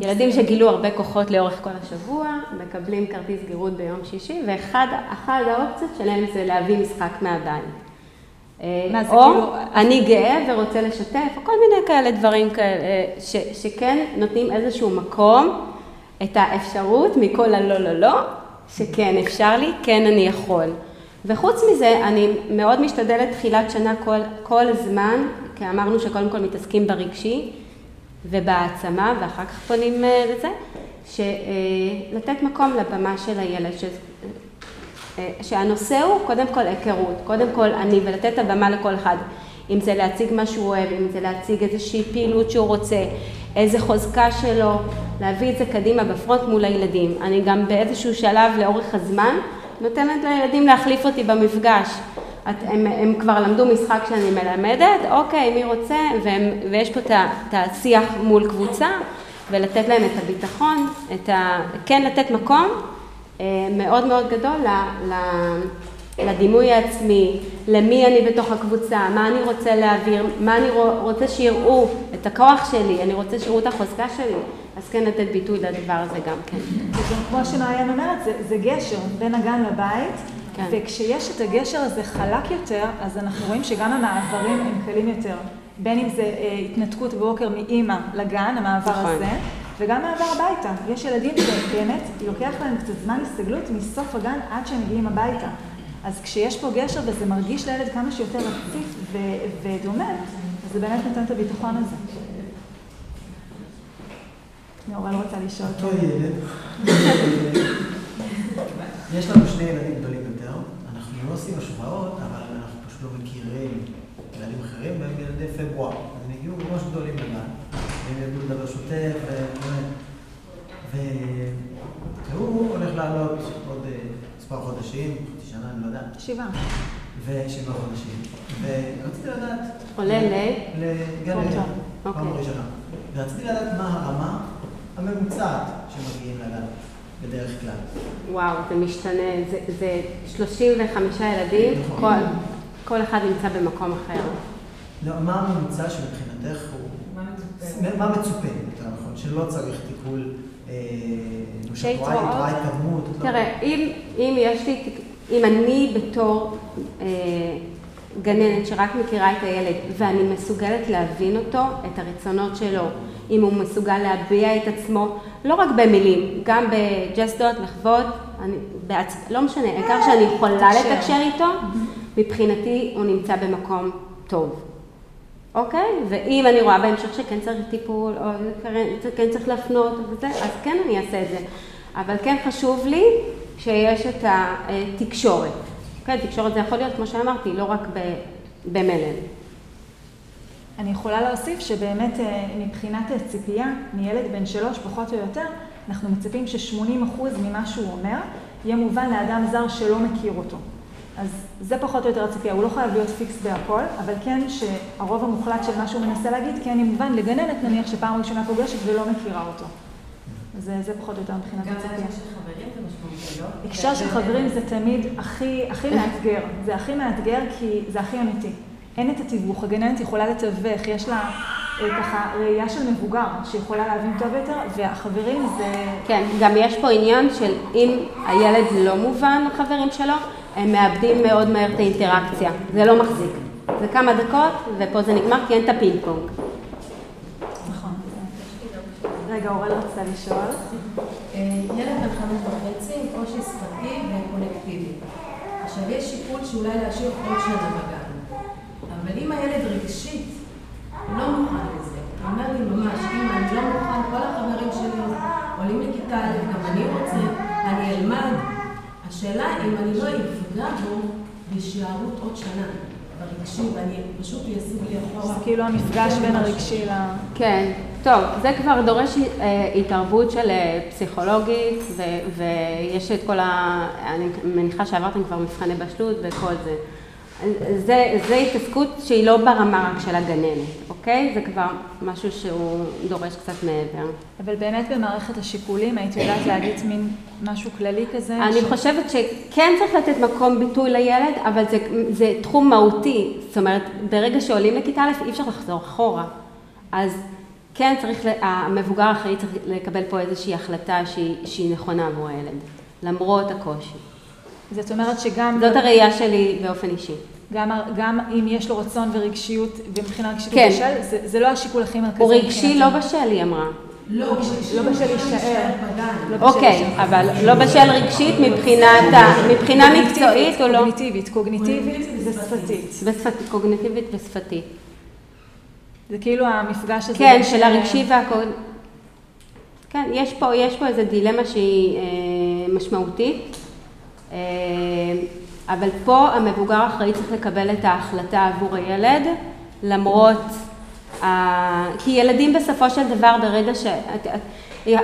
ילדים 0.00 0.32
שגילו 0.32 0.68
הרבה 0.68 0.90
כוחות 0.90 1.30
לאורך 1.30 1.58
כל 1.62 1.70
השבוע, 1.82 2.38
מקבלים 2.66 3.06
כרטיס 3.06 3.40
גירוד 3.48 3.76
ביום 3.76 4.00
שישי, 4.04 4.42
ואחד 4.46 5.42
האופציות 5.46 5.90
שלהם 5.98 6.24
זה 6.34 6.44
להביא 6.44 6.78
משחק 6.78 7.22
מהבית. 7.22 7.64
אה, 8.62 8.88
מה, 8.92 9.04
זה 9.04 9.10
או 9.10 9.22
כאילו- 9.22 9.54
אני 9.74 10.04
גאה 10.04 10.44
ורוצה 10.48 10.80
לשתף, 10.80 11.36
או 11.36 11.44
כל 11.44 11.52
מיני 11.60 11.86
כאלה 11.86 12.10
דברים 12.10 12.50
כאלה, 12.50 12.80
אה, 12.80 13.04
ש, 13.20 13.36
שכן 13.36 14.06
נותנים 14.16 14.52
איזשהו 14.52 14.90
מקום, 14.90 15.69
את 16.22 16.36
האפשרות 16.36 17.16
מכל 17.16 17.54
הלא 17.54 17.78
לא 17.78 17.92
לא, 17.92 18.20
שכן 18.76 19.16
אפשר 19.16 19.56
לי, 19.56 19.72
כן 19.82 20.06
אני 20.06 20.26
יכול. 20.26 20.72
וחוץ 21.24 21.60
מזה, 21.72 22.00
אני 22.04 22.28
מאוד 22.50 22.80
משתדלת 22.80 23.28
תחילת 23.32 23.70
שנה 23.70 23.94
כל, 24.04 24.18
כל 24.42 24.68
הזמן, 24.68 25.26
כי 25.56 25.64
אמרנו 25.70 26.00
שקודם 26.00 26.30
כל 26.30 26.38
מתעסקים 26.38 26.86
ברגשי 26.86 27.52
ובהעצמה, 28.26 29.14
ואחר 29.20 29.44
כך 29.44 29.58
פונים 29.66 30.04
אה, 30.04 30.24
לזה, 30.28 30.48
שלתת 31.06 32.42
מקום 32.42 32.74
לבמה 32.80 33.18
של 33.18 33.38
הילד, 33.38 33.78
ש, 33.78 33.84
אה, 35.18 35.32
שהנושא 35.42 36.02
הוא 36.02 36.20
קודם 36.26 36.46
כל 36.54 36.66
היכרות, 36.66 37.16
קודם 37.24 37.46
כל 37.54 37.72
אני, 37.72 38.00
ולתת 38.04 38.32
את 38.34 38.38
הבמה 38.38 38.70
לכל 38.70 38.94
אחד. 38.94 39.16
אם 39.70 39.80
זה 39.80 39.94
להציג 39.94 40.32
מה 40.32 40.46
שהוא 40.46 40.66
אוהב, 40.66 40.92
אם 40.92 41.08
זה 41.12 41.20
להציג 41.20 41.64
איזושהי 41.64 42.02
פעילות 42.12 42.50
שהוא 42.50 42.66
רוצה, 42.66 43.04
איזה 43.56 43.78
חוזקה 43.78 44.32
שלו, 44.32 44.72
להביא 45.20 45.50
את 45.50 45.58
זה 45.58 45.64
קדימה 45.72 46.04
בפרונט 46.04 46.40
מול 46.48 46.64
הילדים. 46.64 47.14
אני 47.22 47.40
גם 47.40 47.68
באיזשהו 47.68 48.14
שלב 48.14 48.52
לאורך 48.58 48.94
הזמן 48.94 49.34
נותנת 49.80 50.24
לילדים 50.24 50.66
להחליף 50.66 51.06
אותי 51.06 51.24
במפגש. 51.24 51.88
את, 52.50 52.54
הם, 52.62 52.86
הם 52.86 53.14
כבר 53.20 53.40
למדו 53.40 53.66
משחק 53.66 54.00
שאני 54.08 54.30
מלמדת, 54.30 55.00
אוקיי, 55.10 55.54
מי 55.54 55.64
רוצה, 55.64 55.98
והם, 56.24 56.42
ויש 56.70 56.90
פה 56.90 57.00
את 57.00 57.54
השיח 57.54 58.04
מול 58.22 58.48
קבוצה, 58.48 58.88
ולתת 59.50 59.88
להם 59.88 60.02
את 60.04 60.22
הביטחון, 60.22 60.86
את 61.14 61.28
ה, 61.28 61.62
כן 61.86 62.02
לתת 62.02 62.30
מקום 62.30 62.68
אה, 63.40 63.46
מאוד 63.70 64.06
מאוד 64.06 64.28
גדול 64.30 64.56
ל, 64.64 64.68
ל, 65.08 65.14
לדימוי 66.26 66.72
העצמי, 66.72 67.36
למי 67.68 68.06
אני 68.06 68.30
בתוך 68.30 68.52
הקבוצה, 68.52 69.08
מה 69.14 69.28
אני 69.28 69.42
רוצה 69.42 69.76
להעביר, 69.76 70.26
מה 70.40 70.56
אני 70.56 70.70
רו- 70.70 71.00
רוצה 71.00 71.28
שיראו 71.28 71.88
את 72.14 72.26
הכוח 72.26 72.70
שלי, 72.72 73.02
אני 73.02 73.12
רוצה 73.12 73.38
שיראו 73.38 73.58
את 73.58 73.66
החוזקה 73.66 74.06
שלי, 74.16 74.34
אז 74.76 74.88
כן 74.92 75.04
לתת 75.04 75.26
ביטוי 75.32 75.58
לדבר 75.58 75.92
הזה 75.92 76.18
גם 76.26 76.36
כן. 76.46 76.56
כמו 77.30 77.44
שמעיין 77.44 77.90
אומרת, 77.90 78.24
זה, 78.24 78.32
זה 78.48 78.56
גשר 78.56 78.98
בין 79.18 79.34
הגן 79.34 79.62
לבית, 79.72 80.14
כן. 80.56 80.64
וכשיש 80.70 81.30
את 81.36 81.40
הגשר 81.40 81.78
הזה 81.78 82.02
חלק 82.04 82.50
יותר, 82.50 82.84
אז 83.02 83.18
אנחנו 83.18 83.46
רואים 83.46 83.64
שגם 83.64 83.92
המעברים 83.92 84.60
הם 84.60 84.82
קלים 84.86 85.08
יותר. 85.08 85.34
בין 85.78 85.98
אם 85.98 86.08
זה 86.16 86.22
אה, 86.22 86.58
התנתקות 86.64 87.14
בבוקר 87.14 87.48
מאימא 87.48 87.96
לגן, 88.14 88.54
המעבר 88.58 88.90
נכון. 88.90 89.04
הזה, 89.06 89.26
וגם 89.78 90.02
מעבר 90.02 90.24
הביתה. 90.24 90.72
יש 90.92 91.04
ילדים 91.04 91.34
שבאמת 91.36 92.00
לוקח 92.26 92.50
להם 92.60 92.76
קצת 92.76 92.92
זמן 93.04 93.18
הסתגלות 93.22 93.62
מסוף 93.70 94.14
הגן 94.14 94.38
עד 94.50 94.66
שהם 94.66 94.80
מגיעים 94.86 95.06
הביתה. 95.06 95.46
אז 96.04 96.20
כשיש 96.22 96.60
פה 96.60 96.70
גשר 96.74 97.00
וזה 97.06 97.26
מרגיש 97.26 97.68
לילד 97.68 97.92
כמה 97.92 98.12
שיותר 98.12 98.38
רציף 98.38 98.94
ו- 99.12 99.18
ודומה, 99.62 100.10
אז 100.10 100.72
זה 100.72 100.80
באמת 100.80 101.04
נותן 101.08 101.24
את 101.24 101.30
הביטחון 101.30 101.76
הזה. 101.76 101.96
נאורל 104.88 105.14
רוצה 105.14 105.36
לשאול. 105.46 105.68
אותו 105.76 105.96
ילד, 105.96 106.32
יש 109.14 109.30
לנו 109.30 109.46
שני 109.46 109.64
ילדים 109.64 109.94
גדולים 109.98 110.20
יותר, 110.32 110.52
אנחנו 110.94 111.28
לא 111.28 111.34
עושים 111.34 111.54
השוואות, 111.58 112.12
אבל 112.12 112.56
אנחנו 112.56 112.80
פשוט 112.88 113.02
לא 113.02 113.08
מכירים 113.18 113.84
ילדים 114.38 114.58
אחרים, 114.64 115.00
והם 115.00 115.10
ילדי 115.20 115.46
פברואר. 115.56 115.92
אז 115.92 116.24
הם 116.26 116.32
הגיעו 116.38 116.56
ממש 116.56 116.82
גדולים 116.90 117.14
לגן, 117.14 117.48
והם 117.72 118.22
ידעו 118.22 118.42
לדבר 118.44 118.66
שוטף. 118.66 119.12
והוא 122.30 122.70
הולך 122.70 122.94
לעלות 122.94 123.38
עוד 123.68 123.82
אה, 123.86 123.98
מספר 124.38 124.60
חודשים, 124.60 125.16
שנה, 125.60 125.70
אני 125.70 125.82
לא 125.82 125.86
יודע, 125.86 126.00
שבעה. 126.18 126.46
ושבעה 127.26 127.74
חודשים. 127.74 128.22
ורציתי 128.62 129.28
לדעת... 129.28 129.60
עולה 129.96 130.22
ל? 130.22 130.32
לגן 130.78 131.38
ילד, 131.38 131.46
ראשונה. 131.46 131.64
פעם 132.02 132.26
אוקיי. 132.26 132.40
ראשונה. 132.40 132.62
ורציתי 133.14 133.44
לדעת 133.44 133.78
מה 133.78 133.88
הרמה 133.92 134.46
הממוצעת 134.96 135.62
שמגיעים 135.88 136.38
לגן, 136.38 136.62
בדרך 137.22 137.50
כלל. 137.60 138.00
וואו, 138.32 138.56
זה 138.68 138.74
משתנה, 138.74 139.32
זה, 139.50 139.58
זה 139.78 140.00
35 140.36 141.20
ילדים, 141.20 141.82
נכון. 141.82 142.00
כל, 142.00 142.24
כל 142.84 143.02
אחד 143.02 143.20
נמצא 143.24 143.58
במקום 143.58 143.92
אחר. 143.92 144.20
לא, 145.06 145.12
מה 145.20 145.40
הממוצע 145.40 145.90
שמבחינתך 145.90 146.62
הוא... 146.72 146.88
מה 147.14 147.22
מצופה? 147.32 147.96
מה 147.98 148.10
מצופה, 148.10 148.46
יותר 148.46 148.90
נכון, 149.00 149.16
שלא 149.16 149.44
צריך 149.48 149.80
טיפול 149.88 150.32
אה, 150.68 150.74
שאת 151.74 151.98
רואה 151.98 152.48
התקדמות? 152.50 153.04
תראה, 153.20 153.60
אם, 153.62 153.92
אם 154.18 154.34
יש 154.38 154.66
לי, 154.66 154.94
אם 155.30 155.44
אני 155.44 155.92
בתור 155.94 156.56
אה, 157.00 157.06
גננת 158.22 158.66
שרק 158.66 158.90
מכירה 158.94 159.32
את 159.32 159.42
הילד 159.42 159.74
ואני 159.98 160.22
מסוגלת 160.22 160.88
להבין 160.90 161.36
אותו, 161.36 161.58
את 161.58 161.98
הרצונות 161.98 162.56
שלו, 162.56 162.82
אם 163.30 163.42
הוא 163.42 163.52
מסוגל 163.52 163.98
להביע 163.98 164.56
את 164.56 164.62
עצמו, 164.68 165.08
לא 165.44 165.54
רק 165.54 165.68
במילים, 165.76 166.40
גם 166.44 166.64
בג'סטות, 166.70 167.56
לחוות, 167.62 168.06
אני, 168.42 168.54
בעצ... 168.86 169.16
לא 169.30 169.40
משנה, 169.42 169.64
העיקר 169.68 170.02
שאני 170.04 170.22
יכולה 170.34 170.70
לתקשר. 170.80 171.16
איתו, 171.20 171.44
מבחינתי 172.16 172.92
הוא 172.96 173.04
נמצא 173.04 173.36
במקום 173.36 173.90
טוב. 174.26 174.62
אוקיי? 175.54 175.90
ואם 176.08 176.46
אני 176.46 176.60
רואה 176.60 176.78
בהמשך 176.78 177.14
שכן 177.14 177.40
צריך 177.40 177.58
טיפול, 177.70 178.12
או 178.20 178.30
כן- 178.62 179.08
כן 179.16 179.30
צריך 179.30 179.48
להפנות 179.48 179.92
וזה, 180.10 180.26
אז 180.28 180.50
כן 180.64 180.76
אני 180.86 180.98
אעשה 180.98 181.22
את 181.22 181.28
זה. 181.30 181.38
אבל 181.94 182.14
כן 182.22 182.36
חשוב 182.46 182.86
לי 182.86 183.04
שיש 183.64 184.06
את 184.06 184.24
התקשורת. 184.24 185.52
כן, 186.06 186.16
תקשורת 186.26 186.54
זה 186.54 186.60
יכול 186.60 186.78
להיות, 186.78 186.94
כמו 186.96 187.06
שאמרתי, 187.06 187.52
לא 187.52 187.64
רק 187.64 187.80
ב- 187.94 188.20
במלל. 188.72 189.14
אני 190.78 190.90
יכולה 190.90 191.20
להוסיף 191.20 191.60
שבאמת 191.60 192.20
אה, 192.20 192.46
מבחינת 192.58 193.04
ציפייה 193.28 193.66
מילד 193.94 194.24
בן 194.32 194.46
שלוש 194.46 194.78
פחות 194.78 195.12
או 195.12 195.18
יותר, 195.18 195.44
אנחנו 195.88 196.08
מצפים 196.08 196.46
ש-80% 196.46 197.22
ממה 197.42 197.66
שהוא 197.66 197.92
אומר 197.92 198.16
יהיה 198.64 198.76
מובן 198.76 199.10
לאדם 199.10 199.46
זר 199.50 199.68
שלא 199.68 199.98
מכיר 199.98 200.32
אותו. 200.36 200.56
אז 201.18 201.28
זה 201.60 201.78
פחות 201.78 202.04
או 202.04 202.08
יותר 202.08 202.24
הציפייה, 202.24 202.54
הוא 202.54 202.62
לא 202.62 202.68
חייב 202.68 202.92
להיות 202.92 203.08
פיקס 203.08 203.34
בהכל, 203.42 203.82
אבל 203.98 204.14
כן 204.24 204.40
שהרוב 204.48 205.24
המוחלט 205.24 205.64
של 205.64 205.78
מה 205.78 205.88
שהוא 205.88 206.06
מנסה 206.06 206.30
להגיד 206.30 206.54
כן 206.64 206.70
יהיה 206.78 206.84
מובן 206.84 207.12
לגננת 207.12 207.56
נניח 207.64 207.86
שפעם 207.86 208.18
ראשונה 208.18 208.44
פוגשת 208.46 208.78
ולא 208.86 209.02
מכירה 209.10 209.46
אותו. 209.46 209.64
זה, 210.58 210.82
זה 210.82 210.92
פחות 211.00 211.16
או 211.16 211.20
יותר 211.20 211.34
מבחינת 211.34 211.66
גם 211.66 211.72
הציפייה. 211.72 211.98
בהקשר 212.00 212.14
של 212.16 212.22
חברים 212.40 212.56
זה 212.56 212.56
משמעותי, 212.56 212.60
לא? 212.60 212.69
הקשר 213.66 213.94
של 213.94 214.08
חברים 214.08 214.48
זה 214.48 214.60
תמיד 214.68 215.06
הכי, 215.18 215.62
הכי 215.70 215.90
מאתגר. 215.90 216.40
זה 216.64 216.74
הכי 216.74 216.94
מאתגר 216.94 217.38
כי 217.58 217.80
זה 217.88 218.00
הכי 218.00 218.20
אמיתי. 218.20 218.50
אין 218.98 219.10
את 219.10 219.20
התיווך, 219.20 219.64
הגננת 219.64 220.00
יכולה 220.00 220.30
לתווך, 220.30 220.88
יש 220.88 221.08
לה 221.08 221.30
אה, 221.82 221.88
ככה 222.00 222.32
ראייה 222.38 222.68
של 222.68 222.90
מבוגר 222.90 223.26
שיכולה 223.44 223.86
להבין 223.86 224.12
טוב 224.18 224.28
יותר, 224.34 224.58
והחברים 224.76 225.46
זה... 225.58 225.72
כן, 226.06 226.22
גם 226.40 226.52
יש 226.56 226.76
פה 226.76 226.90
עניין 226.90 227.28
של 227.34 227.52
אם 227.74 227.98
הילד 228.26 228.64
לא 228.84 228.96
מובן 228.96 229.44
לחברים 229.52 229.90
שלו, 229.90 230.14
הם 230.56 230.72
מאבדים 230.72 231.22
מאוד 231.22 231.50
מהר 231.50 231.72
את 231.74 231.78
האינטראקציה. 231.78 232.50
זה 232.74 232.84
לא 232.84 233.02
מחזיק. 233.02 233.30
זה 233.80 233.88
כמה 233.88 234.14
דקות, 234.14 234.52
ופה 234.78 235.02
זה 235.02 235.14
נגמר 235.14 235.38
כי 235.46 235.54
אין 235.54 235.64
את 235.64 235.68
הפינג 235.68 235.94
פונג. 236.04 236.30
נכון. 237.70 237.90
רגע, 239.30 239.50
אורל 239.50 239.72
רצתה 239.72 240.00
לשאול. 240.12 240.38
אה, 241.34 241.40
ילד 241.76 242.00
בן 242.00 242.08
חמש 242.18 242.40
וחצי 242.44 242.92
עם 242.94 243.06
קושי 243.14 243.42
שפתי 243.42 243.94
וקונקטיבי. 244.08 244.92
עכשיו 245.64 245.90
יש 245.90 246.04
שיקול 246.10 246.44
שאולי 246.44 246.78
להשאיר 246.82 247.10
עוד 247.28 247.38
שנה 247.46 247.56
בגן. 247.56 248.10
אבל 248.82 249.18
אם 249.18 249.32
הילד 249.32 249.64
רגשית 249.66 250.26
לא 251.18 251.30
מוכן 251.30 251.66
לזה, 251.80 251.98
הוא 252.22 252.30
אומר 252.30 252.52
לי 252.52 252.64
ממש, 252.64 253.00
אמא, 253.14 253.32
אני 253.32 253.56
לא 253.56 253.62
מוכן, 253.62 254.10
כל 254.10 254.22
החברים 254.22 254.68
שלי 254.72 255.02
עולים 255.58 255.90
לכיתה 255.90 256.18
א', 256.18 256.36
גם 256.52 256.66
אני 256.72 256.84
רוצה, 256.84 257.16
אני 257.64 257.90
אלמד. 257.94 258.32
השאלה 259.08 259.56
אם 259.64 259.76
אני 259.82 259.94
לא 259.94 260.08
אפגע 260.08 260.68
בו 260.84 261.00
בהישארות 261.50 262.20
עוד 262.22 262.36
שנה 262.36 262.66
ברגשי, 263.18 263.62
ואני 263.74 263.96
פשוט 264.20 264.42
ישיג 264.48 264.78
לי 264.90 264.96
אחורה. 264.98 265.34
זה 265.34 265.40
כאילו 265.44 265.64
המפגש 265.64 266.12
בין 266.12 266.36
הרגשי 266.36 266.86
ל... 266.86 266.90
כן, 267.34 267.72
טוב, 268.02 268.20
זה 268.42 268.52
כבר 268.62 268.80
דורש 268.86 269.10
אה, 269.40 269.72
התערבות 269.74 270.30
של 270.30 270.50
אה, 270.50 270.80
פסיכולוגית, 270.90 271.78
ו- 271.96 272.02
ויש 272.36 273.10
את 273.10 273.20
כל 273.26 273.38
ה... 273.38 273.86
אני 274.06 274.26
מניחה 274.44 274.86
שעברתם 274.86 275.24
כבר 275.24 275.36
מבחני 275.36 275.74
בשלות 275.74 276.16
וכל 276.22 276.52
זה. 276.64 276.74
זה, 277.86 278.18
זה 278.28 278.34
התעסקות 278.36 278.88
שהיא 279.04 279.26
לא 279.26 279.36
ברמה 279.36 279.92
רק 279.94 280.00
של 280.06 280.14
הגננת, 280.14 280.68
אוקיי? 280.88 281.30
זה 281.34 281.40
כבר 281.52 281.66
משהו 282.02 282.32
שהוא 282.32 282.78
דורש 283.08 283.36
קצת 283.36 283.52
מעבר. 283.62 284.08
אבל 284.44 284.54
באמת 284.56 284.86
במערכת 284.94 285.38
השיקולים 285.38 285.98
הייתי 285.98 286.20
יודעת 286.20 286.46
להגיד 286.46 286.74
מין 286.84 287.08
משהו 287.42 287.70
כללי 287.78 288.04
כזה. 288.14 288.36
אני 288.36 288.60
ש- 288.60 288.64
חושבת 288.64 289.10
שכן 289.10 289.72
צריך 289.78 289.94
לתת 289.94 290.18
מקום 290.20 290.58
ביטוי 290.58 290.90
לילד, 290.90 291.34
אבל 291.44 291.64
זה, 291.70 291.78
זה 292.10 292.34
תחום 292.42 292.70
מהותי. 292.70 293.36
זאת 293.48 293.56
אומרת, 293.58 293.82
ברגע 294.10 294.40
שעולים 294.40 294.76
לכיתה 294.76 295.02
א', 295.02 295.24
אי 295.24 295.30
אפשר 295.30 295.44
לחזור 295.48 295.76
אחורה. 295.76 296.24
אז 296.92 297.12
כן 297.80 297.94
צריך, 298.02 298.24
ל- 298.26 298.32
המבוגר 298.42 299.02
האחראי 299.02 299.36
צריך 299.36 299.52
לקבל 299.66 300.02
פה 300.08 300.20
איזושהי 300.20 300.54
החלטה 300.54 301.00
שהיא, 301.06 301.34
שהיא 301.44 301.72
נכונה 301.72 302.06
עבור 302.06 302.28
הילד, 302.28 302.58
למרות 303.02 303.50
הקושי. 303.50 303.92
זאת 304.72 304.90
אומרת 304.92 305.20
שגם... 305.20 305.58
זאת 305.60 305.76
הראייה 305.76 306.12
שלי 306.12 306.58
באופן 306.62 306.88
אישי. 306.90 307.12
גם, 307.52 307.70
גם 307.96 308.20
אם 308.34 308.48
יש 308.48 308.68
לו 308.68 308.78
רצון 308.78 309.10
ורגשיות, 309.12 309.80
ומבחינה 309.98 310.30
רגשית 310.32 310.52
כן. 310.52 310.68
הוא 310.68 310.76
בשל, 310.76 311.02
זה, 311.10 311.18
זה 311.24 311.40
לא 311.40 311.46
השיקול 311.46 311.82
הכי 311.82 312.00
מרכזי. 312.00 312.22
הוא 312.22 312.34
רגשי 312.34 312.78
לא. 312.78 312.88
בשל, 312.88 313.16
היא 313.30 313.42
אמרה. 313.42 313.66
לא, 314.10 314.26
לא 314.74 314.82
בשל 314.82 315.04
להישאר. 315.06 315.70
בגן. 315.94 316.14
לא 316.40 316.48
אוקיי, 316.48 316.70
להישאר. 316.84 317.04
אבל 317.04 317.26
לא 317.44 317.54
בשל 317.54 317.90
רגשית 317.90 318.34
מבחינת 318.40 319.14
ה- 319.14 319.48
מבחינה 319.52 319.90
מקצועית 320.02 320.60
או 320.60 320.68
לא? 320.68 320.78
קוגניטיבית, 320.78 321.28
קוגניטיבית 321.28 322.06
ושפתית. 322.24 323.02
קוגניטיבית 323.50 324.04
ושפתית. 324.12 324.64
זה 326.10 326.18
כאילו 326.20 326.46
המפגש 326.46 327.08
הזה. 327.08 327.18
כן, 327.18 327.40
של 327.44 327.62
הרגשי 327.62 328.04
והקוד... 328.08 328.48
כן, 329.90 330.10
יש 330.12 330.32
פה, 330.34 330.56
יש 330.56 330.76
פה 330.76 330.86
איזו 330.86 331.02
דילמה 331.10 331.44
שהיא 331.44 331.96
אה, 331.96 332.02
משמעותית, 332.74 333.56
אה, 334.32 334.36
אבל 335.68 335.88
פה 336.04 336.28
המבוגר 336.28 336.74
האחראי 336.74 337.12
צריך 337.12 337.32
לקבל 337.32 337.70
את 337.70 337.84
ההחלטה 337.84 338.50
עבור 338.54 338.76
הילד, 338.76 339.22
למרות... 339.82 340.40
ה... 341.22 341.86
כי 342.04 342.10
ילדים 342.10 342.52
בסופו 342.52 342.90
של 342.90 343.08
דבר, 343.08 343.36
ברגע 343.42 343.74
ש... 343.74 343.86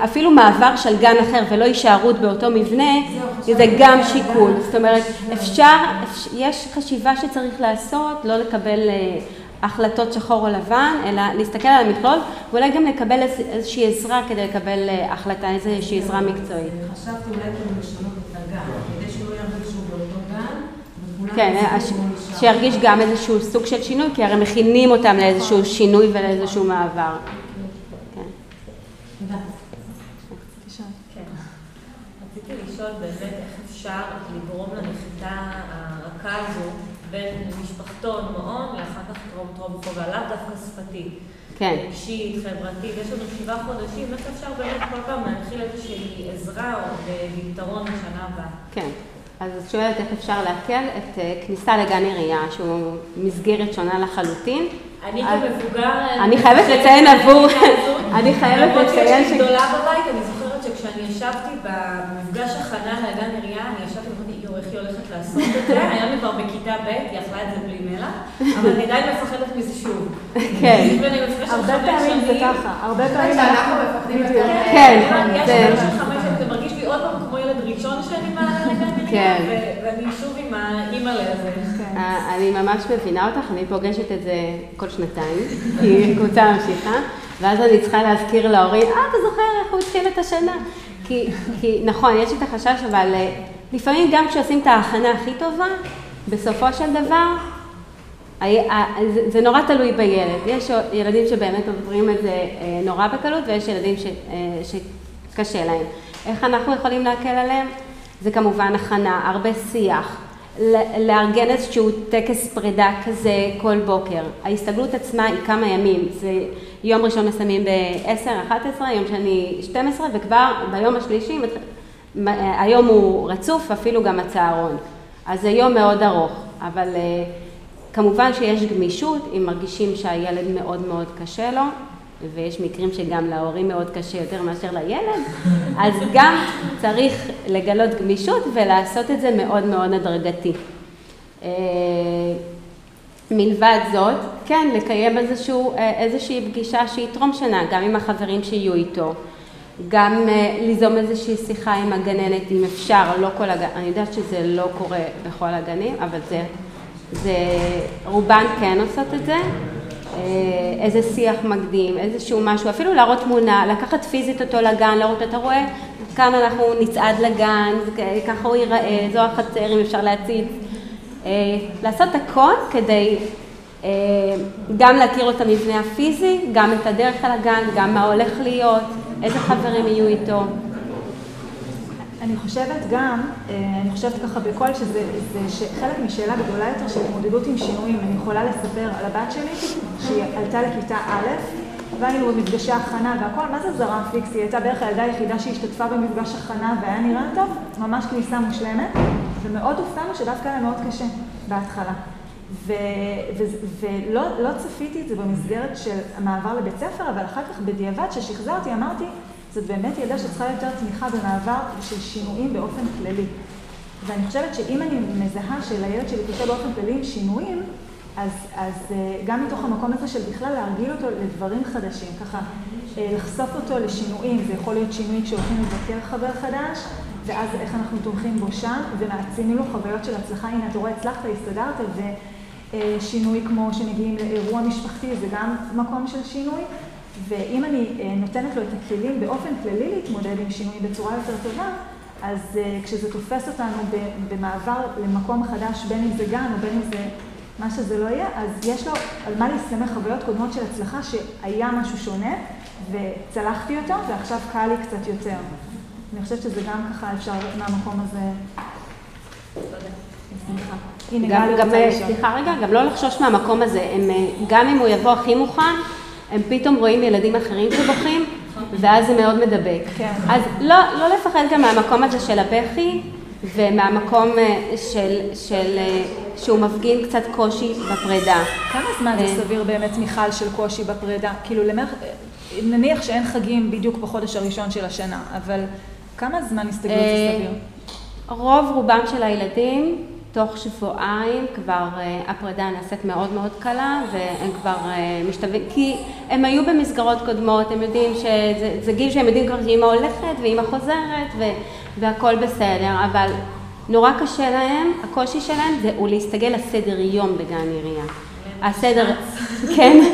אפילו 0.04 0.30
מעבר 0.30 0.76
של 0.76 0.96
גן 0.96 1.14
אחר 1.20 1.42
ולא 1.50 1.64
הישארות 1.64 2.18
באותו 2.18 2.50
מבנה, 2.50 2.92
זה 3.40 3.66
גם 3.78 4.00
שיקול. 4.12 4.52
זאת 4.66 4.74
אומרת, 4.74 5.02
אפשר, 5.32 5.76
אפ- 6.02 6.28
יש 6.36 6.68
חשיבה 6.74 7.16
שצריך 7.16 7.60
לעשות, 7.60 8.24
לא 8.24 8.36
לקבל 8.36 8.88
אה, 8.88 9.18
החלטות 9.62 10.12
שחור 10.12 10.48
או 10.48 10.52
לבן, 10.54 10.92
אלא 11.06 11.22
להסתכל 11.38 11.68
על 11.68 11.86
המכלול, 11.86 12.18
ואולי 12.52 12.70
גם 12.70 12.84
לקבל 12.84 13.22
איז- 13.22 13.40
איזושהי 13.40 13.86
עזרה 13.86 14.22
כדי 14.28 14.48
לקבל 14.48 14.88
אה, 14.88 15.12
החלטה, 15.12 15.50
איזושהי 15.50 15.98
עזרה 15.98 16.20
מקצועית. 16.20 16.72
חשבתי 16.92 17.30
אולי 17.30 17.40
כאילו 17.42 17.80
לשנות 17.80 18.12
את 18.32 18.36
הגן, 18.36 18.60
כדי 19.00 19.12
שלא 19.12 19.34
ירגיש 19.34 19.70
שהוא 19.72 19.82
באותו 19.90 20.18
גן, 20.30 21.36
כן, 21.36 21.64
משם. 21.76 21.94
שירגיש 22.40 22.74
גם 22.82 23.00
איזשהו 23.00 23.40
סוג 23.40 23.66
של 23.66 23.82
שינוי, 23.82 24.06
כי 24.14 24.24
הרי 24.24 24.36
מכינים 24.42 24.90
אותם 24.90 25.16
לאיזשהו 25.16 25.64
שינוי 25.64 26.06
ולאיזשהו 26.12 26.64
מעבר. 26.64 27.16
כן. 28.14 28.20
תודה. 29.18 29.38
כן. 31.14 31.20
רציתי 32.36 32.52
לשאול 32.72 32.90
באמת 33.00 33.22
איך 33.22 33.32
אפשר 33.70 34.00
לגרום 34.36 34.68
לנחיתה 34.76 35.36
הרכה 35.72 36.36
הזו 36.38 36.60
בין 37.10 37.34
משפחתון, 37.62 38.24
מעון, 38.36 38.66
לאחר 38.72 39.00
כך 39.14 39.18
טרום 39.34 39.48
טרום 39.56 39.80
חובה, 39.84 40.02
לאו 40.08 40.20
דווקא 40.28 40.52
שפתי. 40.66 41.08
כן. 41.58 41.76
רגשית, 41.88 42.36
חברתית, 42.42 42.90
יש 43.02 43.12
לנו 43.12 43.22
שבעה 43.38 43.64
חודשים, 43.64 44.06
איך 44.12 44.20
אפשר 44.34 44.46
באמת 44.58 44.80
כל 44.90 45.00
פעם 45.06 45.20
להנחיל 45.24 45.60
איזושהי 45.62 46.28
עזרה 46.34 46.74
או 46.74 47.12
פתרון 47.54 47.82
לשנה 47.82 48.28
הבאה? 48.34 48.46
כן. 48.74 48.88
אז 49.40 49.50
את 49.64 49.70
שואלת 49.70 49.96
איך 49.96 50.06
אפשר 50.18 50.42
להקל 50.42 50.84
את 50.98 51.18
אה, 51.18 51.34
כניסה 51.46 51.76
לגן 51.76 52.04
עירייה, 52.04 52.38
שהוא 52.50 52.96
מסגרת 53.16 53.74
שונה 53.74 53.98
לחלוטין. 53.98 54.68
אני 55.04 55.22
כמבוגר... 55.24 55.92
אני 56.24 56.38
חייבת 56.38 56.64
לציין 56.68 57.06
עבור- 57.06 57.46
אני 58.18 58.34
חייבת 58.34 58.70
למרות 58.76 58.86
לציין 58.92 59.24
שיש 59.24 59.28
ש- 59.28 59.30
לי 59.32 59.38
גדולה 59.38 59.66
בבית, 59.74 60.04
אני 60.10 60.20
זוכרת 60.24 60.62
שכשאני 60.62 61.02
ישבתי 61.08 61.54
במפגש 61.62 62.50
הכנה 62.60 63.00
לגן 63.10 63.30
עירייה, 63.34 63.62
אני 63.66 63.86
ישבתי 63.86 64.06
ואמרתי, 64.08 64.32
יואו, 64.44 64.56
איך 64.56 64.66
היא 64.72 64.78
הולכת 64.80 65.10
לעשות 65.36 65.56
את 65.62 65.66
זה? 65.66 65.88
היום 65.90 66.10
היא 66.12 66.18
כבר 66.18 66.32
בכיתה 66.32 66.74
ב', 66.84 66.88
היא 66.88 67.18
אכלה 67.18 67.42
את 67.42 67.48
זה 67.54 67.66
בלי 67.66 67.78
מלח, 67.90 68.14
אבל 68.60 68.70
אני 68.70 68.84
עדיין 68.84 69.04
מפחדת 69.14 69.56
מזה 69.56 69.74
שוב. 69.82 70.08
כן. 70.60 70.88
הרבה 71.48 71.78
פעמים 71.86 72.20
זה 72.20 72.26
שנים. 72.26 72.40
ככה, 72.40 72.74
הרבה 72.82 73.08
פעמים 73.08 73.34
שאנחנו 73.34 73.74
מפחדים 73.74 74.18
יותר. 74.18 74.46
כן, 74.72 75.00
יש 75.34 75.42
משהו 75.42 75.90
של 75.90 75.98
חמש 75.98 76.22
שנים, 76.22 76.38
זה 76.38 76.46
מרגיש 76.48 76.72
לי 76.72 76.86
עוד 76.86 77.00
פעם 77.00 77.28
כמו 77.28 77.38
ילד 77.38 77.56
ראשון 77.64 78.02
שאני 78.10 78.34
מעלה 78.34 78.66
לגן 78.66 79.06
כן. 79.10 79.42
ואני 79.84 80.12
שוב 80.20 80.36
עם 80.38 80.54
האימא'לה 80.54 81.22
הזה. 81.32 81.50
אה, 81.96 82.34
אני 82.36 82.50
ממש 82.50 82.82
מבינה 82.90 83.28
אותך, 83.28 83.50
אני 83.50 83.66
פוגשת 83.68 84.12
את 84.12 84.22
זה 84.22 84.34
כל 84.76 84.88
שנתיים, 84.88 85.38
כי 85.80 86.14
קבוצה 86.16 86.52
ממשיכה, 86.52 86.94
ואז 87.40 87.60
אני 87.60 87.80
צריכה 87.80 88.02
להזכיר 88.02 88.52
להורים, 88.52 88.82
אה, 88.82 89.06
אתה 89.10 89.18
זוכר 89.30 89.42
איך 89.64 89.72
הוא 89.72 89.80
התחיל 89.80 90.08
את 90.12 90.18
השנה? 90.18 90.56
כי, 91.04 91.30
כי 91.60 91.82
נכון, 91.84 92.16
יש 92.16 92.32
את 92.32 92.42
החשש, 92.42 92.84
אבל 92.90 93.10
אה, 93.14 93.30
לפעמים 93.72 94.08
גם 94.12 94.28
כשעושים 94.28 94.60
את 94.62 94.66
ההכנה 94.66 95.10
הכי 95.10 95.30
טובה, 95.38 95.66
בסופו 96.28 96.66
של 96.72 96.84
דבר, 97.04 97.26
זה- 99.28 99.40
נורא 99.40 99.60
תלוי 99.66 99.92
בילד. 99.92 100.40
יש 100.46 100.70
ילדים 100.92 101.26
שבאמת 101.28 101.64
עוברים 101.68 102.10
את 102.10 102.22
זה 102.22 102.28
אה, 102.30 102.46
נורא 102.84 103.06
בקלות, 103.08 103.44
ויש 103.46 103.68
ילדים 103.68 103.96
ש, 103.96 104.06
אה, 104.06 104.10
שקשה 105.32 105.64
להם. 105.64 105.82
איך 106.26 106.44
אנחנו 106.44 106.74
יכולים 106.74 107.04
להקל 107.04 107.28
עליהם? 107.28 107.66
זה 108.22 108.30
כמובן 108.30 108.74
הכנה, 108.74 109.30
הרבה 109.30 109.50
שיח. 109.72 110.20
לארגן 110.98 111.46
איזשהו 111.46 111.90
טקס 112.10 112.48
פרידה 112.54 112.90
כזה 113.06 113.30
כל 113.62 113.78
בוקר. 113.78 114.22
ההסתגלות 114.44 114.94
עצמה 114.94 115.24
היא 115.24 115.36
כמה 115.46 115.66
ימים. 115.66 116.08
זה 116.20 116.32
יום 116.84 117.02
ראשון 117.04 117.26
מסיימים 117.28 117.64
ב-10, 117.64 118.30
11, 118.48 118.92
יום 118.92 119.04
שני 119.08 119.58
12, 119.62 120.06
וכבר 120.14 120.52
ביום 120.70 120.96
השלישי, 120.96 121.38
היום 122.58 122.86
הוא 122.86 123.30
רצוף, 123.30 123.70
אפילו 123.70 124.02
גם 124.02 124.20
הצהרון. 124.20 124.76
אז 125.26 125.40
זה 125.40 125.50
יום 125.50 125.74
מאוד 125.74 126.02
ארוך, 126.02 126.32
אבל 126.60 126.88
אה, 126.94 127.24
כמובן 127.92 128.34
שיש 128.34 128.62
גמישות, 128.62 129.30
אם 129.36 129.46
מרגישים 129.46 129.96
שהילד 129.96 130.48
מאוד 130.54 130.86
מאוד 130.88 131.06
קשה 131.22 131.50
לו, 131.50 131.62
ויש 132.34 132.60
מקרים 132.60 132.92
שגם 132.92 133.26
להורים 133.30 133.68
מאוד 133.68 133.90
קשה 133.90 134.18
יותר 134.18 134.42
מאשר 134.42 134.68
לילד, 134.72 135.22
אז 135.84 135.94
גם 136.12 136.34
צריך 136.80 137.30
לגלות 137.48 137.90
גמישות 138.00 138.42
ולעשות 138.54 139.10
את 139.10 139.20
זה 139.20 139.30
מאוד 139.36 139.64
מאוד 139.64 139.92
הדרגתי. 139.92 140.52
אה, 141.42 141.48
מלבד 143.30 143.78
זאת, 143.92 144.16
כן, 144.46 144.68
לקיים 144.74 145.18
איזשהו, 145.18 145.74
אה, 145.76 146.02
איזושהי 146.02 146.48
פגישה 146.50 146.88
שהיא 146.88 147.08
טרום 147.12 147.32
שנה, 147.32 147.62
גם 147.70 147.82
עם 147.82 147.96
החברים 147.96 148.42
שיהיו 148.44 148.74
איתו, 148.74 149.14
גם 149.88 150.28
אה, 150.28 150.58
ליזום 150.60 150.96
איזושהי 150.96 151.36
שיחה 151.46 151.74
עם 151.74 151.92
הגננת, 151.92 152.50
אם 152.50 152.64
אפשר, 152.64 153.04
לא 153.20 153.28
כל 153.36 153.50
הגן, 153.50 153.68
אני 153.76 153.86
יודעת 153.86 154.12
שזה 154.12 154.40
לא 154.44 154.68
קורה 154.78 154.98
בכל 155.26 155.48
הגנים, 155.48 155.94
אבל 156.00 156.18
זה, 156.28 156.42
זה, 157.12 157.36
רובן 158.04 158.44
כן 158.60 158.78
עושות 158.80 159.14
את 159.14 159.26
זה. 159.26 159.36
אה, 160.16 160.84
איזה 160.84 161.02
שיח 161.14 161.36
מקדים, 161.44 161.98
איזשהו 161.98 162.40
משהו, 162.42 162.70
אפילו 162.70 162.94
להראות 162.94 163.20
תמונה, 163.20 163.66
לקחת 163.66 164.04
פיזית 164.04 164.42
אותו 164.42 164.60
לגן, 164.60 164.98
להראות, 164.98 165.22
אתה 165.22 165.36
רואה, 165.36 165.66
כאן 166.16 166.34
אנחנו 166.34 166.62
נצעד 166.80 167.20
לגן, 167.20 167.72
ככה 168.26 168.48
הוא 168.48 168.56
ייראה, 168.56 169.08
זו 169.12 169.18
החצר 169.18 169.72
אם 169.72 169.80
אפשר 169.80 170.02
להציץ. 170.02 170.48
אה, 171.26 171.30
לעשות 171.82 172.08
הכל 172.14 172.52
כדי 172.70 173.16
גם 174.76 174.96
להכיר 174.96 175.30
את 175.30 175.40
המבנה 175.40 175.80
הפיזי, 175.80 176.40
גם 176.52 176.72
את 176.72 176.86
הדרך 176.86 177.24
על 177.24 177.30
הגן, 177.30 177.62
גם 177.76 177.94
מה 177.94 178.04
הולך 178.04 178.32
להיות, 178.42 178.82
איזה 179.26 179.38
חברים 179.38 179.86
יהיו 179.86 180.06
איתו. 180.06 180.42
אני 182.22 182.36
חושבת 182.36 182.80
גם, 182.90 183.20
אה, 183.50 183.80
אני 183.82 183.90
חושבת 183.90 184.12
ככה 184.22 184.40
בקול, 184.40 184.74
שזה 184.74 185.04
זה 185.32 185.48
שחלק 185.48 185.98
משאלה 186.04 186.34
גדולה 186.36 186.68
יותר 186.68 186.88
של 186.88 187.00
התמודדות 187.00 187.46
עם 187.46 187.58
שינויים. 187.58 187.98
אני 188.00 188.16
יכולה 188.16 188.44
לספר 188.44 188.90
על 188.98 189.04
הבת 189.04 189.32
שלי, 189.32 189.54
שהיא 190.00 190.22
עלתה 190.36 190.62
לכיתה 190.62 190.96
א', 190.96 191.26
והיינו 192.00 192.26
במפגשי 192.26 192.72
הכנה 192.72 193.16
והכל, 193.20 193.52
מה 193.52 193.60
זה 193.62 193.72
זרם 193.72 194.02
פיקס? 194.10 194.28
היא 194.34 194.40
הייתה 194.42 194.60
בערך 194.60 194.82
הילדה 194.82 195.02
היחידה 195.02 195.38
שהשתתפה 195.38 195.86
במפגש 195.86 196.34
הכנה 196.34 196.74
והיה 196.82 197.00
נראה 197.00 197.22
טוב, 197.34 197.58
ממש 197.78 198.04
כניסה 198.10 198.40
מושלמת, 198.40 198.90
ומאוד 199.42 199.78
הופתענו 199.78 200.14
שדווקא 200.14 200.48
היה 200.48 200.60
מאוד 200.60 200.76
קשה 200.88 201.04
בהתחלה. 201.48 201.92
ו- 202.52 202.72
ו- 203.38 203.66
ולא 203.80 204.22
לא 204.42 204.50
צפיתי 204.58 205.02
את 205.02 205.08
זה 205.08 205.16
במסגרת 205.16 205.76
של 205.76 205.98
המעבר 206.16 206.54
לבית 206.54 206.76
ספר, 206.78 207.10
אבל 207.10 207.24
אחר 207.24 207.42
כך 207.52 207.60
בדיעבד, 207.60 208.06
כששחזרתי, 208.10 208.72
אמרתי, 208.72 209.04
זאת 209.54 209.66
באמת 209.66 209.98
ילדה 209.98 210.18
שצריכה 210.18 210.44
יותר 210.52 210.68
תמיכה 210.80 211.08
במעבר 211.10 211.58
של 211.80 212.00
שינויים 212.00 212.52
באופן 212.52 212.82
כללי. 212.98 213.26
ואני 214.06 214.26
חושבת 214.26 214.54
שאם 214.54 214.82
אני 214.82 214.98
מזהה 215.24 215.62
שלילד 215.62 216.08
שלי 216.08 216.22
קשה 216.32 216.46
באופן 216.46 216.72
כללי 216.74 216.92
עם 216.92 217.04
שינויים, 217.04 217.62
אז, 218.16 218.30
אז 218.56 218.74
אה, 218.90 219.18
גם 219.24 219.46
מתוך 219.46 219.64
המקום 219.64 219.92
הזה 219.92 220.08
של 220.08 220.20
בכלל 220.30 220.52
להרגיל 220.52 220.92
אותו 220.92 221.06
לדברים 221.22 221.64
חדשים, 221.64 222.08
ככה 222.20 222.40
אה, 222.98 223.12
לחשוף 223.16 223.50
אותו 223.54 223.78
לשינויים, 223.78 224.44
זה 224.46 224.52
יכול 224.52 224.74
להיות 224.74 224.92
שינוי 224.92 225.22
כשהולכים 225.22 225.56
לבקר 225.62 226.06
חבר 226.06 226.32
חדש, 226.40 226.78
ואז 227.26 227.48
איך 227.60 227.74
אנחנו 227.74 227.98
תומכים 228.02 228.40
בו 228.40 228.52
שם, 228.52 228.80
ומעצימים 228.98 229.56
לו 229.56 229.62
חוויות 229.72 230.04
של 230.04 230.14
הצלחה, 230.14 230.48
הנה 230.48 230.68
אתה 230.70 230.78
רואה, 230.78 230.90
הצלחת, 230.90 231.24
הסתדרת, 231.32 231.74
ושינוי 232.78 233.40
כמו 233.46 233.74
שמגיעים 233.74 234.16
לאירוע 234.16 234.60
משפחתי, 234.60 235.16
זה 235.16 235.26
גם 235.32 235.56
מקום 235.74 236.06
של 236.06 236.24
שינוי. 236.24 236.62
ואם 237.28 237.64
אני 237.64 237.86
אה, 238.00 238.14
נותנת 238.16 238.56
לו 238.56 238.62
את 238.62 238.68
הכלים 238.84 239.20
באופן 239.20 239.50
כללי 239.62 239.94
להתמודד 239.94 240.38
עם 240.38 240.50
שינוי 240.50 240.74
בצורה 240.82 241.14
יותר 241.16 241.34
טובה, 241.42 241.68
אז 242.22 242.38
אה, 242.56 242.80
כשזה 242.84 243.12
תופס 243.12 243.48
אותנו 243.48 243.76
במעבר 244.28 244.86
למקום 245.04 245.44
חדש, 245.44 245.84
בין 245.88 246.04
אם 246.04 246.16
זה 246.16 246.24
גן 246.30 246.50
או 246.54 246.58
בין 246.58 246.72
אם 246.74 246.82
זה 246.92 247.08
מה 247.58 247.70
שזה 247.70 247.98
לא 247.98 248.08
יהיה, 248.08 248.28
אז 248.34 248.50
יש 248.66 248.86
לו 248.86 248.92
על 249.26 249.34
מה 249.38 249.48
להסתמך 249.48 249.90
חוויות 249.94 250.22
קודמות 250.24 250.52
של 250.52 250.60
הצלחה 250.70 251.00
שהיה 251.02 251.70
משהו 251.72 251.98
שונה 251.98 252.34
וצלחתי 252.90 253.76
אותו 253.78 253.94
ועכשיו 254.08 254.38
קל 254.52 254.66
לי 254.66 254.86
קצת 254.86 255.06
יותר. 255.06 255.36
אני 256.14 256.22
חושבת 256.22 256.42
שזה 256.42 256.60
גם 256.68 256.86
ככה 256.92 257.12
אפשר 257.12 257.32
מהמקום 257.58 258.00
הזה. 258.00 258.30
סליחה. 260.46 260.76
הנה, 261.12 261.28
גם, 261.28 261.46
גלי 261.46 261.58
גם, 261.58 261.66
רוצה 261.66 261.86
לשאול. 261.86 262.04
סליחה 262.06 262.34
רגע, 262.34 262.52
גם 262.62 262.72
לא 262.72 262.82
לחשוש 262.82 263.20
מהמקום 263.20 263.62
הזה. 263.62 263.88
הם, 263.92 264.10
אה, 264.10 264.26
גם 264.46 264.68
אם 264.68 264.78
הוא 264.78 264.88
יבוא 264.88 265.12
הכי 265.12 265.34
מוכן, 265.34 265.74
הם 266.32 266.40
פתאום 266.48 266.76
רואים 266.76 267.02
ילדים 267.02 267.36
אחרים 267.36 267.70
שבוכים, 267.72 268.24
ואז 268.80 269.06
זה 269.06 269.16
מאוד 269.16 269.46
מדבק. 269.46 269.82
כן. 269.96 270.12
אז 270.28 270.42
לא, 270.60 270.76
לא 270.98 271.08
לפחד 271.14 271.44
גם 271.50 271.62
מהמקום 271.62 272.02
הזה 272.02 272.20
של 272.20 272.38
הבכי, 272.38 273.00
ומהמקום 273.54 274.38
אה, 274.38 274.74
של, 274.92 275.18
של, 275.34 275.78
אה, 275.78 276.02
שהוא 276.36 276.58
מפגין 276.58 277.06
קצת 277.06 277.22
קושי 277.34 277.72
בפרידה. 277.92 278.44
כמה 278.72 278.88
זמן. 279.00 279.16
זה 279.18 279.42
סביר 279.42 279.64
באמת, 279.64 279.96
מיכל, 279.98 280.32
של 280.32 280.46
קושי 280.56 280.84
בפרידה? 280.84 281.32
כאילו, 281.44 281.64
למח... 281.64 281.88
נניח 282.62 283.02
שאין 283.02 283.24
חגים 283.24 283.70
בדיוק 283.70 283.96
בחודש 283.96 284.36
הראשון 284.36 284.70
של 284.70 284.84
השנה, 284.84 285.22
אבל 285.36 285.60
כמה 286.18 286.42
זמן 286.42 286.68
הסתגלות 286.68 286.98
זה 286.98 287.32
סביר? 287.36 287.50
רוב 288.28 288.66
רובם 288.74 289.00
של 289.10 289.22
הילדים, 289.22 290.06
תוך 290.36 290.56
שבועיים 290.56 291.46
כבר 291.54 291.88
אה, 291.98 292.20
הפרידה 292.28 292.70
נעשית 292.70 293.04
מאוד 293.04 293.32
מאוד 293.32 293.50
קלה 293.58 294.02
והם 294.12 294.50
כבר 294.60 294.76
אה, 294.84 295.22
משתווים, 295.28 295.62
כי 295.74 295.96
הם 296.30 296.44
היו 296.44 296.66
במסגרות 296.66 297.18
קודמות, 297.24 297.70
הם 297.70 297.82
יודעים 297.82 298.14
שזה 298.14 298.78
זה 298.82 298.92
גיל 298.92 299.10
שהם 299.10 299.26
יודעים 299.26 299.46
כבר 299.46 299.62
שאימא 299.62 299.84
הולכת 299.84 300.40
ואימא 300.42 300.62
חוזרת 300.62 301.30
ו, 301.38 301.44
והכל 301.98 302.36
בסדר, 302.36 302.94
אבל 303.10 303.30
נורא 303.88 304.10
קשה 304.20 304.50
להם, 304.50 304.92
הקושי 305.04 305.40
שלהם 305.40 305.74
זה 305.82 305.92
הוא 305.96 306.08
להסתגל 306.08 306.48
לסדר 306.48 307.00
יום 307.00 307.38
בגן 307.38 307.68
עירייה. 307.70 308.04
הסדר, 308.62 309.06
כן, 309.76 310.04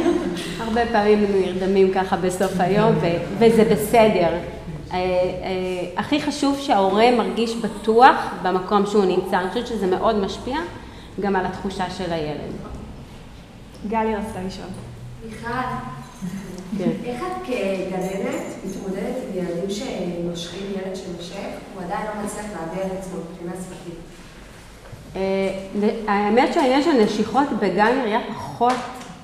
הרבה 0.60 0.80
פעמים 0.92 1.18
הם 1.18 1.42
נרדמים 1.44 1.90
ככה 1.94 2.16
בסוף 2.16 2.52
היום 2.58 2.92
ו, 3.00 3.06
וזה 3.38 3.64
בסדר. 3.64 4.28
אה, 4.92 4.98
אה, 4.98 5.00
הכי 5.96 6.22
חשוב 6.22 6.58
שההורה 6.60 7.10
מרגיש 7.10 7.56
בטוח 7.56 8.16
במקום 8.42 8.86
שהוא 8.86 9.04
נמצא. 9.04 9.38
אני 9.38 9.48
חושבת 9.48 9.66
שזה 9.66 9.86
מאוד 9.86 10.16
משפיע 10.16 10.58
גם 11.20 11.36
על 11.36 11.46
התחושה 11.46 11.90
של 11.90 12.12
הילד. 12.12 12.52
גלי 13.88 14.14
רצתה 14.14 14.38
לשאול. 14.46 14.68
מיכל, 15.28 15.48
כן. 16.78 16.90
איך 17.04 17.22
את 17.22 17.46
כגננת 17.46 18.42
מתמודדת 18.64 19.16
עם 19.28 19.38
ילדים 19.38 19.70
שנושרים 19.70 20.66
ילד 20.70 20.96
שנושק, 20.96 21.36
הוא 21.74 21.82
עדיין 21.82 22.06
לא 22.06 22.24
מצליח 22.24 22.46
להביע 22.52 22.86
את 22.86 22.92
עצמו 22.98 23.18
מבחינה 23.30 23.52
שפתית? 23.62 23.98
אה, 25.16 26.12
האמת 26.12 26.54
שהעניין 26.54 26.82
של 26.82 26.92
נשיכות 26.92 27.48
בגן 27.60 27.86
עירייה 27.86 28.20
פחות... 28.34 28.74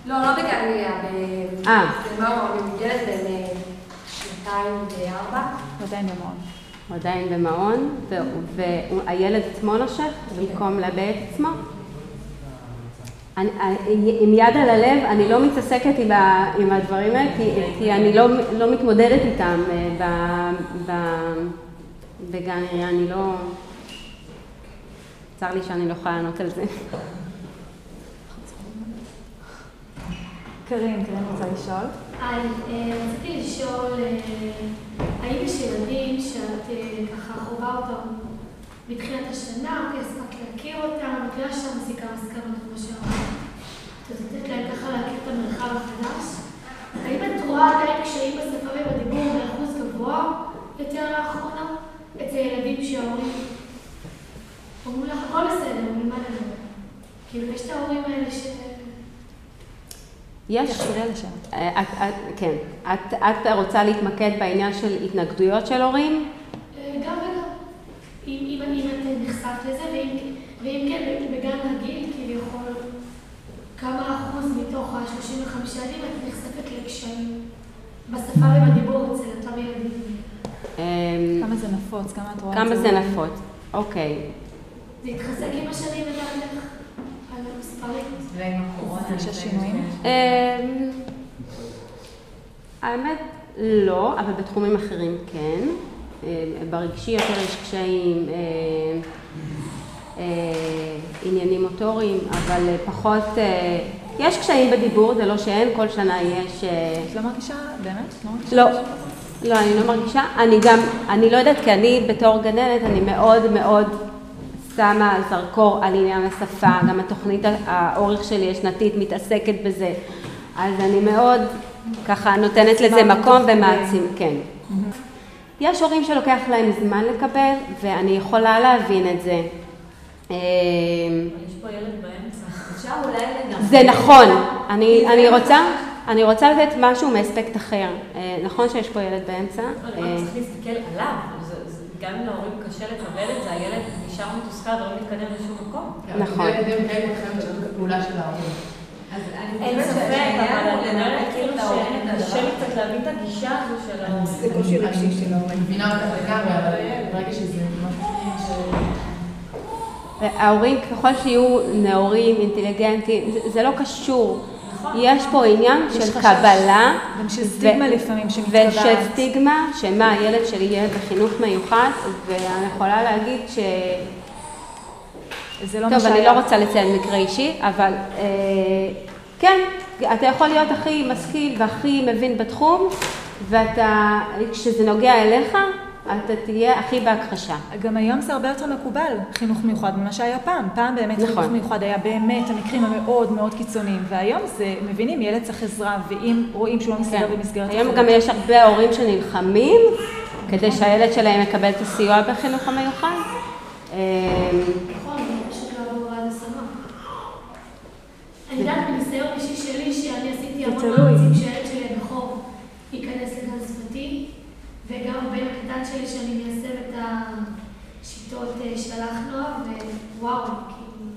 לא, 0.07 0.23
לא 0.23 0.33
בגן 0.33 0.61
עירייה, 0.65 0.93
ב... 1.03 1.69
אה. 1.69 1.91
במעון, 2.19 2.71
ילד 2.81 3.01
בן 3.07 3.27
אה, 4.49 4.65
שנתיים 4.65 5.11
וארבע. 5.13 5.47
עדיין 5.83 6.07
במעון. 6.07 6.35
הוא 6.89 6.97
עדיין 6.97 7.29
במעון, 7.29 7.99
והילד 8.57 9.43
עצמו 9.53 9.79
נושך 9.79 10.13
במקום 10.39 10.79
להביע 10.79 11.11
את 11.11 11.17
עצמו. 11.31 11.49
אני, 13.37 13.51
עם 14.21 14.35
יד 14.35 14.57
על 14.57 14.69
הלב, 14.71 15.05
אני 15.05 15.29
לא 15.29 15.47
מתעסקת 15.47 15.95
עם, 15.99 16.13
ה, 16.13 16.53
עם 16.59 16.73
הדברים 16.73 17.17
האלה, 17.17 17.31
כי, 17.37 17.51
כי 17.79 17.93
אני 17.93 18.13
לא, 18.13 18.27
לא 18.53 18.73
מתמודדת 18.73 19.21
איתם 19.25 19.61
אה, 19.71 19.89
ב, 19.99 20.91
ב, 20.91 20.93
בגן 22.31 22.63
עירייה, 22.71 22.89
אני 22.89 23.09
לא... 23.09 23.35
צר 25.37 25.55
לי 25.55 25.63
שאני 25.63 25.89
לא 25.89 25.93
יכולה 25.93 26.17
לענות 26.17 26.41
על 26.41 26.49
זה. 26.49 26.65
קרין, 30.69 31.05
קרין 31.05 31.25
רוצה 31.33 31.45
לשאול? 31.55 31.87
היי, 32.23 32.43
אה, 32.69 32.97
רציתי 33.05 33.41
לשאול, 33.41 33.93
אה, 33.99 34.19
האם 35.23 35.37
יש 35.45 35.61
ילדים 35.61 36.21
שאת 36.21 36.71
אה, 36.71 37.05
ככה 37.17 37.41
חווה 37.41 37.77
אותם 37.77 38.09
מתחילת 38.89 39.27
השנה, 39.31 39.87
אוקיי, 39.87 40.01
הספקת 40.01 40.37
להכיר 40.53 40.77
אותם, 40.77 41.15
את 41.27 41.55
שאתה 41.55 41.77
מסיקה 41.77 42.07
מסקנות 42.15 42.57
כמו 42.69 42.79
שאמרת, 42.79 43.29
אז 44.11 44.25
לתת 44.25 44.49
להם 44.49 44.67
ככה 44.73 44.91
להכיר 44.91 45.19
את 45.23 45.29
המרחב 45.29 45.77
החדש? 45.77 46.25
האם 47.05 47.21
את 47.25 47.45
רואה 47.47 47.81
עדיין 47.81 48.03
קשיים 48.03 48.39
בשפה 48.39 48.71
ובדיבור 48.75 49.25
באחוז 49.33 49.77
גבוה 49.77 50.45
יותר 50.79 51.11
לאחרונה? 51.11 51.77
אצל 52.17 52.37
ילדים 52.37 52.85
שההורים 52.85 53.33
אומרים 54.87 55.11
לך, 55.11 55.19
הכל 55.29 55.47
בסדר, 55.47 55.93
מלמד 55.97 56.19
עליהם. 56.29 56.51
כאילו, 57.31 57.53
יש 57.53 57.61
את 57.67 57.71
ההורים 57.71 58.05
האלה 58.05 58.31
ש... 58.31 58.47
יש... 60.49 60.71
תחזרי 60.71 61.01
על 61.01 61.11
השאלה. 61.11 61.31
אה, 61.53 61.83
את, 61.83 61.87
את, 61.99 62.15
כן. 62.37 62.55
את, 62.93 63.15
את 63.15 63.53
רוצה 63.55 63.85
להתמקד 63.85 64.31
בעניין 64.39 64.73
של 64.73 65.05
התנגדויות 65.05 65.67
של 65.67 65.83
הורים? 65.83 66.29
אה, 66.79 66.95
גם 67.07 67.17
וגם. 67.19 67.43
אם, 68.27 68.39
אם, 68.49 68.63
אם 68.63 68.87
את 68.91 69.29
נחשפת 69.29 69.69
לזה, 69.69 69.83
ואם, 69.93 70.17
ואם 70.63 70.89
כן, 70.89 71.25
בגן 71.33 71.59
רגיל, 71.59 72.13
כביכול, 72.13 72.75
כמה 73.79 74.31
אחוז 74.31 74.53
מתוך 74.57 74.95
ה-35 74.95 75.79
ילדים 75.79 76.01
את 76.01 76.29
נחשפת 76.29 76.73
לקשיים 76.83 77.41
בשפה 78.11 78.47
ובדיבור 78.57 79.15
אצל 79.15 79.47
אותם 79.47 79.59
ילדים? 79.59 80.17
אמ, 80.79 81.43
כמה 81.43 81.57
זה 81.57 81.69
נפוץ? 81.69 82.13
כמה 82.13 82.33
את 82.37 82.43
רואה 82.43 82.53
את 82.53 82.59
כמה 82.59 82.77
זה? 82.77 82.83
זה 82.83 82.93
נפוץ? 82.93 83.41
אוקיי. 83.75 84.19
זה 85.05 85.11
התחזק 85.11 85.49
עם 85.53 85.69
השנים 85.71 86.05
לדעתך? 86.05 86.78
ועם 88.37 88.63
הקורונה. 88.63 89.03
אמ, 90.05 90.91
האמת, 92.83 93.19
לא, 93.59 94.21
אבל 94.21 94.33
בתחומים 94.33 94.77
אחרים 94.77 95.19
כן. 95.33 95.61
אמ, 96.25 96.29
ברגשי 96.71 97.11
יותר 97.11 97.41
יש 97.45 97.57
קשיים, 97.63 98.27
אמ, 100.19 100.23
עניינים 101.25 101.63
מוטוריים, 101.63 102.19
אבל 102.31 102.77
פחות, 102.87 103.39
אה, 103.39 103.79
יש 104.19 104.39
קשיים 104.39 104.71
בדיבור, 104.71 105.15
זה 105.15 105.27
לא 105.27 105.39
שאין, 105.39 105.69
כל 105.77 105.89
שנה 105.89 106.23
יש... 106.23 106.65
אה, 106.65 107.03
את 107.11 107.17
לא 107.17 107.23
מרגישה, 107.23 107.55
באמת? 107.83 108.15
לא? 108.53 108.65
לא, 108.65 108.81
לא, 109.45 109.59
אני 109.59 109.75
לא 109.81 109.87
מרגישה. 109.87 110.23
אני 110.39 110.59
גם, 110.63 110.79
אני 111.09 111.31
לא 111.31 111.37
יודעת, 111.37 111.57
כי 111.65 111.73
אני 111.73 112.07
בתור 112.09 112.43
גננת, 112.43 112.83
אני 112.83 113.01
מאוד 113.01 113.53
מאוד 113.53 114.08
שמה 114.79 115.19
זרקור 115.31 115.79
על 115.83 115.95
עניין 115.95 116.27
השפה, 116.27 116.71
גם 116.89 117.01
התוכנית, 117.01 117.41
האורך 117.67 118.25
שלי 118.25 118.51
השנתית 118.51 118.93
מתעסקת 118.97 119.55
בזה. 119.65 119.93
אז 120.59 120.75
אני 120.81 121.01
מאוד 121.01 121.41
ככה 122.09 122.37
נותנת 122.37 122.81
לזה 122.81 123.05
מקום. 123.05 123.43
ומעצים, 123.49 124.07
כן. 124.17 124.35
יש 125.61 125.83
הורים 125.83 126.05
שלוקח 126.05 126.39
להם 126.51 126.71
זמן 126.81 127.05
לקבל, 127.05 127.55
ואני 127.81 128.11
יכולה 128.11 128.61
להבין 128.61 129.09
את 129.09 129.23
זה. 129.23 129.43
אמ, 130.31 130.37
יש 131.49 131.55
פה 131.63 131.69
ילד 131.69 132.03
באמצע. 132.03 132.47
אפשר 132.77 132.93
אולי 133.05 133.17
לגמרי. 133.17 133.67
זה 133.69 133.83
נכון, 133.83 134.29
אני, 134.71 135.07
אני 135.13 135.29
רוצה, 135.29 135.59
אני 136.09 136.25
רוצה 136.25 136.53
לתת 136.53 136.75
משהו 136.81 137.11
מאספקט 137.11 137.57
אחר. 137.57 137.89
אה, 138.17 138.37
נכון 138.45 138.69
שיש 138.69 138.89
פה 138.89 139.03
ילד 139.03 139.23
באמצע. 139.27 139.63
לא, 139.63 140.03
אה, 140.03 140.17
צריך 140.17 140.37
להסתכל 140.37 140.71
עליו. 140.93 141.38
גם 142.01 142.15
אם 142.15 142.27
להורים 142.27 142.53
קשה 142.69 142.85
לקבל 142.85 143.37
את 143.37 143.43
זה, 143.43 143.53
הילד 143.53 143.83
נשאר 144.07 144.27
מתוסכל 144.37 144.71
ולא 144.71 144.91
מתקדם 145.01 145.27
לשום 145.35 145.57
מקום. 145.69 145.93
נכון. 146.19 146.49
ילדים 146.49 146.89
כן 146.89 147.11
מתחילים 147.11 147.39
לשנות 147.39 147.65
את 147.65 147.71
הפעולה 147.71 148.03
של 148.03 148.19
ההורים. 148.19 148.51
אז 149.15 149.23
אני 149.35 149.67
אין 149.67 149.83
חושבת 149.83 149.95
ספק, 149.95 150.33
אבל 150.35 150.69
אני 150.69 150.91
אומרת 150.91 151.35
כאילו 151.35 151.53
שקשה 152.19 152.43
לי. 152.43 152.51
קצת 152.51 152.77
להבין 152.77 153.03
את 153.03 153.07
הגישה 153.07 153.51
הזו 153.51 153.75
של 153.87 154.05
ההורים. 154.05 154.27
זה 154.27 154.49
קושי 154.55 154.79
רגשי 154.79 155.13
של 155.13 155.33
ההורים. 155.35 155.51
אני 155.51 155.61
מבינה 155.61 155.95
אותך 155.95 156.23
לגמרי, 156.25 156.59
אבל 156.59 156.75
ברגע 157.13 157.33
שזה 157.33 157.63
משהו 157.87 158.03
ש... 158.39 158.51
ההורים 160.21 160.79
ככל 160.91 161.15
שיהיו 161.23 161.59
נאורים, 161.75 162.37
אינטליגנטים, 162.37 163.35
זה 163.53 163.63
לא 163.63 163.71
קשור. 163.77 164.45
יש 164.95 165.23
פה 165.31 165.45
עניין 165.45 165.83
יש 165.91 166.05
של. 166.05 166.13
קבלה. 166.21 166.99
גם 167.21 167.29
של 167.29 167.45
סטיגמה 167.45 167.89
לפעמים 167.89 168.31
שמתקבעת. 168.31 168.69
ושל 168.69 168.95
סטיגמה, 169.13 169.71
שמה, 169.81 170.13
הילד 170.13 170.47
שלי 170.47 170.65
יהיה 170.65 170.89
בחינוך 170.89 171.31
מיוחד, 171.41 171.91
ואני 172.27 172.67
יכולה 172.75 173.03
להגיד 173.03 173.41
ש... 173.49 173.59
זה 175.65 175.81
לא 175.81 175.89
טוב, 175.89 176.07
אני. 176.07 176.25
לא 176.25 176.31
רוצה 176.31 176.59
לציין 176.59 176.97
מקרה 176.97 177.17
אישי, 177.17 177.57
אבל 177.61 177.93
אה, 178.19 178.25
כן, 179.39 179.61
אתה 180.15 180.27
יכול 180.27 180.49
להיות 180.49 180.71
הכי 180.71 181.07
משכיל 181.13 181.55
והכי 181.59 182.13
מבין 182.13 182.39
בתחום, 182.39 182.89
ואתה, 183.49 184.19
כשזה 184.53 184.85
נוגע 184.85 185.23
אליך, 185.23 185.57
אתה 186.11 186.33
תהיה 186.45 186.79
הכי 186.79 187.01
בהכחשה. 187.01 187.57
גם 187.83 187.97
היום 187.97 188.21
זה 188.21 188.33
הרבה 188.33 188.49
יותר 188.49 188.67
מקובל, 188.67 189.17
חינוך 189.35 189.59
מיוחד, 189.65 189.99
ממה 189.99 190.13
שהיה 190.13 190.39
פעם. 190.39 190.69
פעם 190.75 190.95
באמת 190.95 191.19
נכון. 191.19 191.27
חינוך 191.35 191.53
מיוחד 191.53 191.83
היה 191.83 191.99
באמת 191.99 192.51
המקרים 192.51 192.85
המאוד 192.85 193.33
מאוד 193.33 193.55
קיצוניים, 193.55 194.03
והיום 194.09 194.41
זה, 194.57 194.75
מבינים, 194.91 195.23
ילד 195.23 195.43
צריך 195.43 195.63
עזרה, 195.63 195.99
ואם 196.09 196.47
רואים 196.53 196.81
שהוא 196.81 196.95
לא 196.95 197.01
מסתדר 197.01 197.29
כן. 197.29 197.37
במסגרת 197.37 197.71
היום. 197.71 197.95
גם 197.95 198.05
יש 198.09 198.29
הרבה 198.29 198.65
הורים 198.65 198.93
שנלחמים 198.93 199.81
כדי 200.49 200.73
שהילד 200.73 201.13
שלהם 201.13 201.41
יקבל 201.43 201.71
את 201.71 201.81
הסיוע 201.81 202.23
בחינוך 202.23 202.69
המיוחד. 202.69 203.17
אה, 203.93 203.99
נכון, 204.97 205.19
השמה. 206.29 206.63
אני 208.53 208.61
יודעת 208.61 208.91
מניסיון 208.91 209.29
אישי 209.35 209.57
שלי, 209.57 209.93
שאני 209.93 210.33
עשיתי 210.33 210.65
המון. 210.65 210.91
מאמצים 210.91 211.35
שהילד 211.35 211.67
שלי 211.67 211.87
הבכור 211.95 212.43
ייכנס 212.93 213.31
לגן 213.43 213.59
שפתי, 213.69 214.27
וגם 215.19 215.27
הבן 215.27 215.47
הקטן 215.47 215.85
שלי 215.85 216.07
שאני 216.07 216.35
מיישם 216.35 216.69
את 216.89 216.95
השיטות 218.03 218.55
אה, 218.65 218.79
שלח 218.79 219.17
נוער, 219.31 219.53
ווואו, 220.19 220.45
כאילו, 220.45 221.11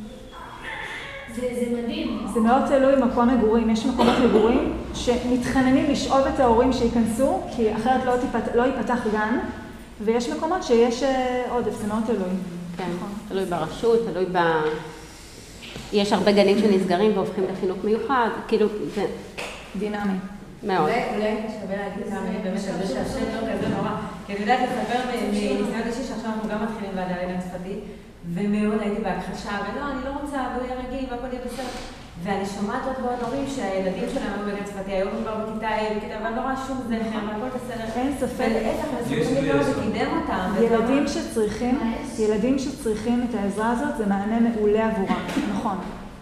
זה, 1.36 1.41
זה 1.60 1.82
מדהים. 1.82 2.26
זה 2.34 2.39
מאוד 2.39 2.62
תלוי 2.68 2.95
מקום 2.95 3.38
מגורים. 3.38 3.70
יש 3.70 3.86
מקומות 3.86 4.16
מגורים 4.26 4.74
שמתחננים 4.93 5.91
לשאוב 5.91 6.28
את 6.36 6.39
ההורים 6.39 6.74
שייכנסו, 6.74 7.41
כי 7.56 7.76
אחרת 7.76 8.06
לא, 8.06 8.14
תיפת, 8.18 8.56
לא 8.56 8.64
ייפתח 8.64 8.99
גן, 9.12 9.38
ויש 10.02 10.30
מקומות 10.30 10.64
שיש 10.64 11.04
אה, 11.04 11.43
עודף, 11.49 11.82
זה 11.82 11.88
מאוד 11.88 12.04
תלוי. 12.06 12.30
כן, 12.78 12.88
נכון. 12.95 13.10
תלוי 13.30 13.45
ברשות, 13.45 13.99
תלוי 14.12 14.26
ב... 14.32 14.38
יש 15.93 16.14
הרבה 16.14 16.32
גנים 16.32 16.60
שנסגרים 16.60 17.18
והופכים 17.18 17.43
לחינוך 17.52 17.78
מיוחד, 17.84 18.30
כאילו, 18.47 18.68
זה 18.95 19.06
דינמי. 19.80 20.18
מאוד. 20.64 20.89
אולי 21.16 21.36
שווה 21.62 21.78
להגיד 21.78 22.03
כמה 22.09 22.22
מילים 22.22 22.41
באמת 22.43 22.62
על 22.70 22.88
זה 22.88 22.93
שהשם 22.93 23.26
לא 23.36 23.53
כזה 23.53 23.68
נורא. 23.76 23.89
כי 24.26 24.34
אני 24.34 24.41
יודעת 24.41 24.59
לספר 24.59 24.99
מניסיון 25.12 25.82
אישי 25.88 26.03
שעכשיו 26.03 26.32
אנחנו 26.32 26.49
גם 26.49 26.57
מתחילים 26.66 26.91
ועדה 26.95 27.16
לעניין 27.22 27.41
שפתי, 27.41 27.76
ומאוד 28.34 28.82
הייתי 28.82 29.01
בהכחשה, 29.01 29.51
ולא, 29.51 29.82
אני 29.91 30.05
לא 30.05 30.12
רוצה, 30.22 30.38
והוא 30.53 30.66
יהיה 30.66 30.76
רגיל 30.88 31.05
והכל 31.12 31.28
יהיה 31.32 31.41
בסדר. 31.45 31.76
ואני 32.24 32.45
שומעת 32.45 32.82
עוד 32.86 32.95
ועוד 33.05 33.20
הורים 33.22 33.45
שהילדים 33.55 34.03
שלהם 34.14 34.34
היו 34.34 34.55
בגן 34.55 34.66
שפתי, 34.66 34.91
היום 34.91 35.09
הם 35.09 35.24
כבר 35.24 35.36
בכיתה 35.36 35.68
ה', 35.68 35.97
בכיתה, 35.97 36.16
ואני 36.24 36.36
לא 36.36 36.41
רואה 36.41 36.53
שום 36.68 36.78
זכר, 36.88 37.20
והכל 37.28 37.57
בסדר. 37.57 37.86
אין 37.95 38.14
ספק. 38.20 38.47
ולהפך, 38.51 38.86
כמה 39.93 40.22
אותם. 40.22 40.51
וזה 40.55 40.66
ילדים 40.66 41.07
שצריכים, 41.07 41.80
ילדים 42.20 42.59
שצריכים 42.59 43.28
את 43.30 43.36
העזרה 43.36 43.72
הזאת, 43.72 43.97
זה 43.97 44.05
מענה 44.05 44.39
מעולה 44.39 44.88
עבורם. 44.88 45.20
נכון. 45.53 45.78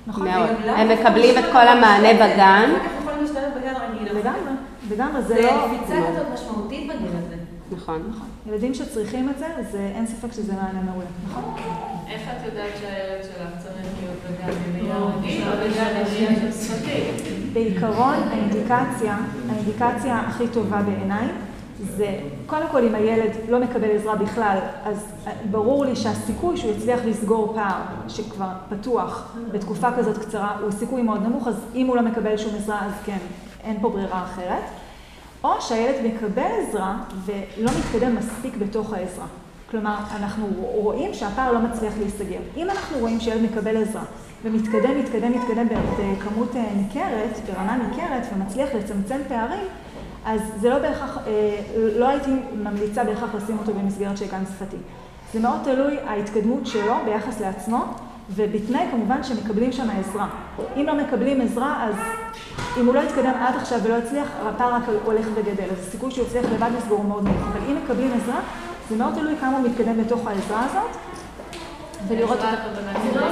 נכון. 0.08 0.28
מאוד. 0.28 0.50
הם 0.66 0.90
מקבלים 0.90 1.38
את 1.38 1.44
כל 1.52 1.68
המענה. 1.68 2.14
בגן. 2.14 2.70
אחר 2.78 2.86
כך 2.86 3.02
יכולים 3.02 3.22
להשתלב 3.22 3.52
בגן 3.58 3.74
רגיל. 3.74 4.08
אבל 4.08 4.09
לגמרי, 4.20 4.52
לגמרי, 4.90 5.22
זה 5.22 5.28
זה 5.28 5.42
לא... 5.42 5.68
קפיצה 5.68 5.96
כזאת 6.12 6.28
משמעותית 6.34 6.88
בגיל 6.90 7.12
הזה. 7.18 7.36
נכון. 7.72 8.12
ילדים 8.48 8.74
שצריכים 8.74 9.30
את 9.30 9.40
זה, 9.40 9.48
זה 9.72 9.92
אין 9.96 10.08
ספק 10.08 10.34
שזה 10.34 10.54
מענה 10.54 10.82
מעולה. 10.82 11.06
נכון? 11.30 11.44
איך 12.08 12.22
את 12.22 12.46
יודעת 12.46 12.72
שהילד 12.82 13.24
שלך 13.24 13.64
צריך 13.64 13.88
להיות 14.02 14.18
בגן 14.26 14.76
עירייה 14.76 14.98
רגיל 14.98 15.44
או 15.44 15.52
בגן 15.58 15.96
עירייה 15.96 16.52
שפתי? 16.52 17.02
בעיקרון, 17.54 18.16
האינדיקציה, 18.32 19.18
האינדיקציה 19.50 20.20
הכי 20.20 20.48
טובה 20.48 20.82
בעיניי, 20.82 21.28
זה, 21.84 22.20
קודם 22.46 22.68
כל 22.72 22.84
אם 22.84 22.96
הילד 22.96 23.32
לא 23.50 23.60
מקבל 23.60 23.96
עזרה 23.96 24.16
בכלל, 24.16 24.58
אז 24.84 25.06
ברור 25.52 25.86
לי 25.86 25.96
שהסיכוי 25.96 26.58
שהוא 26.58 26.72
יצליח 26.72 27.00
לסגור 27.06 27.54
פער 27.56 27.82
שכבר 28.08 28.50
פתוח 28.70 29.36
בתקופה 29.52 29.88
כזאת 29.98 30.18
קצרה, 30.18 30.58
הוא 30.62 30.72
סיכוי 30.72 31.02
מאוד 31.02 31.24
נמוך, 31.24 31.48
אז 31.48 31.56
אם 31.76 31.88
הוא 31.88 31.96
לא 31.96 32.02
מקבל 32.02 32.38
שום 32.38 32.56
עזרה, 32.56 32.86
אז 32.86 32.92
כן, 33.06 33.18
אין 33.64 33.78
פה 33.82 33.90
ברירה 33.90 34.24
אחרת. 34.24 34.64
או 35.44 35.62
שהילד 35.62 35.96
מקבל 36.06 36.52
עזרה 36.60 36.98
ולא 37.26 37.72
מתקדם 37.80 38.16
מספיק 38.16 38.58
בתוך 38.58 38.94
העזרה. 38.94 39.26
כלומר, 39.72 39.96
אנחנו 40.16 40.48
רואים 40.58 41.14
שהפער 41.14 41.52
לא 41.52 41.60
מצליח 41.60 41.94
להיסגר. 42.00 42.40
אם 42.58 42.70
אנחנו 42.70 43.00
רואים 43.00 43.20
שילד 43.20 43.42
מקבל 43.42 43.82
עזרה 43.82 44.04
ומתקדם, 44.44 45.00
מתקדם, 45.00 45.32
מתקדם 45.32 45.68
בכמות 45.68 46.56
אה, 46.56 46.66
ניכרת, 46.76 47.40
ברמה 47.48 47.78
ניכרת, 47.78 48.24
ומצליח 48.34 48.70
לצמצם 48.76 49.18
פערים, 49.28 49.64
אז 50.26 50.42
זה 50.60 50.70
לא 50.70 50.80
בהכרח, 50.80 51.18
אה, 51.18 51.62
לא 51.76 52.08
הייתי 52.08 52.32
ממליצה 52.64 53.04
בהכרח 53.04 53.36
לשים 53.36 53.58
אותו 53.60 53.74
במסגרת 53.74 54.18
של 54.18 54.28
גן 54.28 54.44
שפתי. 54.46 54.78
זה 55.34 55.40
מאוד 55.40 55.60
תלוי 55.64 55.98
ההתקדמות 56.08 56.68
שלו 56.68 56.94
ביחס 57.06 57.42
לעצמו, 57.42 57.86
ובתנאי 58.36 58.86
כמובן 58.92 59.24
שמקבלים 59.24 59.72
שם 59.72 59.88
עזרה. 59.90 60.28
אם 60.78 60.86
לא 60.88 60.96
מקבלים 60.96 61.42
עזרה, 61.42 61.88
אז 61.88 61.96
אם 62.78 62.86
הוא 62.86 62.96
לא 62.96 63.00
יתקדם 63.00 63.34
עד 63.40 63.56
עכשיו 63.56 63.80
ולא 63.84 63.96
יצליח, 63.96 64.28
הפער 64.42 64.74
רק 64.74 64.84
הולך 65.06 65.26
וגדל. 65.36 65.70
אז 65.72 65.88
הסיכוי 65.88 66.12
שהוא 66.12 66.26
יצליח 66.28 66.46
לבד 66.54 66.70
לסגור 66.78 67.04
מאוד 67.04 67.24
נמוך. 67.24 67.48
אבל 67.52 67.60
אם 67.70 67.76
מקבלים 67.84 68.12
עזרה, 68.14 68.40
זה 68.90 68.96
מאוד 68.96 69.14
תלוי 69.14 69.36
כמה 69.42 69.58
הוא 69.58 69.70
מתקדם 69.70 70.04
בתוך 70.04 70.28
העזרה 70.28 70.66
הזאת, 70.66 70.98
ולראות 72.08 72.38
אותה. 72.38 72.52
זה 73.14 73.20
לא 73.20 73.28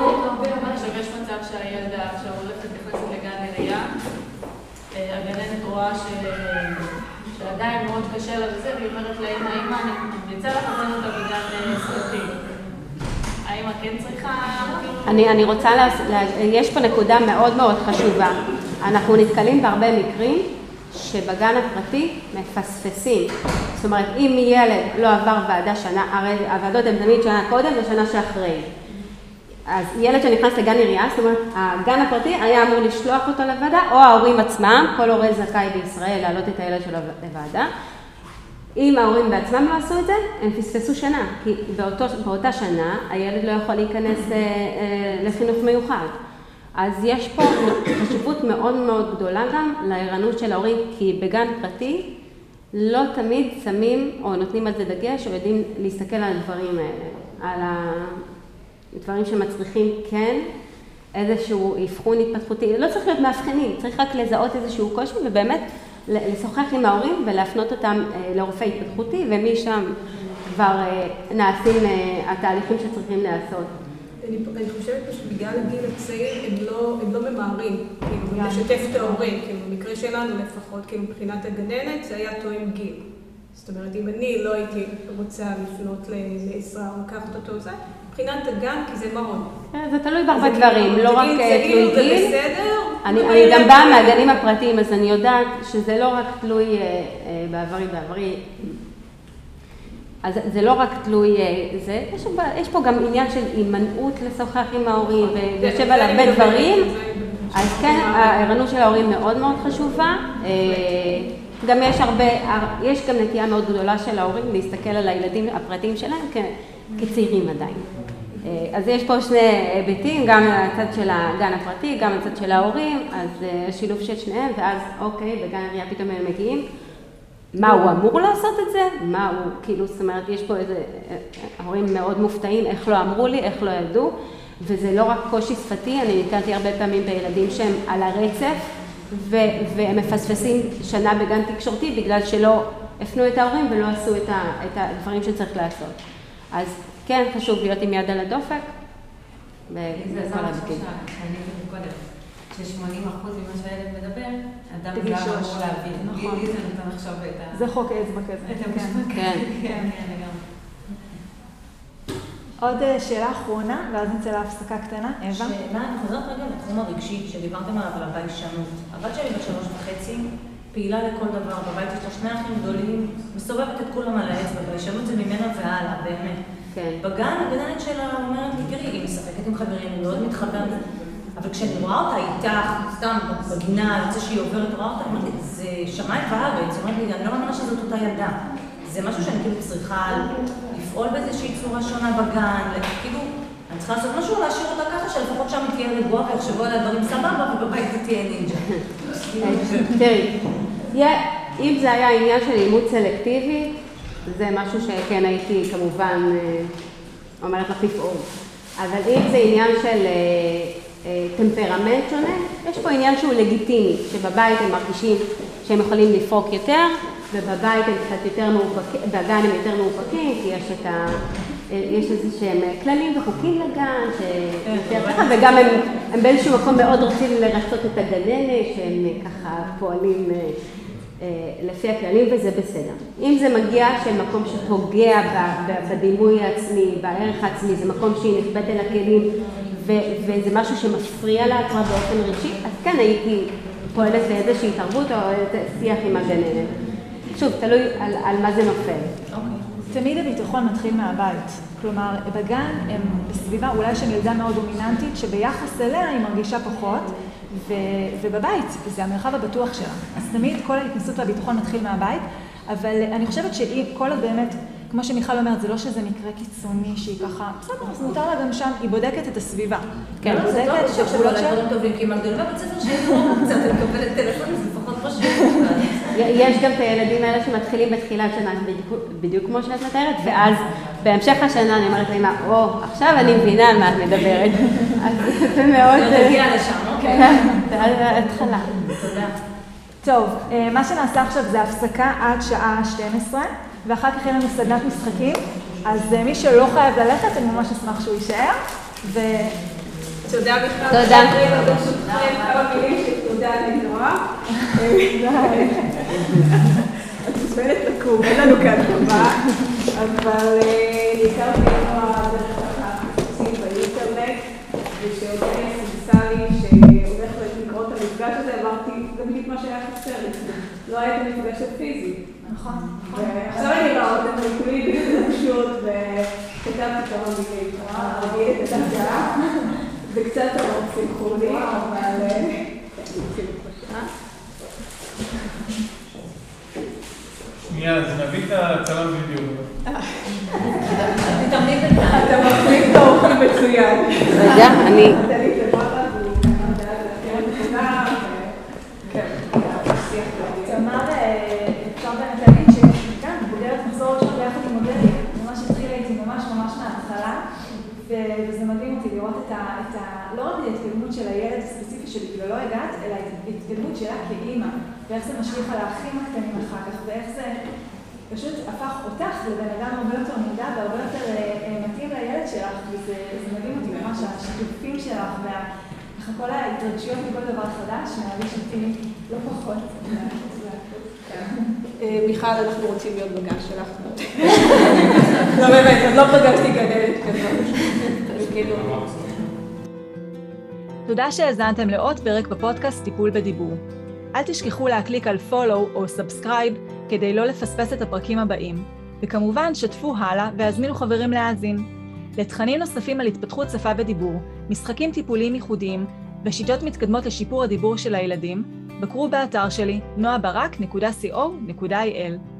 הוא 0.00 1.00
יש 1.00 1.06
מצב 1.22 1.36
שהילדה 1.50 2.02
עכשיו 2.02 2.32
הולכת 2.42 2.68
נכנסת 2.74 3.04
לגן 3.12 3.44
עירייה, 3.56 3.86
אה, 4.96 5.18
הגננת 5.18 5.64
רואה 5.64 5.92
שעדיין 7.38 7.86
מאוד 7.86 8.04
קשה 8.16 8.38
לה 8.38 8.46
וזה, 8.56 8.72
והיא 8.76 8.88
אומרת 8.88 9.16
לאמא, 9.20 9.48
אמא, 9.48 9.76
אני 9.82 9.90
ממליצה 10.26 10.48
לך 10.48 10.56
לתת 10.56 10.96
אותה 10.96 11.08
בגן 11.08 11.44
כן. 13.82 13.88
כאילו- 13.98 14.92
אני, 15.06 15.28
אני 15.28 15.44
רוצה, 15.44 15.76
לה, 15.76 15.88
לה, 16.10 16.22
יש 16.40 16.70
פה 16.70 16.80
נקודה 16.80 17.20
מאוד 17.20 17.56
מאוד 17.56 17.74
חשובה. 17.86 18.30
אנחנו 18.84 19.16
נתקלים 19.16 19.62
בהרבה 19.62 19.98
מקרים 19.98 20.38
שבגן 20.96 21.54
הפרטי 21.56 22.20
מפספסים. 22.34 23.26
זאת 23.74 23.84
אומרת, 23.84 24.06
אם 24.16 24.36
ילד 24.38 24.82
לא 24.98 25.08
עבר 25.08 25.36
ועדה 25.48 25.76
שנה, 25.76 26.04
הרי 26.12 26.36
הוועדות 26.50 26.86
הן 26.86 26.96
תמיד 26.96 27.22
שנה 27.22 27.44
קודם 27.50 27.72
ושנה 27.80 28.06
שאחרי. 28.06 28.60
אז 29.66 29.86
ילד 30.00 30.22
שנכנס 30.22 30.58
לגן 30.58 30.74
עירייה, 30.74 31.04
זאת 31.10 31.18
אומרת, 31.18 31.38
הגן 31.56 32.00
הפרטי 32.00 32.34
היה 32.34 32.62
אמור 32.62 32.78
לשלוח 32.80 33.28
אותו 33.28 33.42
לוועדה, 33.42 33.80
או 33.90 33.96
ההורים 33.96 34.40
עצמם, 34.40 34.94
כל 34.96 35.10
הורה 35.10 35.28
זכאי 35.32 35.68
בישראל 35.74 36.18
להעלות 36.22 36.44
את 36.48 36.60
הילד 36.60 36.82
שלו 36.82 36.98
לוועדה. 37.22 37.66
אם 38.76 38.98
ההורים 38.98 39.30
בעצמם 39.30 39.66
לא 39.68 39.76
עשו 39.76 39.98
את 39.98 40.06
זה, 40.06 40.12
הם 40.42 40.50
פספסו 40.52 40.94
שנה, 40.94 41.26
כי 41.44 41.54
באותו, 41.76 42.04
באותה 42.24 42.52
שנה 42.52 42.98
הילד 43.10 43.44
לא 43.44 43.50
יכול 43.50 43.74
להיכנס 43.74 44.18
אה, 44.32 44.36
אה, 44.36 45.20
לחינוך 45.24 45.56
מיוחד. 45.64 46.06
אז 46.74 46.92
יש 47.04 47.28
פה 47.28 47.42
חשיבות 48.02 48.44
מאוד 48.44 48.76
מאוד 48.76 49.16
גדולה 49.16 49.44
גם 49.54 49.74
לערנות 49.88 50.38
של 50.38 50.52
ההורים, 50.52 50.76
כי 50.98 51.18
בגן 51.22 51.46
פרטי 51.60 52.14
לא 52.74 53.00
תמיד 53.14 53.52
שמים 53.64 54.10
או 54.22 54.36
נותנים 54.36 54.66
על 54.66 54.72
זה 54.76 54.84
דגש 54.84 55.26
או 55.26 55.32
יודעים 55.32 55.62
להסתכל 55.78 56.16
על 56.16 56.32
הדברים 56.36 56.78
האלה, 56.78 57.08
על 57.40 57.60
הדברים 58.96 59.24
שמצריכים 59.24 59.92
כן 60.10 60.40
איזשהו 61.14 61.76
אבחון 61.84 62.16
התפתחותי, 62.20 62.78
לא 62.78 62.88
צריך 62.88 63.06
להיות 63.06 63.20
מאבחנים, 63.20 63.76
צריך 63.78 64.00
רק 64.00 64.14
לזהות 64.14 64.56
איזשהו 64.56 64.90
קושי 64.94 65.14
ובאמת 65.26 65.60
לשוחח 66.08 66.72
עם 66.72 66.86
ההורים 66.86 67.24
ולהפנות 67.26 67.72
אותם 67.72 68.04
אה, 68.14 68.32
לרופא 68.34 68.64
התפתחותי 68.64 69.24
ומשם 69.30 69.84
כבר 70.54 70.64
אה, 70.64 71.08
נעשים 71.30 71.84
אה, 71.84 72.32
התהליכים 72.32 72.76
שצריכים 72.78 73.22
להיעשות. 73.22 73.66
אני, 74.28 74.36
אני 74.56 74.70
חושבת 74.78 75.02
פשוט 75.10 75.32
בגלל 75.32 75.54
הגיל 75.66 75.80
הצעיר 75.94 76.44
הם 76.46 76.66
לא, 76.66 76.98
הם 77.02 77.12
לא 77.12 77.30
ממהרים, 77.30 77.86
כאילו, 78.00 78.48
לשתף 78.48 78.80
את 78.90 78.96
ההורים, 78.96 79.40
כאילו, 79.44 79.58
במקרה 79.70 79.96
שלנו 79.96 80.34
לפחות, 80.38 80.86
כאילו, 80.86 81.02
מבחינת 81.02 81.44
הגננת 81.44 82.04
זה 82.04 82.16
היה 82.16 82.40
תואם 82.42 82.70
גיל. 82.70 82.94
זאת 83.54 83.68
אומרת, 83.68 83.96
אם 83.96 84.08
אני 84.08 84.44
לא 84.44 84.54
הייתי 84.54 84.84
רוצה 85.18 85.44
לפנות 85.62 86.08
לעזרה 86.08 86.88
או 86.88 86.94
לקחת 87.06 87.34
אותו, 87.34 87.60
זה 87.60 87.70
מבחינת 88.08 88.46
הגן, 88.48 88.82
כי 88.90 88.96
זה 88.96 89.06
מעון. 89.14 89.48
כן, 89.72 89.88
זה 89.90 89.98
תלוי 89.98 90.26
בהרבה 90.26 90.50
דברים, 90.50 90.98
לא 90.98 91.10
רק 91.10 91.28
אה, 91.40 91.62
תלוי 91.68 91.94
גיל. 91.94 92.34
אני 93.04 93.50
גם 93.52 93.68
באה 93.68 93.90
מהגנים 93.90 94.30
הפרטיים, 94.30 94.78
אז 94.78 94.92
אני 94.92 95.10
יודעת 95.10 95.46
שזה 95.72 95.98
לא 95.98 96.08
רק 96.08 96.26
תלוי 96.40 96.64
אה, 96.64 96.82
אה, 96.82 97.46
בעברי 97.50 97.84
בעברי. 97.86 98.34
אז 100.22 100.34
זה 100.52 100.62
לא 100.62 100.72
רק 100.72 100.88
תלוי 101.04 101.36
זה, 101.84 102.02
יש, 102.14 102.24
יש 102.56 102.68
פה 102.68 102.82
גם 102.84 103.06
עניין 103.06 103.30
של 103.30 103.42
הימנעות 103.56 104.14
לשוחח 104.26 104.64
עם 104.72 104.88
ההורים 104.88 105.28
ויושב 105.60 105.90
על 105.90 106.00
הרבה 106.00 106.32
דברים, 106.32 106.78
אז 107.54 107.78
כן, 107.80 108.00
הערנות 108.04 108.68
של 108.68 108.76
ההורים 108.76 109.10
מאוד 109.10 109.38
מאוד 109.38 109.56
חשובה. 109.64 110.16
גם 111.66 111.78
יש 111.82 112.00
הרבה, 112.00 112.24
יש 112.82 113.08
גם 113.08 113.14
נטייה 113.22 113.46
מאוד 113.46 113.64
גדולה 113.64 113.98
של 113.98 114.18
ההורים 114.18 114.44
להסתכל 114.52 114.90
על 114.90 115.08
הילדים 115.08 115.48
הפרטיים 115.48 115.96
שלהם 115.96 116.26
כצעירים 116.98 117.48
עדיין. 117.48 117.74
אז 118.72 118.88
יש 118.88 119.04
פה 119.04 119.20
שני 119.20 119.38
היבטים, 119.38 120.24
גם 120.26 120.42
הצד 120.50 120.92
של 120.94 121.08
הגן 121.12 121.52
הפרטי, 121.52 121.98
גם 122.00 122.12
הצד 122.12 122.36
של 122.36 122.52
ההורים, 122.52 123.08
אז 123.12 123.28
שילוב 123.70 124.00
של 124.00 124.16
שניהם, 124.16 124.52
ואז 124.58 124.78
אוקיי, 125.00 125.36
בגן 125.36 125.58
עירייה 125.58 125.84
פתאום 125.90 126.08
הם 126.10 126.24
מגיעים. 126.30 126.66
מה 127.54 127.72
הוא 127.72 127.90
אמור 127.90 128.20
לעשות 128.20 128.58
את 128.66 128.72
זה? 128.72 128.80
מה 129.02 129.28
הוא, 129.28 129.52
כאילו, 129.62 129.86
זאת 129.86 130.00
אומרת, 130.00 130.28
יש 130.28 130.42
פה 130.42 130.56
איזה, 130.56 130.82
ההורים 131.58 131.86
מאוד 131.94 132.20
מופתעים, 132.20 132.66
איך 132.66 132.88
לא 132.88 133.00
אמרו 133.00 133.26
לי, 133.26 133.38
איך 133.38 133.62
לא 133.62 133.70
ידעו, 133.70 134.10
וזה 134.62 134.92
לא 134.92 135.02
רק 135.04 135.18
קושי 135.30 135.54
שפתי, 135.54 136.00
אני 136.02 136.22
נתקלתי 136.22 136.54
הרבה 136.54 136.70
פעמים 136.78 137.02
בילדים 137.02 137.50
שהם 137.50 137.72
על 137.88 138.02
הרצף, 138.02 138.83
והם 139.76 139.96
מפספסים 139.96 140.60
שנה 140.82 141.14
בגן 141.14 141.42
תקשורתי 141.54 142.00
בגלל 142.02 142.26
שלא 142.26 142.70
הפנו 143.00 143.26
את 143.28 143.38
ההורים 143.38 143.66
ולא 143.70 143.86
עשו 143.86 144.16
את, 144.16 144.28
ה- 144.28 144.52
את 144.64 144.70
הדברים 144.76 145.22
שצריך 145.22 145.56
לעשות. 145.56 145.92
אז 146.52 146.66
כן, 147.06 147.24
חשוב 147.36 147.58
להיות 147.58 147.78
עם 147.82 147.92
יד 147.92 148.10
על 148.10 148.20
הדופק. 148.20 148.60
שאני 151.06 151.36
קודם. 151.70 151.82
ש-80% 152.56 152.86
ממה 152.86 153.32
שהילד 153.62 153.88
מדבר, 153.98 154.26
אדם 154.76 154.94
גם 155.10 155.18
אמור 155.38 155.56
להבין. 155.60 155.92
נכון. 156.12 156.38
לי 156.40 156.46
זה 156.46 156.52
נותן 156.52 156.96
עכשיו 156.96 157.12
את 157.14 157.54
ה... 157.54 157.56
זה 157.56 157.68
חוק 157.68 157.92
אצבע 157.92 158.20
כזה. 158.22 158.46
את 158.52 158.66
המשפט. 158.66 159.14
כן. 159.14 159.38
כן, 159.62 159.88
לגמרי. 160.04 160.33
עוד 162.60 162.76
שאלה 162.98 163.30
אחרונה, 163.30 163.90
ואז 163.92 164.08
נצא 164.18 164.30
להפסקה 164.30 164.78
קטנה. 164.78 165.12
אווה? 165.20 165.34
שאלה, 165.34 165.80
אני 165.88 165.98
חוזרת 166.06 166.22
רגע 166.28 166.44
לתחום 166.56 166.78
הרגשי, 166.78 167.28
שדיברתם 167.28 167.78
עליו, 167.78 167.92
על 167.96 168.02
הביישנות. 168.02 168.68
הבת 168.94 169.14
שלי 169.14 169.30
בת 169.30 169.42
שלוש 169.46 169.64
וחצי, 169.76 170.16
פעילה 170.72 170.98
לכל 171.08 171.26
דבר, 171.26 171.56
בבית 171.72 171.88
יש 171.98 172.04
לה 172.04 172.10
שני 172.20 172.32
אחים 172.40 172.54
גדולים, 172.62 173.10
מסובבת 173.36 173.80
את 173.80 173.86
כולם 173.94 174.18
על 174.18 174.28
האצבע, 174.28 174.60
ביישנות 174.70 175.06
זה 175.06 175.16
ממנה 175.16 175.46
והלאה, 175.56 175.94
באמת. 176.04 176.38
כן. 176.74 176.90
בגן 177.02 177.36
הגננת 177.46 177.80
שלה 177.80 178.08
אומרת 178.28 178.52
לי, 178.54 178.76
תראי, 178.76 178.86
היא 178.86 179.04
משחקת 179.04 179.46
עם 179.46 179.54
חברים, 179.54 179.92
היא 179.92 180.02
מאוד 180.02 180.22
מתחברת. 180.22 180.82
אבל 181.38 181.50
כשאני 181.50 181.72
רואה 181.80 182.00
אותה 182.00 182.16
איתך, 182.16 182.68
סתם 182.96 183.18
בגינה, 183.50 184.04
יוצא 184.06 184.20
שהיא 184.20 184.40
עוברת, 184.40 184.74
רואה 184.74 184.90
אותה, 184.90 185.10
אמרתי, 185.10 185.30
זה 185.42 185.66
שמיים 185.86 186.22
וארץ, 186.30 186.74
היא 186.74 186.82
אומרת 186.82 186.96
לי, 186.98 187.14
אני 187.14 187.24
לא 187.24 187.32
מאמינה 187.32 187.54
שזאת 187.54 187.78
אותה 187.84 187.96
ילדה. 187.96 188.28
זה 188.92 189.08
משהו 189.08 189.24
שאני 189.24 189.42
כאילו 189.42 189.56
צריכה 189.60 190.26
לפעול 190.94 191.08
באיזושהי 191.08 191.48
צורה 191.62 191.82
שונה 191.82 192.12
בגן, 192.12 192.82
כאילו, 193.02 193.18
אני 193.70 193.78
צריכה 193.78 193.94
לעשות 193.96 194.10
משהו, 194.18 194.40
להשאיר 194.40 194.66
אותה 194.70 194.90
ככה, 194.90 195.08
שלפחות 195.08 195.50
שם 195.50 195.60
תהיה 195.76 195.88
רגועה 195.90 196.30
ויחשבו 196.32 196.64
עליה 196.64 196.82
דברים 196.82 197.04
סבבה, 197.04 197.54
ובבית 197.62 197.84
תהיה 198.04 198.22
נינג'ה. 198.22 198.56
תראי, 199.98 200.38
אם 201.60 201.78
זה 201.80 201.92
היה 201.92 202.10
עניין 202.10 202.40
של 202.40 202.52
אימוץ 202.52 202.84
סלקטיבי, 202.90 203.72
זה 204.38 204.48
משהו 204.52 204.80
שכן 204.80 205.24
הייתי 205.24 205.64
כמובן 205.70 206.38
אומרת 207.42 207.70
לך 207.70 207.84
לפעול. 207.84 208.16
אבל 208.78 209.00
אם 209.08 209.22
זה 209.30 209.36
עניין 209.36 209.70
של 209.82 210.06
טמפרמנט 211.36 212.04
שונה, 212.10 212.36
יש 212.70 212.78
פה 212.78 212.90
עניין 212.90 213.18
שהוא 213.18 213.32
לגיטימי, 213.32 213.96
שבבית 214.12 214.58
הם 214.60 214.70
מרגישים 214.70 215.16
שהם 215.68 215.80
יכולים 215.80 216.12
לפרוק 216.12 216.52
יותר, 216.52 216.86
ובבית 217.34 217.84
הם 217.86 217.94
קצת 218.06 218.24
יותר 218.24 218.50
מאופקים, 218.50 219.00
בגן 219.08 219.40
הם 219.44 219.50
יותר 219.56 219.76
מאופקים, 219.76 220.34
כי 220.42 220.48
יש 220.48 220.62
את 220.80 220.86
ה... 220.86 221.06
יש 221.70 222.10
איזה 222.10 222.38
שהם 222.40 222.58
כללים 222.82 223.18
וחוקים 223.18 223.60
לגן, 223.60 224.10
שיותר 224.18 225.06
ככה, 225.06 225.22
וגם 225.30 225.56
הם, 225.56 225.66
הם 226.12 226.22
באיזשהו 226.22 226.58
מקום 226.58 226.76
מאוד 226.76 227.02
רוצים 227.02 227.30
לרצות 227.40 227.80
את 227.86 227.98
הגננת, 227.98 228.66
שהם 228.76 229.04
ככה 229.24 229.62
פועלים 229.78 230.28
לפי 231.62 231.90
הכללים, 231.90 232.28
וזה 232.32 232.50
בסדר. 232.50 232.92
אם 233.20 233.36
זה 233.40 233.58
מגיע 233.58 233.88
של 234.04 234.22
מקום 234.22 234.44
שפוגע 234.46 235.22
בדימוי 235.90 236.40
העצמי, 236.40 236.94
בערך 237.00 237.44
העצמי, 237.44 237.76
זה 237.76 237.88
מקום 237.88 238.12
שהיא 238.20 238.38
נכבדת 238.38 238.68
אל 238.68 238.80
הכלים, 238.86 239.22
וזה 239.86 240.50
משהו 240.52 240.76
שמפריע 240.76 241.44
כבר 241.68 241.82
באופן 241.82 242.30
רגשי, 242.30 242.52
אז 242.64 242.72
כן 242.84 242.96
הייתי 242.98 243.44
פועלת 243.94 244.22
לאיזושהי 244.30 244.68
התערבות 244.68 245.10
או 245.10 245.16
שיח 245.80 245.98
עם 246.06 246.16
הגננת. 246.16 246.83
שוב, 247.36 247.52
תלוי 247.60 247.82
על, 248.00 248.14
על 248.24 248.36
מה 248.42 248.52
זה 248.52 248.64
נופל. 248.64 248.98
תמיד 249.92 250.18
הביטחון 250.18 250.64
מתחיל 250.64 250.94
מהבית. 250.94 251.50
כלומר, 251.80 252.16
בגן 252.34 252.70
הם 252.88 253.00
בסביבה 253.30 253.70
אולי 253.76 253.96
של 253.96 254.10
ילדה 254.10 254.34
מאוד 254.34 254.54
דומיננטית, 254.54 255.16
שביחס 255.16 255.80
אליה 255.80 256.08
היא 256.08 256.20
מרגישה 256.20 256.58
פחות, 256.60 257.02
ו, 257.68 257.74
ובבית 258.22 258.64
זה 258.94 259.04
המרחב 259.04 259.34
הבטוח 259.34 259.74
שלה. 259.74 259.94
אז 260.16 260.22
תמיד 260.32 260.56
כל 260.66 260.78
ההתנסות 260.78 261.18
והביטחון 261.18 261.56
מתחיל 261.56 261.82
מהבית, 261.82 262.22
אבל 262.68 263.02
אני 263.12 263.26
חושבת 263.26 263.54
שהיא, 263.54 263.84
כל 263.98 264.10
עוד 264.10 264.20
באמת, 264.20 264.54
כמו 264.90 265.04
שמיכל 265.04 265.38
אומרת, 265.38 265.60
זה 265.60 265.68
לא 265.68 265.76
שזה 265.76 266.00
מקרה 266.02 266.32
קיצוני 266.38 266.96
שהיא 266.96 267.18
ככה, 267.18 267.50
בסדר, 267.60 267.90
אז 267.90 268.02
מותר 268.02 268.26
לה 268.26 268.40
גם 268.42 268.52
שם, 268.52 268.70
היא 268.80 268.90
בודקת 268.90 269.28
את 269.28 269.36
הסביבה. 269.36 269.78
כן, 270.22 270.36
היא 270.36 270.52
זה 270.52 270.64
טוב, 270.66 271.20
אולי 271.20 271.38
שלה. 271.38 271.50
דברים 271.50 271.68
טובים, 271.68 271.92
כי 271.98 272.06
מגדולה 272.06 272.44
בבית 272.44 272.58
ספר 272.58 272.80
שהיא 272.80 273.08
לא 273.08 273.34
קצת, 273.44 273.56
אני 273.56 273.72
מקבלת 273.72 274.16
טלפונים, 274.16 274.56
זה 274.56 274.70
לפחות 274.70 274.96
חשוב. 275.02 276.03
יש 276.18 276.56
גם 276.62 276.72
את 276.72 276.80
הילדים 276.80 277.24
האלה 277.24 277.44
שמתחילים 277.44 277.90
בתחילת 277.90 278.30
שנה, 278.38 278.50
בדיוק, 279.20 279.44
כמו 279.46 279.62
שאת 279.62 279.82
מתארת, 279.86 280.16
ואז 280.24 280.54
בהמשך 281.02 281.36
השנה 281.42 281.76
אני 281.76 281.86
אומרת 281.86 282.10
לאמא, 282.10 282.30
או, 282.48 282.82
עכשיו 282.82 283.08
אני 283.16 283.36
מבינה 283.36 283.68
על 283.68 283.78
מה 283.78 283.88
את 283.88 283.94
מדברת. 283.96 284.50
אז 285.06 285.12
זה 285.54 285.66
מאוד... 285.66 286.12
לא 286.12 286.26
תגיע 286.26 286.44
לשם, 286.54 286.94
אוקיי. 286.94 287.18
כן, 287.18 287.48
זה 287.70 287.78
ההתחלה. 287.80 288.58
תודה. 289.00 289.26
טוב, 290.04 290.28
אה, 290.52 290.68
מה 290.72 290.84
שנעשה 290.84 291.22
עכשיו 291.22 291.42
זה 291.50 291.62
הפסקה 291.62 292.12
עד 292.20 292.42
שעה 292.42 292.82
12, 292.96 293.42
ואחר 293.86 294.10
כך 294.10 294.26
יהיה 294.26 294.38
לנו 294.38 294.48
סדנת 294.56 294.82
משחקים, 294.84 295.34
אז 295.84 296.14
אה, 296.14 296.24
מי 296.24 296.34
שלא 296.34 296.66
חייב 296.74 296.98
ללכת, 296.98 297.36
אני 297.36 297.46
ממש 297.46 297.66
אשמח 297.72 298.04
שהוא 298.04 298.14
יישאר, 298.14 298.52
ו... 299.06 299.20
תודה 300.30 300.56
בכלל. 300.56 301.02
תודה. 301.02 301.20
תודה. 303.28 303.50
את 307.28 307.36
מוזמנת 307.42 307.76
לקום, 307.88 308.22
אין 308.22 308.40
לנו 308.40 308.56
כאן 308.56 308.82
במה, 308.82 309.48
אבל 309.98 310.58
את 311.24 311.58
נועה 311.58 312.30
דרך 312.32 312.56
ככה 312.56 312.98
חיפושים 313.14 313.54
באינטרנט, 313.60 314.40
וכשאודליה 315.02 315.66
סימסה 315.76 316.30
לי 316.30 316.46
שהולך 316.60 317.30
לקרות 317.66 317.92
את 317.92 318.00
המפגש 318.00 318.34
הזה, 318.38 318.52
אמרתי, 318.60 318.90
זה 319.16 319.24
בדיוק 319.24 319.46
מה 319.46 319.58
שהיה 319.62 319.78
חסר. 319.94 320.10
לא 320.88 320.98
היה 320.98 321.16
את 321.16 321.26
המפגש 321.26 321.62
הפיזי. 321.62 322.14
נכון, 322.52 322.74
ועכשיו 323.16 323.72
אני 323.72 323.90
רואה 323.90 324.16
אותם 324.16 324.38
וכולי 324.38 324.92
בהתרגשות, 324.92 325.66
וכתבתי 325.82 327.10
כמה 327.10 327.34
מילים. 327.38 327.74
רגיל 328.22 328.64
את 328.64 328.72
הדעה, 328.72 329.40
וקצת 330.14 330.50
שמחו 330.94 331.36
לי, 331.40 331.48
אבל... 331.48 332.26
שנייה, 337.74 337.94
אז 337.96 338.20
נביא 338.20 338.44
את 338.44 338.50
הצלם 338.52 339.06
בינתיים. 339.12 339.56
אתה 341.48 342.38
מחליף 342.44 342.84
את 342.90 342.96
האורחים 342.96 343.36
מצוין. 343.40 344.04
רגע, 344.40 344.66
אני... 344.86 345.14
וזה 358.48 358.64
מדהים 358.64 358.96
אותי 358.98 359.16
לראות 359.16 359.44
את 359.46 359.52
ה... 359.52 359.56
את 359.90 359.94
ה- 359.94 360.36
לא 360.36 360.42
רק 360.42 360.54
את 360.58 360.68
ההתקדמות 360.68 361.12
של 361.12 361.28
הילד 361.28 361.62
הספציפי 361.64 362.06
שבגללו 362.06 362.54
הגעת, 362.54 362.90
אלא 363.04 363.14
את 363.14 363.32
ההתקדמות 363.46 363.96
שלה 363.96 364.12
כאימא, 364.28 364.66
ואיך 365.08 365.24
זה 365.26 365.32
משליך 365.40 365.72
על 365.72 365.78
האחים 365.78 366.20
הקטנים 366.22 366.58
אחר 366.68 366.90
כך, 366.90 366.98
ואיך 367.06 367.24
זה 367.36 367.52
פשוט 368.34 368.54
הפך 368.68 368.94
אותך 369.04 369.36
לבן 369.46 369.68
אדם 369.78 369.96
הרבה 369.96 370.18
יותר 370.18 370.36
מודע 370.48 370.64
והרבה 370.76 370.94
יותר 370.94 371.24
אה, 371.26 371.34
אה, 371.36 371.86
מתאים 371.88 372.10
לילד 372.10 372.48
שלך, 372.48 372.78
וזה 372.90 373.14
זה 373.14 373.58
מדהים 373.58 373.78
אותי 373.80 374.04
ממש, 374.04 374.18
השיתופים 374.36 375.00
שלך. 375.00 375.28
ככה 376.20 376.32
כל 376.38 376.50
ההתרגשויות 376.50 377.18
מכל 377.30 377.52
דבר 377.52 377.62
חדש, 377.62 378.10
מרגיש 378.18 378.52
אותי 378.54 378.92
לא 379.30 379.36
פחות. 379.50 379.76
אה, 382.02 382.24
מיכל, 382.26 382.46
אנחנו 382.46 382.86
רוצים 382.86 383.12
להיות 383.14 383.30
בגן 383.30 383.56
שלך. 383.68 383.88
לא 385.60 385.68
באמת, 385.68 386.02
עוד 386.04 386.14
לא 386.14 386.24
פגשתי 386.24 386.72
גננת 386.72 387.16
כזאת. 387.26 387.74
תודה 391.06 391.32
שהאזנתם 391.32 391.88
לעוד 391.88 392.20
פרק 392.20 392.46
בפודקאסט 392.46 393.04
טיפול 393.04 393.30
בדיבור. 393.30 393.72
אל 394.34 394.42
תשכחו 394.42 394.88
להקליק 394.88 395.26
על 395.26 395.36
follow 395.50 395.94
או 395.94 396.04
subscribe 396.04 396.74
כדי 397.08 397.34
לא 397.34 397.44
לפספס 397.44 397.92
את 397.92 398.02
הפרקים 398.02 398.38
הבאים. 398.38 398.84
וכמובן, 399.22 399.74
שתפו 399.74 400.14
הלאה 400.16 400.50
והזמינו 400.56 400.94
חברים 400.94 401.30
להאזין. 401.30 401.76
לתכנים 402.38 402.78
נוספים 402.78 403.20
על 403.20 403.26
התפתחות 403.26 403.70
שפה 403.70 403.90
ודיבור, 403.96 404.40
משחקים 404.70 405.12
טיפוליים 405.12 405.54
ייחודיים 405.54 406.06
ושיטות 406.44 406.82
מתקדמות 406.82 407.26
לשיפור 407.26 407.62
הדיבור 407.62 407.96
של 407.96 408.14
הילדים, 408.14 408.64
בקרו 409.00 409.28
באתר 409.28 409.68
שלי 409.68 410.00
noabarak.co.il. 410.18 412.53